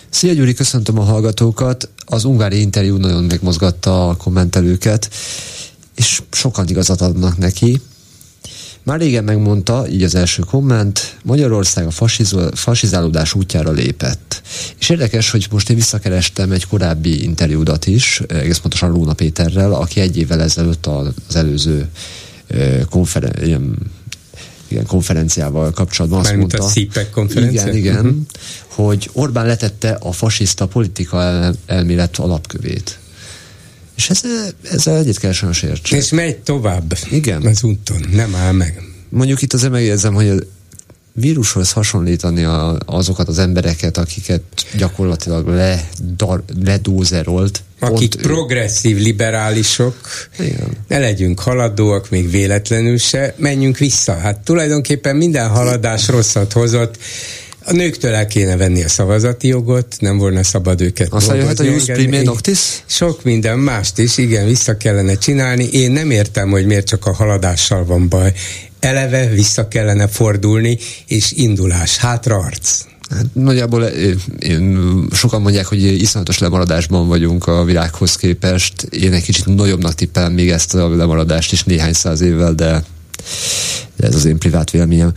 Szia 0.10 0.34
Gyuri, 0.34 0.54
köszöntöm 0.54 1.00
a 1.00 1.04
hallgatókat. 1.04 1.90
Az 2.06 2.24
ungári 2.26 2.62
interjú 2.62 2.98
nagyon 2.98 3.24
megmozgatta 3.24 4.10
a 4.10 4.16
kommentelőket 4.16 5.10
és 5.96 6.22
sokan 6.32 6.68
igazat 6.68 7.02
adnak 7.02 7.38
neki. 7.38 7.82
Már 8.84 9.00
régen 9.00 9.24
megmondta, 9.24 9.86
így 9.90 10.04
az 10.04 10.16
első 10.16 10.42
komment, 10.42 11.18
Magyarország 11.24 11.88
a 11.88 12.08
fasizálódás 12.54 13.34
útjára 13.34 13.72
lépett. 13.72 14.42
És 14.80 14.90
érdekes, 14.90 15.30
hogy 15.30 15.48
most 15.52 15.70
én 15.70 15.76
visszakerestem 15.76 16.52
egy 16.52 16.68
korábbi 16.68 17.24
interjúdat 17.24 17.88
is, 17.88 18.22
egész 18.28 18.58
pontosan 18.58 18.92
Lóna 18.92 19.14
Péterrel, 19.14 19.74
aki 19.74 20.00
egy 20.00 20.18
évvel 20.18 20.42
ezelőtt 20.42 20.86
az 20.86 21.36
előző 21.36 21.90
konferen- 22.90 23.46
ilyen, 23.46 23.78
igen, 24.68 24.86
konferenciával 24.86 25.72
kapcsolatban 25.72 26.20
azt 26.20 26.30
Mármint 26.30 26.52
mondta. 26.52 26.70
a 26.70 26.72
CIPEC 26.74 27.12
konferencia? 27.12 27.62
Igen, 27.62 27.76
igen, 27.76 28.06
uh-huh. 28.06 28.22
hogy 28.68 29.10
Orbán 29.14 29.46
letette 29.46 29.98
a 30.00 30.12
fasiszta 30.12 30.68
politika 30.68 31.52
elmélet 31.66 32.18
alapkövét. 32.18 33.00
És 33.96 34.10
ez, 34.10 34.22
ezzel 34.72 34.98
egyet 34.98 35.20
kell 35.20 35.32
sajnos 35.32 35.64
értsek. 35.64 36.00
És 36.00 36.10
megy 36.10 36.38
tovább 36.38 36.98
Igen. 37.12 37.46
az 37.46 37.64
úton, 37.64 38.06
nem 38.12 38.36
áll 38.36 38.52
meg. 38.52 38.82
Mondjuk 39.10 39.42
itt 39.42 39.54
azért 39.54 39.72
megjegyzem, 39.72 40.14
hogy 40.14 40.28
a 40.28 40.36
vírushoz 41.14 41.72
hasonlítani 41.72 42.44
a, 42.44 42.78
azokat 42.86 43.28
az 43.28 43.40
embereket, 43.40 43.98
akiket 43.98 44.42
gyakorlatilag 44.78 45.48
le, 45.48 45.90
dar, 46.18 46.44
ledózerolt. 46.64 47.64
Akik 47.80 48.16
progresszív 48.16 48.98
liberálisok, 48.98 49.96
Igen. 50.40 50.78
ne 50.88 51.00
legyünk 51.00 51.40
haladóak, 51.40 52.10
még 52.10 52.30
véletlenül 52.30 52.98
se, 52.98 53.34
menjünk 53.38 53.78
vissza. 53.78 54.18
Hát 54.18 54.40
tulajdonképpen 54.40 55.16
minden 55.16 55.50
haladás 55.50 56.08
rosszat 56.08 56.52
hozott, 56.52 56.98
A 57.66 57.72
nőktől 57.72 58.14
el 58.14 58.28
kéne 58.28 58.58
venni 58.58 58.84
a 58.84 58.90
szavazati 58.90 59.48
jogot, 59.48 59.96
nem 60.00 60.18
volna 60.18 60.44
szabad 60.44 60.82
őket 60.82 61.14
Aztán 61.14 61.36
jöhet 61.36 61.60
a 61.60 61.64
Jus 61.64 61.86
Primé 61.86 62.22
Noctis? 62.22 62.60
Sok 62.86 63.24
minden 63.24 63.60
mást 63.60 63.98
is, 63.98 64.18
igen, 64.18 64.46
vissza 64.46 64.78
kellene 64.78 65.16
csinálni. 65.16 65.64
Én 65.72 65.92
nem 65.92 66.12
értem, 66.12 66.50
hogy 66.50 66.66
miért 66.66 66.88
csak 66.88 67.06
a 67.06 67.14
haladással 67.14 67.86
van 67.86 68.10
baj. 68.10 68.34
Eleve 68.80 69.28
vissza 69.28 69.68
kellene 69.68 70.08
fordulni, 70.08 70.78
és 71.08 71.32
indulás, 71.32 71.98
hátra 71.98 72.38
arc. 72.38 72.86
Hát 73.10 73.26
nagyjából 73.34 73.84
én, 73.84 74.80
sokan 75.12 75.42
mondják, 75.42 75.66
hogy 75.66 75.84
iszonyatos 75.84 76.40
lemaradásban 76.40 77.08
vagyunk 77.08 77.48
a 77.48 77.64
világhoz 77.64 78.16
képest. 78.16 78.84
Én 78.84 79.14
egy 79.14 79.24
kicsit 79.24 79.46
nagyobbnak 79.46 79.94
tippelem 79.94 80.34
még 80.34 80.50
ezt 80.50 80.76
a 80.76 80.96
lemaradást 80.96 81.52
is 81.52 81.64
néhány 81.64 81.94
száz 81.94 82.22
évvel, 82.22 82.54
de, 82.54 82.84
de 83.96 84.08
ez 84.08 84.16
az 84.16 84.26
én 84.26 84.38
privát 84.38 84.72
véleményem. 84.72 85.14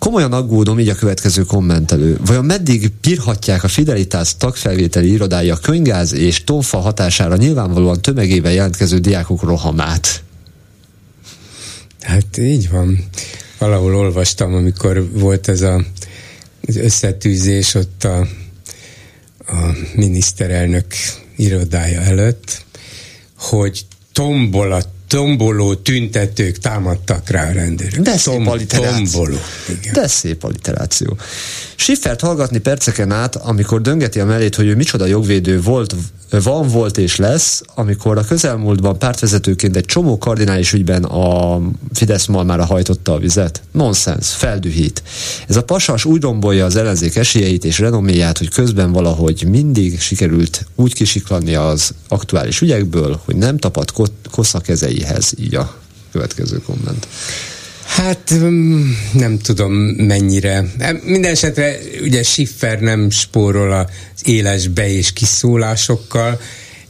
Komolyan 0.00 0.32
aggódom, 0.32 0.78
így 0.78 0.88
a 0.88 0.94
következő 0.94 1.42
kommentelő. 1.42 2.18
Vajon 2.26 2.44
meddig 2.44 2.92
bírhatják 3.00 3.64
a 3.64 3.68
Fidelitás 3.68 4.36
tagfelvételi 4.36 5.10
irodái 5.10 5.50
a 5.50 5.56
könygáz 5.56 6.12
és 6.12 6.44
tonfa 6.44 6.78
hatására 6.78 7.36
nyilvánvalóan 7.36 8.02
tömegével 8.02 8.52
jelentkező 8.52 8.98
diákok 8.98 9.42
rohamát? 9.42 10.22
Hát 12.00 12.38
így 12.38 12.70
van. 12.70 13.04
Valahol 13.58 13.96
olvastam, 13.96 14.54
amikor 14.54 15.10
volt 15.12 15.48
ez 15.48 15.60
a, 15.60 15.84
az 16.66 16.76
összetűzés 16.76 17.74
ott 17.74 18.04
a, 18.04 18.18
a 19.46 19.74
miniszterelnök 19.94 20.86
irodája 21.36 22.00
előtt, 22.00 22.64
hogy 23.38 23.86
tombol 24.12 24.72
a 24.72 24.82
tomboló 25.10 25.74
tüntetők 25.74 26.58
támadtak 26.58 27.28
rá 27.28 27.48
a 27.48 27.52
rendőrök. 27.52 28.00
De 28.00 28.16
szép 28.16 28.44
Tom, 28.44 28.58
Tomboló. 28.66 29.36
Igen. 29.68 29.92
De 29.92 30.08
szép 30.08 30.44
alliteráció. 30.44 31.16
Siffert 31.74 32.20
hallgatni 32.20 32.58
perceken 32.58 33.12
át, 33.12 33.36
amikor 33.36 33.80
döngeti 33.80 34.20
a 34.20 34.24
mellét, 34.24 34.54
hogy 34.54 34.66
ő 34.66 34.76
micsoda 34.76 35.06
jogvédő 35.06 35.60
volt, 35.60 35.94
van, 36.30 36.68
volt 36.68 36.98
és 36.98 37.16
lesz, 37.16 37.62
amikor 37.74 38.18
a 38.18 38.24
közelmúltban 38.24 38.98
pártvezetőként 38.98 39.76
egy 39.76 39.84
csomó 39.84 40.18
kardinális 40.18 40.72
ügyben 40.72 41.04
a 41.04 41.60
Fidesz 41.92 42.26
malmára 42.26 42.64
hajtotta 42.64 43.12
a 43.12 43.18
vizet. 43.18 43.62
Nonsens, 43.72 44.28
feldühít. 44.28 45.02
Ez 45.48 45.56
a 45.56 45.64
pasas 45.64 46.04
úgy 46.04 46.22
rombolja 46.22 46.64
az 46.64 46.76
ellenzék 46.76 47.16
esélyeit 47.16 47.64
és 47.64 47.78
renoméját, 47.78 48.38
hogy 48.38 48.48
közben 48.48 48.92
valahogy 48.92 49.44
mindig 49.48 50.00
sikerült 50.00 50.66
úgy 50.74 50.94
kisiklanni 50.94 51.54
az 51.54 51.94
aktuális 52.08 52.60
ügyekből, 52.60 53.20
hogy 53.24 53.36
nem 53.36 53.58
tapad 53.58 53.92
kossza 54.30 54.60
kezeihez, 55.00 55.32
így 55.38 55.54
a 55.54 55.78
következő 56.12 56.58
komment. 56.58 57.06
Hát 57.86 58.34
mm, 58.34 58.90
nem 59.12 59.38
tudom 59.38 59.72
mennyire. 59.96 60.64
Minden 61.04 61.30
esetre 61.30 61.76
ugye 62.02 62.22
Schiffer 62.22 62.80
nem 62.80 63.10
spórol 63.10 63.72
az 63.72 64.22
éles 64.24 64.68
be- 64.68 64.88
és 64.88 65.12
kiszólásokkal, 65.12 66.40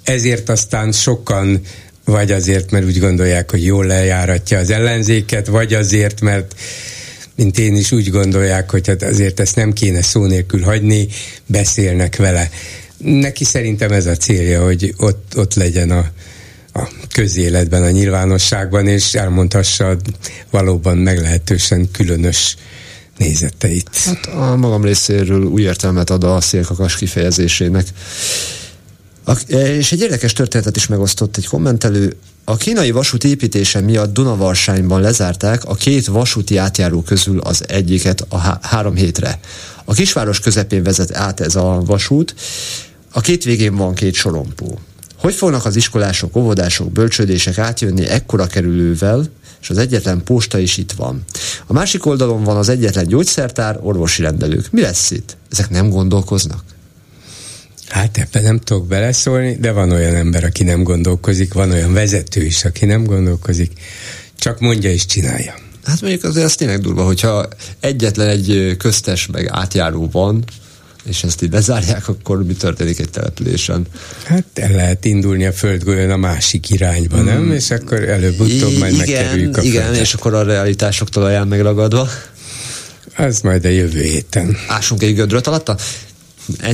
ezért 0.02 0.48
aztán 0.48 0.92
sokan 0.92 1.61
vagy 2.04 2.32
azért, 2.32 2.70
mert 2.70 2.84
úgy 2.84 2.98
gondolják, 2.98 3.50
hogy 3.50 3.64
jól 3.64 3.86
lejáratja 3.86 4.58
az 4.58 4.70
ellenzéket, 4.70 5.46
vagy 5.46 5.74
azért, 5.74 6.20
mert 6.20 6.54
mint 7.34 7.58
én 7.58 7.76
is 7.76 7.92
úgy 7.92 8.11
gondolják, 8.11 8.70
hogy 8.70 8.86
hát 8.86 9.02
azért 9.02 9.40
ezt 9.40 9.56
nem 9.56 9.72
kéne 9.72 10.02
szó 10.02 10.24
nélkül 10.24 10.62
hagyni, 10.62 11.08
beszélnek 11.46 12.16
vele. 12.16 12.50
Neki 12.96 13.44
szerintem 13.44 13.92
ez 13.92 14.06
a 14.06 14.16
célja, 14.16 14.64
hogy 14.64 14.94
ott, 14.96 15.32
ott 15.36 15.54
legyen 15.54 15.90
a, 15.90 16.11
a 16.72 16.88
közéletben, 17.12 17.82
a 17.82 17.90
nyilvánosságban, 17.90 18.86
és 18.86 19.14
elmondhassa 19.14 19.96
valóban 20.50 20.96
meglehetősen 20.96 21.90
különös 21.90 22.56
nézeteit. 23.16 23.90
Hát 24.04 24.26
a 24.26 24.56
magam 24.56 24.84
részéről 24.84 25.42
új 25.42 25.62
értelmet 25.62 26.10
ad 26.10 26.24
a 26.24 26.40
szélkakas 26.40 26.96
kifejezésének. 26.96 27.86
A, 29.24 29.32
és 29.54 29.92
egy 29.92 30.00
érdekes 30.00 30.32
történetet 30.32 30.76
is 30.76 30.86
megosztott 30.86 31.36
egy 31.36 31.46
kommentelő. 31.46 32.16
A 32.44 32.56
kínai 32.56 32.90
vasút 32.90 33.24
építése 33.24 33.80
miatt 33.80 34.12
Dunavarsányban 34.12 35.00
lezárták 35.00 35.64
a 35.64 35.74
két 35.74 36.06
vasúti 36.06 36.56
átjáró 36.56 37.02
közül 37.02 37.38
az 37.38 37.64
egyiket 37.68 38.24
a 38.28 38.38
há- 38.38 38.64
három 38.64 38.94
hétre. 38.94 39.38
A 39.84 39.92
kisváros 39.92 40.40
közepén 40.40 40.82
vezet 40.82 41.14
át 41.14 41.40
ez 41.40 41.54
a 41.54 41.82
vasút, 41.84 42.34
a 43.12 43.20
két 43.20 43.44
végén 43.44 43.76
van 43.76 43.94
két 43.94 44.14
sorompó. 44.14 44.78
Hogy 45.20 45.34
fognak 45.34 45.64
az 45.64 45.76
iskolások, 45.76 46.36
óvodások, 46.36 46.92
bölcsődések 46.92 47.58
átjönni 47.58 48.06
ekkora 48.06 48.46
kerülővel, 48.46 49.30
és 49.60 49.70
az 49.70 49.78
egyetlen 49.78 50.24
posta 50.24 50.58
is 50.58 50.76
itt 50.76 50.92
van. 50.92 51.24
A 51.66 51.72
másik 51.72 52.06
oldalon 52.06 52.44
van 52.44 52.56
az 52.56 52.68
egyetlen 52.68 53.06
gyógyszertár, 53.06 53.78
orvosi 53.82 54.22
rendelők. 54.22 54.70
Mi 54.70 54.80
lesz 54.80 55.10
itt? 55.10 55.36
Ezek 55.50 55.70
nem 55.70 55.88
gondolkoznak? 55.88 56.64
Hát 57.88 58.18
ebben 58.18 58.42
nem 58.42 58.58
tudok 58.58 58.86
beleszólni, 58.86 59.56
de 59.56 59.72
van 59.72 59.90
olyan 59.90 60.14
ember, 60.14 60.44
aki 60.44 60.62
nem 60.62 60.82
gondolkozik, 60.82 61.52
van 61.52 61.70
olyan 61.70 61.92
vezető 61.92 62.44
is, 62.44 62.64
aki 62.64 62.84
nem 62.84 63.04
gondolkozik, 63.04 63.72
csak 64.38 64.60
mondja 64.60 64.90
és 64.90 65.06
csinálja. 65.06 65.54
Hát 65.84 66.00
mondjuk 66.00 66.24
azért 66.24 66.44
az 66.44 66.54
tényleg 66.54 66.80
durva, 66.80 67.04
hogyha 67.04 67.48
egyetlen 67.80 68.28
egy 68.28 68.74
köztes 68.78 69.26
meg 69.26 69.48
átjáró 69.48 70.08
van, 70.12 70.44
és 71.11 71.22
ezt 71.24 71.42
így 71.42 71.50
bezárják, 71.50 72.08
akkor 72.08 72.44
mi 72.44 72.52
történik 72.52 72.98
egy 72.98 73.11
településen? 73.11 73.86
Hát 74.24 74.44
el 74.54 74.70
lehet 74.70 75.04
indulni 75.04 75.46
a 75.46 75.52
földgolyón 75.52 76.11
a 76.11 76.16
másik 76.16 76.70
irányba, 76.70 77.16
hmm. 77.16 77.24
nem? 77.24 77.52
És 77.52 77.70
akkor 77.70 78.08
előbb-utóbb 78.08 78.78
majd 78.78 78.92
igen, 78.92 79.06
megkerüljük 79.06 79.56
a 79.56 79.62
Igen, 79.62 79.82
földet. 79.82 80.00
és 80.00 80.14
akkor 80.14 80.34
a 80.34 80.42
realitásoktól 80.42 81.24
ajánl 81.24 81.48
megragadva. 81.48 82.08
Az 83.16 83.40
majd 83.40 83.64
a 83.64 83.68
jövő 83.68 84.02
héten. 84.02 84.56
Ásunk 84.68 85.02
egy 85.02 85.14
gödröt 85.14 85.46
alatta? 85.46 85.76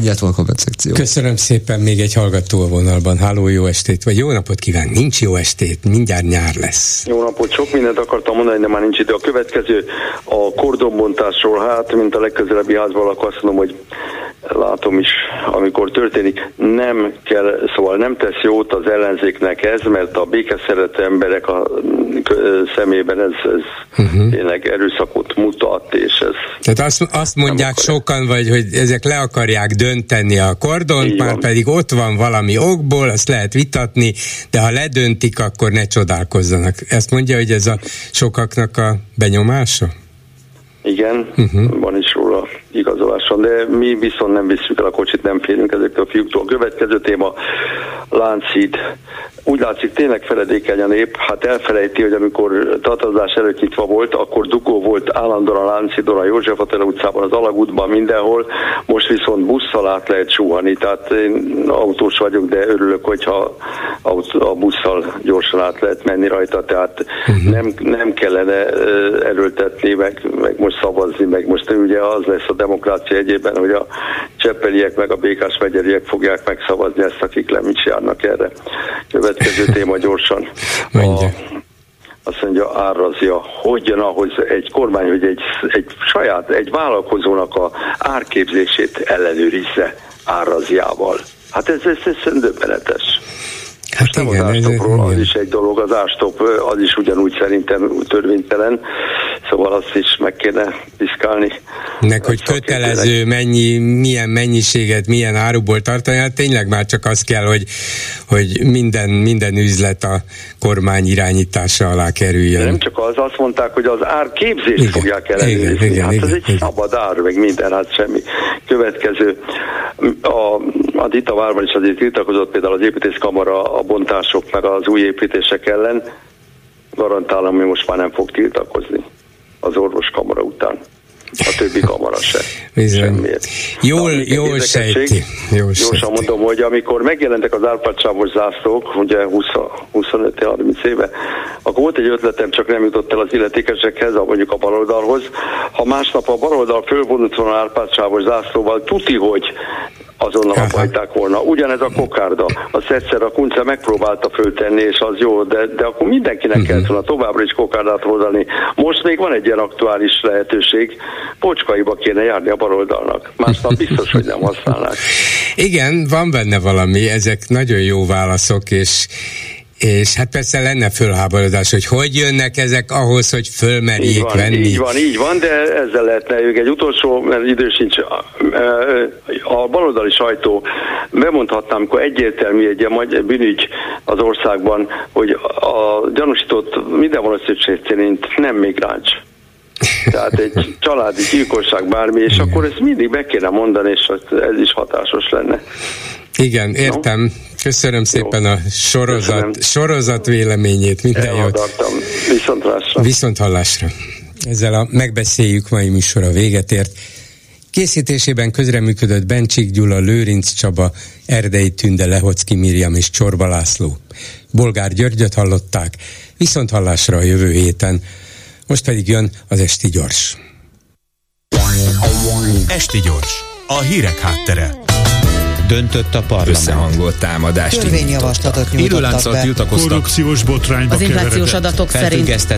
Lett 0.05 0.19
volna 0.19 0.37
a 0.37 0.53
szekció. 0.57 0.93
Köszönöm 0.93 1.37
szépen, 1.37 1.81
még 1.81 2.01
egy 2.01 2.15
hallgató 2.15 2.63
a 2.63 2.69
vonalban. 2.69 3.19
Háló, 3.19 3.49
jó 3.49 3.67
estét, 3.67 4.05
vagy 4.05 4.17
jó 4.17 4.33
napot 4.33 4.59
kíván, 4.59 4.89
nincs 4.89 5.21
jó 5.21 5.37
estét, 5.37 5.85
mindjárt 5.85 6.23
nyár 6.23 6.55
lesz. 6.55 7.05
Jó 7.07 7.23
napot, 7.23 7.53
sok 7.53 7.73
mindent 7.73 7.99
akartam 7.99 8.37
mondani, 8.37 8.61
de 8.61 8.69
már 8.69 8.81
nincs 8.81 8.99
idő. 8.99 9.13
A 9.13 9.19
következő 9.19 9.85
a 10.25 10.53
kordonbontásról, 10.55 11.59
hát, 11.59 11.95
mint 11.95 12.15
a 12.15 12.21
legközelebbi 12.21 12.75
házban 12.75 13.09
akkor 13.09 13.29
azt 13.29 13.43
mondom, 13.43 13.67
hogy 13.67 13.77
látom 14.49 14.99
is, 14.99 15.09
amikor 15.53 15.91
történik, 15.91 16.51
nem 16.57 17.13
kell, 17.25 17.71
szóval 17.77 17.97
nem 17.97 18.17
tesz 18.17 18.43
jót 18.43 18.73
az 18.73 18.91
ellenzéknek 18.91 19.65
ez, 19.65 19.81
mert 19.81 20.17
a 20.17 20.25
békeszerető 20.25 21.03
emberek 21.03 21.49
a 21.49 21.69
szemében 22.77 23.21
ez, 23.21 23.51
ez 23.55 24.05
uh-huh. 24.05 24.31
tényleg 24.31 24.69
erőszakot 24.69 25.37
mutat, 25.37 25.95
és 25.95 26.19
ez... 26.21 26.35
Tehát 26.61 26.91
azt, 26.91 27.03
azt 27.13 27.37
mondják 27.37 27.79
sokan, 27.79 28.27
vagy 28.27 28.49
hogy 28.49 28.65
ezek 28.73 29.05
le 29.05 29.19
akarják 29.19 29.56
dönteni 29.77 30.39
a 30.39 30.55
kordont, 30.59 31.17
már 31.17 31.39
pedig 31.39 31.69
ott 31.69 31.91
van 31.91 32.17
valami 32.17 32.59
okból, 32.59 33.09
azt 33.09 33.29
lehet 33.29 33.53
vitatni, 33.53 34.13
de 34.51 34.61
ha 34.61 34.71
ledöntik, 34.71 35.39
akkor 35.39 35.71
ne 35.71 35.85
csodálkozzanak. 35.85 36.75
Ezt 36.89 37.11
mondja, 37.11 37.37
hogy 37.37 37.51
ez 37.51 37.67
a 37.67 37.79
sokaknak 38.13 38.77
a 38.77 38.97
benyomása? 39.15 39.87
Igen, 40.83 41.29
uh-huh. 41.37 41.81
van 41.81 41.97
is 41.97 42.13
róla 42.15 42.49
igazoláson, 42.71 43.41
de 43.41 43.67
mi 43.79 43.95
viszont 43.95 44.33
nem 44.33 44.47
visszük 44.47 44.79
el 44.79 44.85
a 44.85 44.91
kocsit, 44.91 45.23
nem 45.23 45.41
félünk 45.41 45.73
ezektől 45.73 46.05
a 46.05 46.11
fiúktól. 46.11 46.43
A 46.43 46.45
következő 46.45 47.01
téma 47.01 47.35
Lánchíd 48.11 48.77
úgy 49.49 49.61
látszik 49.61 49.93
tényleg 49.93 50.23
feledékeny 50.23 50.81
a 50.81 50.87
nép, 50.87 51.17
hát 51.17 51.45
elfelejti, 51.45 52.03
hogy 52.03 52.13
amikor 52.13 52.79
tartozás 52.83 53.33
előtt 53.33 53.61
nyitva 53.61 53.87
volt, 53.87 54.15
akkor 54.15 54.47
dugó 54.47 54.83
volt 54.83 55.17
állandóan 55.17 55.63
a 55.63 55.65
Láncidon, 55.65 56.19
a 56.19 56.25
József 56.25 56.61
Attila 56.61 56.85
utcában, 56.85 57.23
az 57.23 57.33
Alagútban, 57.33 57.89
mindenhol, 57.89 58.47
most 58.87 59.09
viszont 59.09 59.47
busszal 59.47 59.89
át 59.89 60.09
lehet 60.09 60.31
súhani, 60.31 60.73
tehát 60.73 61.11
én 61.11 61.65
autós 61.69 62.19
vagyok, 62.19 62.49
de 62.49 62.67
örülök, 62.67 63.05
hogyha 63.05 63.57
a 64.33 64.55
busszal 64.55 65.15
gyorsan 65.23 65.61
át 65.61 65.81
lehet 65.81 66.05
menni 66.05 66.29
rajta, 66.29 66.65
tehát 66.65 67.05
uh-huh. 67.27 67.53
nem, 67.53 67.73
nem 67.79 68.13
kellene 68.13 68.67
erőltetni, 69.25 69.95
meg, 69.95 70.21
meg 70.41 70.59
most 70.59 70.79
szavazni, 70.81 71.25
meg 71.25 71.47
most 71.47 71.71
ugye 71.71 72.01
az 72.01 72.25
lesz 72.25 72.49
a 72.49 72.53
demokrácia 72.53 73.17
egyében, 73.17 73.57
hogy 73.57 73.71
a 73.71 73.87
cseppeliek 74.37 74.97
meg 74.97 75.11
a 75.11 75.17
békás 75.17 75.59
megyeriek 75.61 76.05
fogják 76.05 76.41
megszavazni 76.47 77.03
ezt, 77.03 77.23
akik 77.23 77.51
nem 77.51 77.69
is 77.69 77.85
járnak 77.85 78.23
erre. 78.23 78.51
Követ 79.13 79.36
következő 79.37 79.73
téma 79.73 79.99
gyorsan. 79.99 80.49
A, 80.93 82.31
azt 82.31 82.43
mondja, 82.43 82.71
árazja, 82.75 83.43
hogy 83.63 83.87
jön 83.87 83.99
ahhoz 83.99 84.31
egy 84.49 84.71
kormány, 84.73 85.09
hogy 85.09 85.25
egy, 85.25 85.41
egy 85.69 85.87
saját, 86.13 86.51
egy 86.51 86.71
vállalkozónak 86.71 87.55
a 87.55 87.71
árképzését 87.99 88.99
ellenőrizze 88.99 89.97
árazjával. 90.25 91.19
Hát 91.51 91.69
ez, 91.69 91.81
ez, 91.85 92.17
ez 92.25 92.41
döbbenetes. 92.41 93.21
Hát 93.97 94.17
Most 94.17 94.35
igen, 94.35 94.47
az 94.47 94.55
ástopról, 94.55 95.01
az 95.01 95.19
is 95.19 95.33
egy 95.33 95.49
dolog, 95.49 95.79
az 95.79 95.93
ástop 95.93 96.41
az 96.71 96.81
is 96.81 96.97
ugyanúgy 96.97 97.37
szerintem 97.41 97.91
törvénytelen. 98.09 98.81
Szóval 99.51 99.73
azt 99.73 99.95
is 99.95 100.17
meg 100.19 100.37
kéne 100.37 100.75
piszkálni. 100.97 101.53
Nek, 102.01 102.25
hogy 102.25 102.43
kötelező, 102.43 103.25
mennyi, 103.25 103.77
milyen 103.79 104.29
mennyiséget, 104.29 105.07
milyen 105.07 105.37
áruból 105.37 105.81
tartani, 105.81 106.17
hát 106.17 106.35
tényleg 106.35 106.69
már 106.69 106.85
csak 106.87 107.05
az 107.05 107.21
kell, 107.21 107.45
hogy, 107.45 107.63
hogy 108.29 108.61
minden, 108.65 109.11
minden 109.11 109.57
üzlet 109.57 110.05
a 110.05 110.21
kormány 110.61 111.07
irányítása 111.07 111.89
alá 111.89 112.11
kerüljön. 112.11 112.61
De 112.61 112.67
nem 112.67 112.79
csak 112.79 112.99
az, 112.99 113.15
azt 113.17 113.39
mondták, 113.39 113.75
hogy 113.75 113.85
az 113.85 114.05
árképzést 114.05 114.79
igen, 114.79 114.91
fogják 114.91 115.29
ellenőrizni. 115.29 115.73
Igen, 115.73 115.93
igen, 115.93 116.05
hát 116.05 116.13
igen, 116.13 116.29
ez 116.29 116.35
egy 116.35 116.43
igen. 116.47 116.59
szabad 116.59 116.95
ár, 116.95 117.17
meg 117.17 117.39
minden, 117.39 117.73
hát 117.73 117.95
semmi. 117.95 118.21
Következő, 118.67 119.39
a, 120.23 120.61
a 120.99 121.09
Dita 121.09 121.35
Várban 121.35 121.65
is 121.65 121.73
azért 121.73 121.97
tiltakozott 121.97 122.51
például 122.51 122.75
az 122.75 122.81
építészkamara 122.81 123.63
a 123.63 123.83
bontások 123.83 124.53
meg 124.53 124.65
az 124.65 124.87
új 124.87 125.01
építések 125.01 125.67
ellen, 125.67 126.03
garantálom, 126.95 127.57
hogy 127.57 127.67
most 127.67 127.87
már 127.87 127.99
nem 127.99 128.11
fog 128.11 128.31
tiltakozni 128.31 129.05
az 129.61 129.77
orvoskamara 129.77 130.43
után. 130.43 130.79
A 131.39 131.55
többi 131.59 131.81
kamara 131.81 132.17
se. 132.17 132.39
Semmiért. 132.89 133.47
Jól, 133.81 134.11
jól 134.11 134.61
sejti. 134.61 135.25
Jól 135.51 135.73
Gyorsan 135.73 136.13
mondom, 136.13 136.41
hogy 136.41 136.61
amikor 136.61 137.03
megjelentek 137.03 137.55
az 137.55 137.65
árpácsávos 137.65 138.31
zászlók, 138.31 138.97
ugye 138.97 139.17
25-30 139.93 140.85
éve, 140.85 141.11
akkor 141.63 141.83
volt 141.83 141.99
egy 141.99 142.09
ötletem, 142.09 142.51
csak 142.51 142.67
nem 142.67 142.85
jutott 142.85 143.13
el 143.13 143.19
az 143.19 143.33
illetékesekhez, 143.33 144.15
mondjuk 144.15 144.53
a 144.53 144.57
baloldalhoz. 144.57 145.23
Ha 145.73 145.85
másnap 145.85 146.29
a 146.29 146.37
baloldal 146.37 146.83
fölvonult 146.83 147.35
volna 147.35 147.57
árpácsávos 147.57 148.23
zászlóval, 148.23 148.85
tuti, 148.85 149.17
hogy 149.17 149.45
azonnal 150.19 150.57
abhajták 150.57 151.13
volna. 151.13 151.41
Ugyanez 151.41 151.81
a 151.81 151.91
kokárda. 151.97 152.47
Azt 152.71 152.91
egyszer 152.91 153.23
a 153.23 153.31
kunce 153.31 153.63
megpróbálta 153.63 154.31
föltenni, 154.31 154.83
és 154.83 154.99
az 154.99 155.19
jó, 155.19 155.43
de, 155.43 155.67
de 155.77 155.85
akkor 155.85 156.09
mindenkinek 156.09 156.57
uh-huh. 156.57 156.71
kellett 156.71 156.87
volna 156.87 157.03
továbbra 157.03 157.43
is 157.43 157.53
kokárdát 157.53 158.03
hozani. 158.03 158.47
Most 158.75 159.03
még 159.03 159.19
van 159.19 159.33
egy 159.35 159.47
ilyen 159.47 159.59
aktuális 159.59 160.21
lehetőség, 160.23 160.97
pocskaiba 161.41 161.95
kéne 161.95 162.23
járni 162.23 162.49
a 162.49 162.57
baloldalnak. 162.57 163.33
Másnap 163.37 163.77
biztos, 163.77 164.11
hogy 164.11 164.25
nem 164.25 164.41
használnák. 164.41 164.97
Igen, 165.55 166.07
van 166.11 166.31
benne 166.31 166.59
valami, 166.59 167.09
ezek 167.09 167.49
nagyon 167.49 167.81
jó 167.81 168.07
válaszok, 168.07 168.71
és 168.71 169.07
és 169.79 170.15
hát 170.15 170.31
persze 170.31 170.61
lenne 170.61 170.91
fölháborodás, 170.91 171.71
hogy 171.71 171.87
hogy 171.87 172.15
jönnek 172.15 172.57
ezek 172.57 172.91
ahhoz, 172.91 173.31
hogy 173.31 173.49
fölmerjék 173.49 174.17
így 174.17 174.23
van, 174.23 174.37
venni. 174.37 174.57
Így 174.57 174.79
van, 174.79 174.97
így 174.97 175.17
van, 175.17 175.39
de 175.39 175.51
ezzel 175.75 176.05
lehetne 176.05 176.41
ők 176.41 176.57
egy 176.59 176.69
utolsó, 176.69 177.21
mert 177.21 177.47
idő 177.47 177.69
sincs. 177.69 177.97
A 179.43 179.69
baloldali 179.69 180.11
sajtó 180.11 180.63
bemondhatnám, 181.11 181.77
amikor 181.77 182.01
egyértelmű 182.01 182.69
egy 182.69 182.89
magyar 182.89 183.25
bűnügy 183.25 183.69
az 184.05 184.19
országban, 184.19 184.89
hogy 185.13 185.31
a 185.61 186.11
gyanúsított 186.15 186.99
minden 186.99 187.23
valószínűség 187.23 187.81
szerint 187.89 188.37
nem 188.37 188.57
migráns. 188.57 189.23
Tehát 190.11 190.39
egy 190.39 190.75
családi 190.81 191.23
gyilkosság 191.31 191.89
bármi, 191.89 192.21
és 192.21 192.39
akkor 192.39 192.65
ezt 192.65 192.81
mindig 192.81 193.11
be 193.11 193.25
kéne 193.25 193.49
mondani, 193.49 193.91
és 193.91 194.11
ez 194.31 194.61
is 194.61 194.73
hatásos 194.73 195.29
lenne. 195.31 195.63
Igen, 196.37 196.75
értem. 196.75 197.21
No? 197.21 197.29
Köszönöm 197.63 198.05
szépen 198.05 198.43
Jó. 198.43 198.51
a 198.51 198.59
sorozat, 198.71 199.63
sorozat 199.63 200.27
véleményét. 200.27 201.03
Minden 201.03 201.35
jót. 201.35 201.61
Viszont 202.31 202.63
hallásra. 202.63 203.03
Viszont 203.03 203.39
hallásra. 203.39 203.89
Ezzel 204.45 204.75
a 204.75 204.89
megbeszéljük 204.91 205.69
mai 205.69 205.89
műsora 205.89 206.31
véget 206.31 206.73
ért. 206.73 206.99
Készítésében 207.71 208.51
közreműködött 208.51 209.27
Bencsik 209.27 209.71
Gyula, 209.71 209.99
Lőrinc 209.99 210.53
Csaba, 210.53 210.93
Erdei 211.27 211.71
Tünde, 211.71 212.07
Lehocki 212.07 212.55
Miriam 212.55 212.95
és 212.95 213.11
Csorba 213.11 213.47
László. 213.47 213.97
Bolgár 214.51 214.93
Györgyöt 214.93 215.35
hallották, 215.35 215.97
viszont 216.37 216.71
hallásra 216.71 217.17
a 217.17 217.23
jövő 217.23 217.53
héten. 217.53 218.03
Most 218.67 218.85
pedig 218.85 219.09
jön 219.09 219.31
az 219.49 219.61
Esti 219.61 219.89
Gyors. 219.89 220.37
Esti 222.69 223.01
Gyors, 223.01 223.45
a 223.67 223.81
hírek 223.81 224.19
háttere 224.19 224.86
döntött 225.67 226.15
a 226.15 226.23
parlament. 226.23 226.57
Összehangolt 226.57 227.19
támadást 227.19 227.81
Törvényjavaslatot 227.81 228.73
nyújtottak 228.73 229.33
be. 229.33 229.41
tiltakoztak. 229.41 229.89
Korrupciós 229.89 230.43
botrányba 230.43 230.95
Az 230.95 231.01
inflációs 231.01 231.53
adatok 231.53 231.91
szerint 231.91 232.49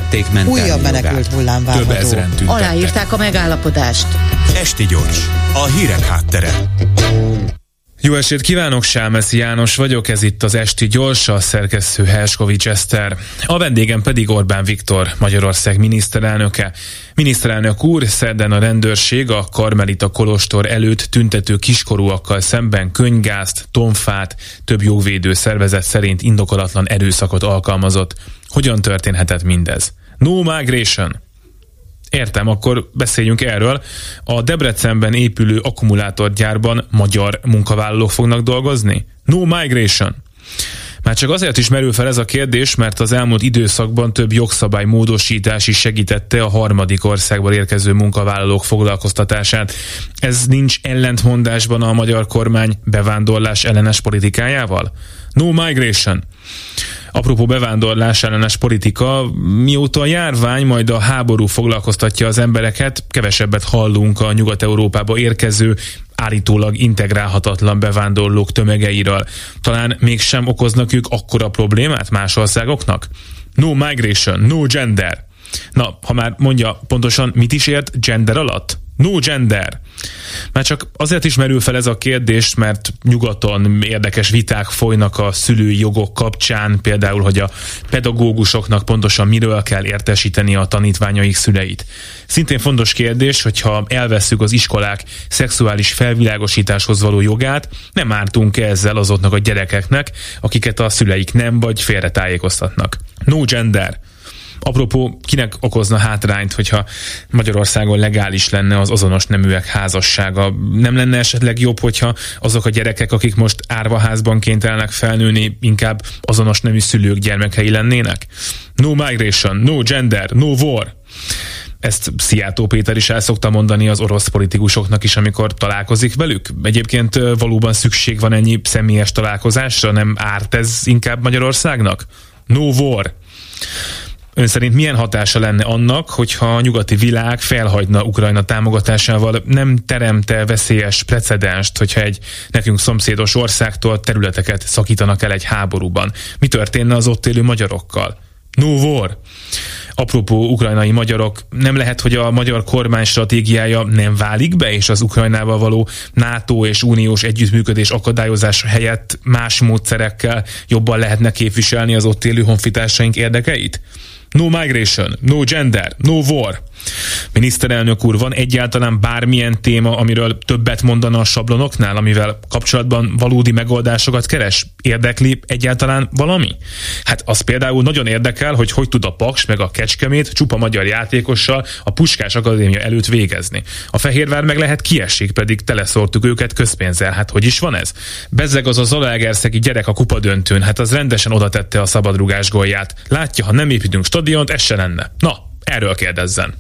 újabb 0.47 0.83
menekült 0.83 1.27
hullám 1.27 1.65
várható. 1.65 2.19
Aláírták 2.47 3.13
a 3.13 3.17
megállapodást. 3.17 4.07
Esti 4.61 4.87
gyors, 4.87 5.29
a 5.53 5.65
hírek 5.65 6.07
háttere. 6.07 6.51
Jó 8.01 8.15
estét 8.15 8.41
kívánok, 8.41 8.83
Sámeszi 8.83 9.39
János 9.39 9.77
vagyok, 9.77 10.09
ez 10.09 10.23
itt 10.23 10.43
az 10.43 10.55
Esti 10.55 10.87
Gyors, 10.87 11.29
a 11.29 11.41
szerkesztő 11.41 12.05
Herskovics 12.05 12.69
Eszter. 12.69 13.17
A 13.47 13.59
vendégem 13.59 14.03
pedig 14.03 14.31
Orbán 14.31 14.65
Viktor, 14.65 15.09
Magyarország 15.19 15.79
miniszterelnöke. 15.79 16.73
Miniszterelnök 17.15 17.85
úr, 17.85 18.07
szerdán 18.07 18.53
a 18.53 18.59
rendőrség 18.59 19.31
a 19.31 19.45
Karmelita 19.53 20.09
Kolostor 20.09 20.67
előtt 20.67 21.01
tüntető 21.01 21.57
kiskorúakkal 21.57 22.41
szemben 22.41 22.91
könygázt, 22.91 23.69
tonfát, 23.71 24.37
több 24.65 24.83
jogvédő 24.83 25.33
szervezet 25.33 25.83
szerint 25.83 26.23
indokolatlan 26.23 26.89
erőszakot 26.89 27.43
alkalmazott. 27.43 28.15
Hogyan 28.49 28.83
történhetett 28.83 29.43
mindez? 29.43 29.93
No 30.19 30.43
migration! 30.43 31.28
Értem, 32.11 32.49
akkor 32.49 32.89
beszéljünk 32.93 33.41
erről. 33.41 33.83
A 34.25 34.43
Debrecenben 34.43 35.15
épülő 35.15 35.59
akkumulátorgyárban 35.59 36.87
magyar 36.91 37.41
munkavállalók 37.45 38.11
fognak 38.11 38.41
dolgozni? 38.41 39.07
No 39.25 39.45
migration. 39.45 40.15
Már 41.03 41.17
csak 41.17 41.31
azért 41.31 41.59
is 41.59 41.69
merül 41.69 41.93
fel 41.93 42.07
ez 42.07 42.19
a 42.19 42.25
kérdés, 42.25 42.75
mert 42.75 43.01
az 43.01 43.13
elmúlt 43.13 43.43
időszakban 43.43 44.13
több 44.13 44.33
jogszabály 44.33 44.85
módosítás 44.85 45.67
is 45.67 45.79
segítette 45.79 46.43
a 46.43 46.49
harmadik 46.49 47.05
országból 47.05 47.53
érkező 47.53 47.93
munkavállalók 47.93 48.65
foglalkoztatását. 48.65 49.73
Ez 50.17 50.47
nincs 50.47 50.79
ellentmondásban 50.83 51.83
a 51.83 51.93
magyar 51.93 52.27
kormány 52.27 52.79
bevándorlás 52.85 53.65
ellenes 53.65 54.01
politikájával? 54.01 54.93
No 55.39 55.53
migration. 55.53 56.25
Apropó 57.13 57.47
bevándorlás 57.47 58.23
ellenes 58.23 58.57
politika, 58.57 59.31
mióta 59.65 60.01
a 60.01 60.07
járvány, 60.07 60.67
majd 60.67 60.91
a 60.91 60.99
háború 60.99 61.47
foglalkoztatja 61.47 62.27
az 62.27 62.39
embereket, 62.39 63.05
kevesebbet 63.09 63.65
hallunk 63.65 64.21
a 64.21 64.33
Nyugat-Európába 64.33 65.19
érkező 65.19 65.77
állítólag 66.15 66.77
integrálhatatlan 66.77 67.81
bevándorlók 67.81 68.53
tömegeiről. 68.53 69.27
Talán 69.61 69.97
mégsem 70.01 70.47
okoznak 70.47 70.93
ők 70.93 71.07
akkora 71.07 71.49
problémát 71.49 72.11
más 72.11 72.37
országoknak? 72.37 73.09
No 73.55 73.75
migration, 73.75 74.41
no 74.41 74.63
gender. 74.63 75.27
Na, 75.73 75.99
ha 76.03 76.13
már 76.13 76.35
mondja 76.39 76.81
pontosan, 76.87 77.33
mit 77.35 77.53
is 77.53 77.67
ért 77.67 78.01
gender 78.01 78.37
alatt? 78.37 78.79
No 78.99 79.19
gender. 79.19 79.81
Már 80.53 80.65
csak 80.65 80.87
azért 80.97 81.25
is 81.25 81.35
merül 81.35 81.61
fel 81.61 81.77
ez 81.77 81.87
a 81.87 81.99
kérdés, 81.99 82.55
mert 82.55 82.93
nyugaton 83.03 83.83
érdekes 83.83 84.29
viták 84.29 84.67
folynak 84.67 85.19
a 85.19 85.33
szülői 85.33 85.79
jogok 85.79 86.15
kapcsán, 86.15 86.79
például, 86.83 87.23
hogy 87.23 87.39
a 87.39 87.51
pedagógusoknak 87.91 88.85
pontosan 88.85 89.29
miről 89.29 89.63
kell 89.63 89.85
értesíteni 89.85 90.55
a 90.55 90.65
tanítványaik 90.65 91.37
szüleit. 91.37 91.87
Szintén 92.27 92.59
fontos 92.59 92.93
kérdés, 92.93 93.43
hogyha 93.43 93.85
elveszük 93.89 94.41
az 94.41 94.53
iskolák 94.53 95.05
szexuális 95.29 95.93
felvilágosításhoz 95.93 97.01
való 97.01 97.21
jogát, 97.21 97.69
nem 97.93 98.13
ártunk 98.13 98.57
-e 98.57 98.67
ezzel 98.67 98.97
azoknak 98.97 99.33
a 99.33 99.39
gyerekeknek, 99.39 100.11
akiket 100.41 100.81
a 100.81 100.89
szüleik 100.89 101.33
nem 101.33 101.61
vagy 101.61 101.83
félretájékoztatnak. 101.83 102.97
No 103.25 103.41
gender. 103.41 104.01
Apropó, 104.61 105.21
kinek 105.23 105.53
okozna 105.61 105.97
hátrányt, 105.97 106.53
hogyha 106.53 106.85
Magyarországon 107.31 107.99
legális 107.99 108.49
lenne 108.49 108.79
az 108.79 108.91
azonos 108.91 109.27
neműek 109.27 109.67
házassága? 109.67 110.55
Nem 110.73 110.97
lenne 110.97 111.19
esetleg 111.19 111.59
jobb, 111.59 111.81
hogyha 111.81 112.15
azok 112.41 112.65
a 112.65 112.71
gyerekek, 112.71 113.13
akik 113.13 113.35
most 113.35 113.61
árvaházban 113.69 114.41
kénytelenek 114.41 114.91
felnőni, 114.91 115.57
inkább 115.61 116.03
azonos 116.21 116.61
nemű 116.61 116.81
szülők 116.81 117.19
gyermekei 117.19 117.71
lennének? 117.71 118.27
No 118.75 118.95
migration, 118.95 119.57
no 119.57 119.83
gender, 119.83 120.31
no 120.31 120.47
war. 120.47 120.97
Ezt 121.81 122.13
Szijjártó 122.17 122.67
Péter 122.67 122.97
is 122.97 123.11
el 123.11 123.21
szokta 123.21 123.51
mondani 123.51 123.89
az 123.89 124.01
orosz 124.01 124.29
politikusoknak 124.29 125.05
is, 125.05 125.17
amikor 125.17 125.55
találkozik 125.55 126.15
velük. 126.15 126.49
Egyébként 126.63 127.15
valóban 127.39 127.73
szükség 127.73 128.21
van 128.21 128.33
ennyi 128.33 128.61
személyes 128.65 129.13
találkozásra, 129.13 129.93
nem 129.93 130.15
árt 130.19 130.55
ez 130.55 130.81
inkább 130.85 131.23
Magyarországnak? 131.23 132.07
No 132.47 132.61
war. 132.61 133.13
Ön 134.39 134.47
szerint 134.47 134.75
milyen 134.75 134.97
hatása 134.97 135.39
lenne 135.39 135.65
annak, 135.65 136.11
hogyha 136.11 136.57
a 136.57 136.61
nyugati 136.61 136.97
világ 136.97 137.41
felhagyna 137.41 138.03
Ukrajna 138.03 138.43
támogatásával, 138.43 139.43
nem 139.45 139.77
teremte 139.77 140.47
veszélyes 140.47 141.03
precedenst, 141.03 141.79
hogyha 141.79 142.01
egy 142.01 142.19
nekünk 142.51 142.81
szomszédos 142.81 143.35
országtól 143.35 144.01
területeket 144.01 144.63
szakítanak 144.63 145.23
el 145.23 145.33
egy 145.33 145.45
háborúban? 145.45 146.13
Mi 146.39 146.49
történne 146.49 146.95
az 146.95 147.07
ott 147.07 147.27
élő 147.27 147.43
magyarokkal? 147.43 148.19
No 148.51 148.67
war. 148.67 149.19
Apropó 149.95 150.49
ukrajnai 150.49 150.91
magyarok, 150.91 151.41
nem 151.51 151.77
lehet, 151.77 152.01
hogy 152.01 152.15
a 152.15 152.31
magyar 152.31 152.65
kormány 152.65 153.05
stratégiája 153.05 153.83
nem 153.83 154.17
válik 154.17 154.57
be, 154.57 154.73
és 154.73 154.89
az 154.89 155.01
Ukrajnával 155.01 155.59
való 155.59 155.89
NATO 156.13 156.67
és 156.67 156.83
uniós 156.83 157.23
együttműködés 157.23 157.91
akadályozása 157.91 158.67
helyett 158.67 159.19
más 159.23 159.61
módszerekkel 159.61 160.45
jobban 160.69 160.99
lehetne 160.99 161.31
képviselni 161.31 161.95
az 161.95 162.05
ott 162.05 162.25
élő 162.25 162.43
honfitársaink 162.43 163.17
érdekeit? 163.17 163.81
No 164.35 164.51
migration, 164.51 165.17
no 165.23 165.45
gender, 165.45 165.89
no 166.05 166.23
war. 166.23 166.61
Miniszterelnök 167.33 168.05
úr, 168.05 168.19
van 168.19 168.35
egyáltalán 168.35 169.01
bármilyen 169.01 169.61
téma, 169.61 169.97
amiről 169.97 170.39
többet 170.39 170.83
mondana 170.83 171.19
a 171.19 171.25
sablonoknál, 171.25 171.97
amivel 171.97 172.39
kapcsolatban 172.49 173.17
valódi 173.17 173.51
megoldásokat 173.51 174.27
keres? 174.27 174.67
Érdekli 174.83 175.41
egyáltalán 175.47 176.09
valami? 176.13 176.57
Hát 177.05 177.23
az 177.25 177.41
például 177.41 177.83
nagyon 177.83 178.07
érdekel, 178.07 178.55
hogy 178.55 178.71
hogy 178.71 178.89
tud 178.89 179.05
a 179.05 179.11
Paks 179.11 179.47
meg 179.47 179.61
a 179.61 179.71
Kecskemét 179.71 180.33
csupa 180.33 180.57
magyar 180.57 180.87
játékossal 180.87 181.67
a 181.85 181.91
Puskás 181.91 182.35
Akadémia 182.35 182.81
előtt 182.81 183.07
végezni. 183.07 183.63
A 183.91 183.99
Fehérvár 183.99 184.45
meg 184.45 184.59
lehet 184.59 184.81
kiesik, 184.81 185.31
pedig 185.31 185.61
teleszortuk 185.61 186.25
őket 186.25 186.53
közpénzzel. 186.53 187.13
Hát 187.13 187.31
hogy 187.31 187.45
is 187.45 187.59
van 187.59 187.75
ez? 187.75 187.93
Bezzeg 188.31 188.67
az 188.67 188.79
a 188.79 188.85
Zalaegerszegi 188.85 189.59
gyerek 189.59 189.87
a 189.87 189.93
kupa 189.93 190.21
döntőn, 190.21 190.63
hát 190.63 190.79
az 190.79 190.93
rendesen 190.93 191.33
oda 191.33 191.49
tette 191.49 191.81
a 191.81 191.87
szabadrugás 191.87 192.51
gólját. 192.51 192.95
Látja, 193.09 193.45
ha 193.45 193.53
nem 193.53 193.71
építünk 193.71 194.05
stadiont, 194.05 194.51
ez 194.51 194.63
se 194.63 194.77
lenne. 194.77 195.13
Na, 195.19 195.33
erről 195.65 195.95
kérdezzen. 195.95 196.55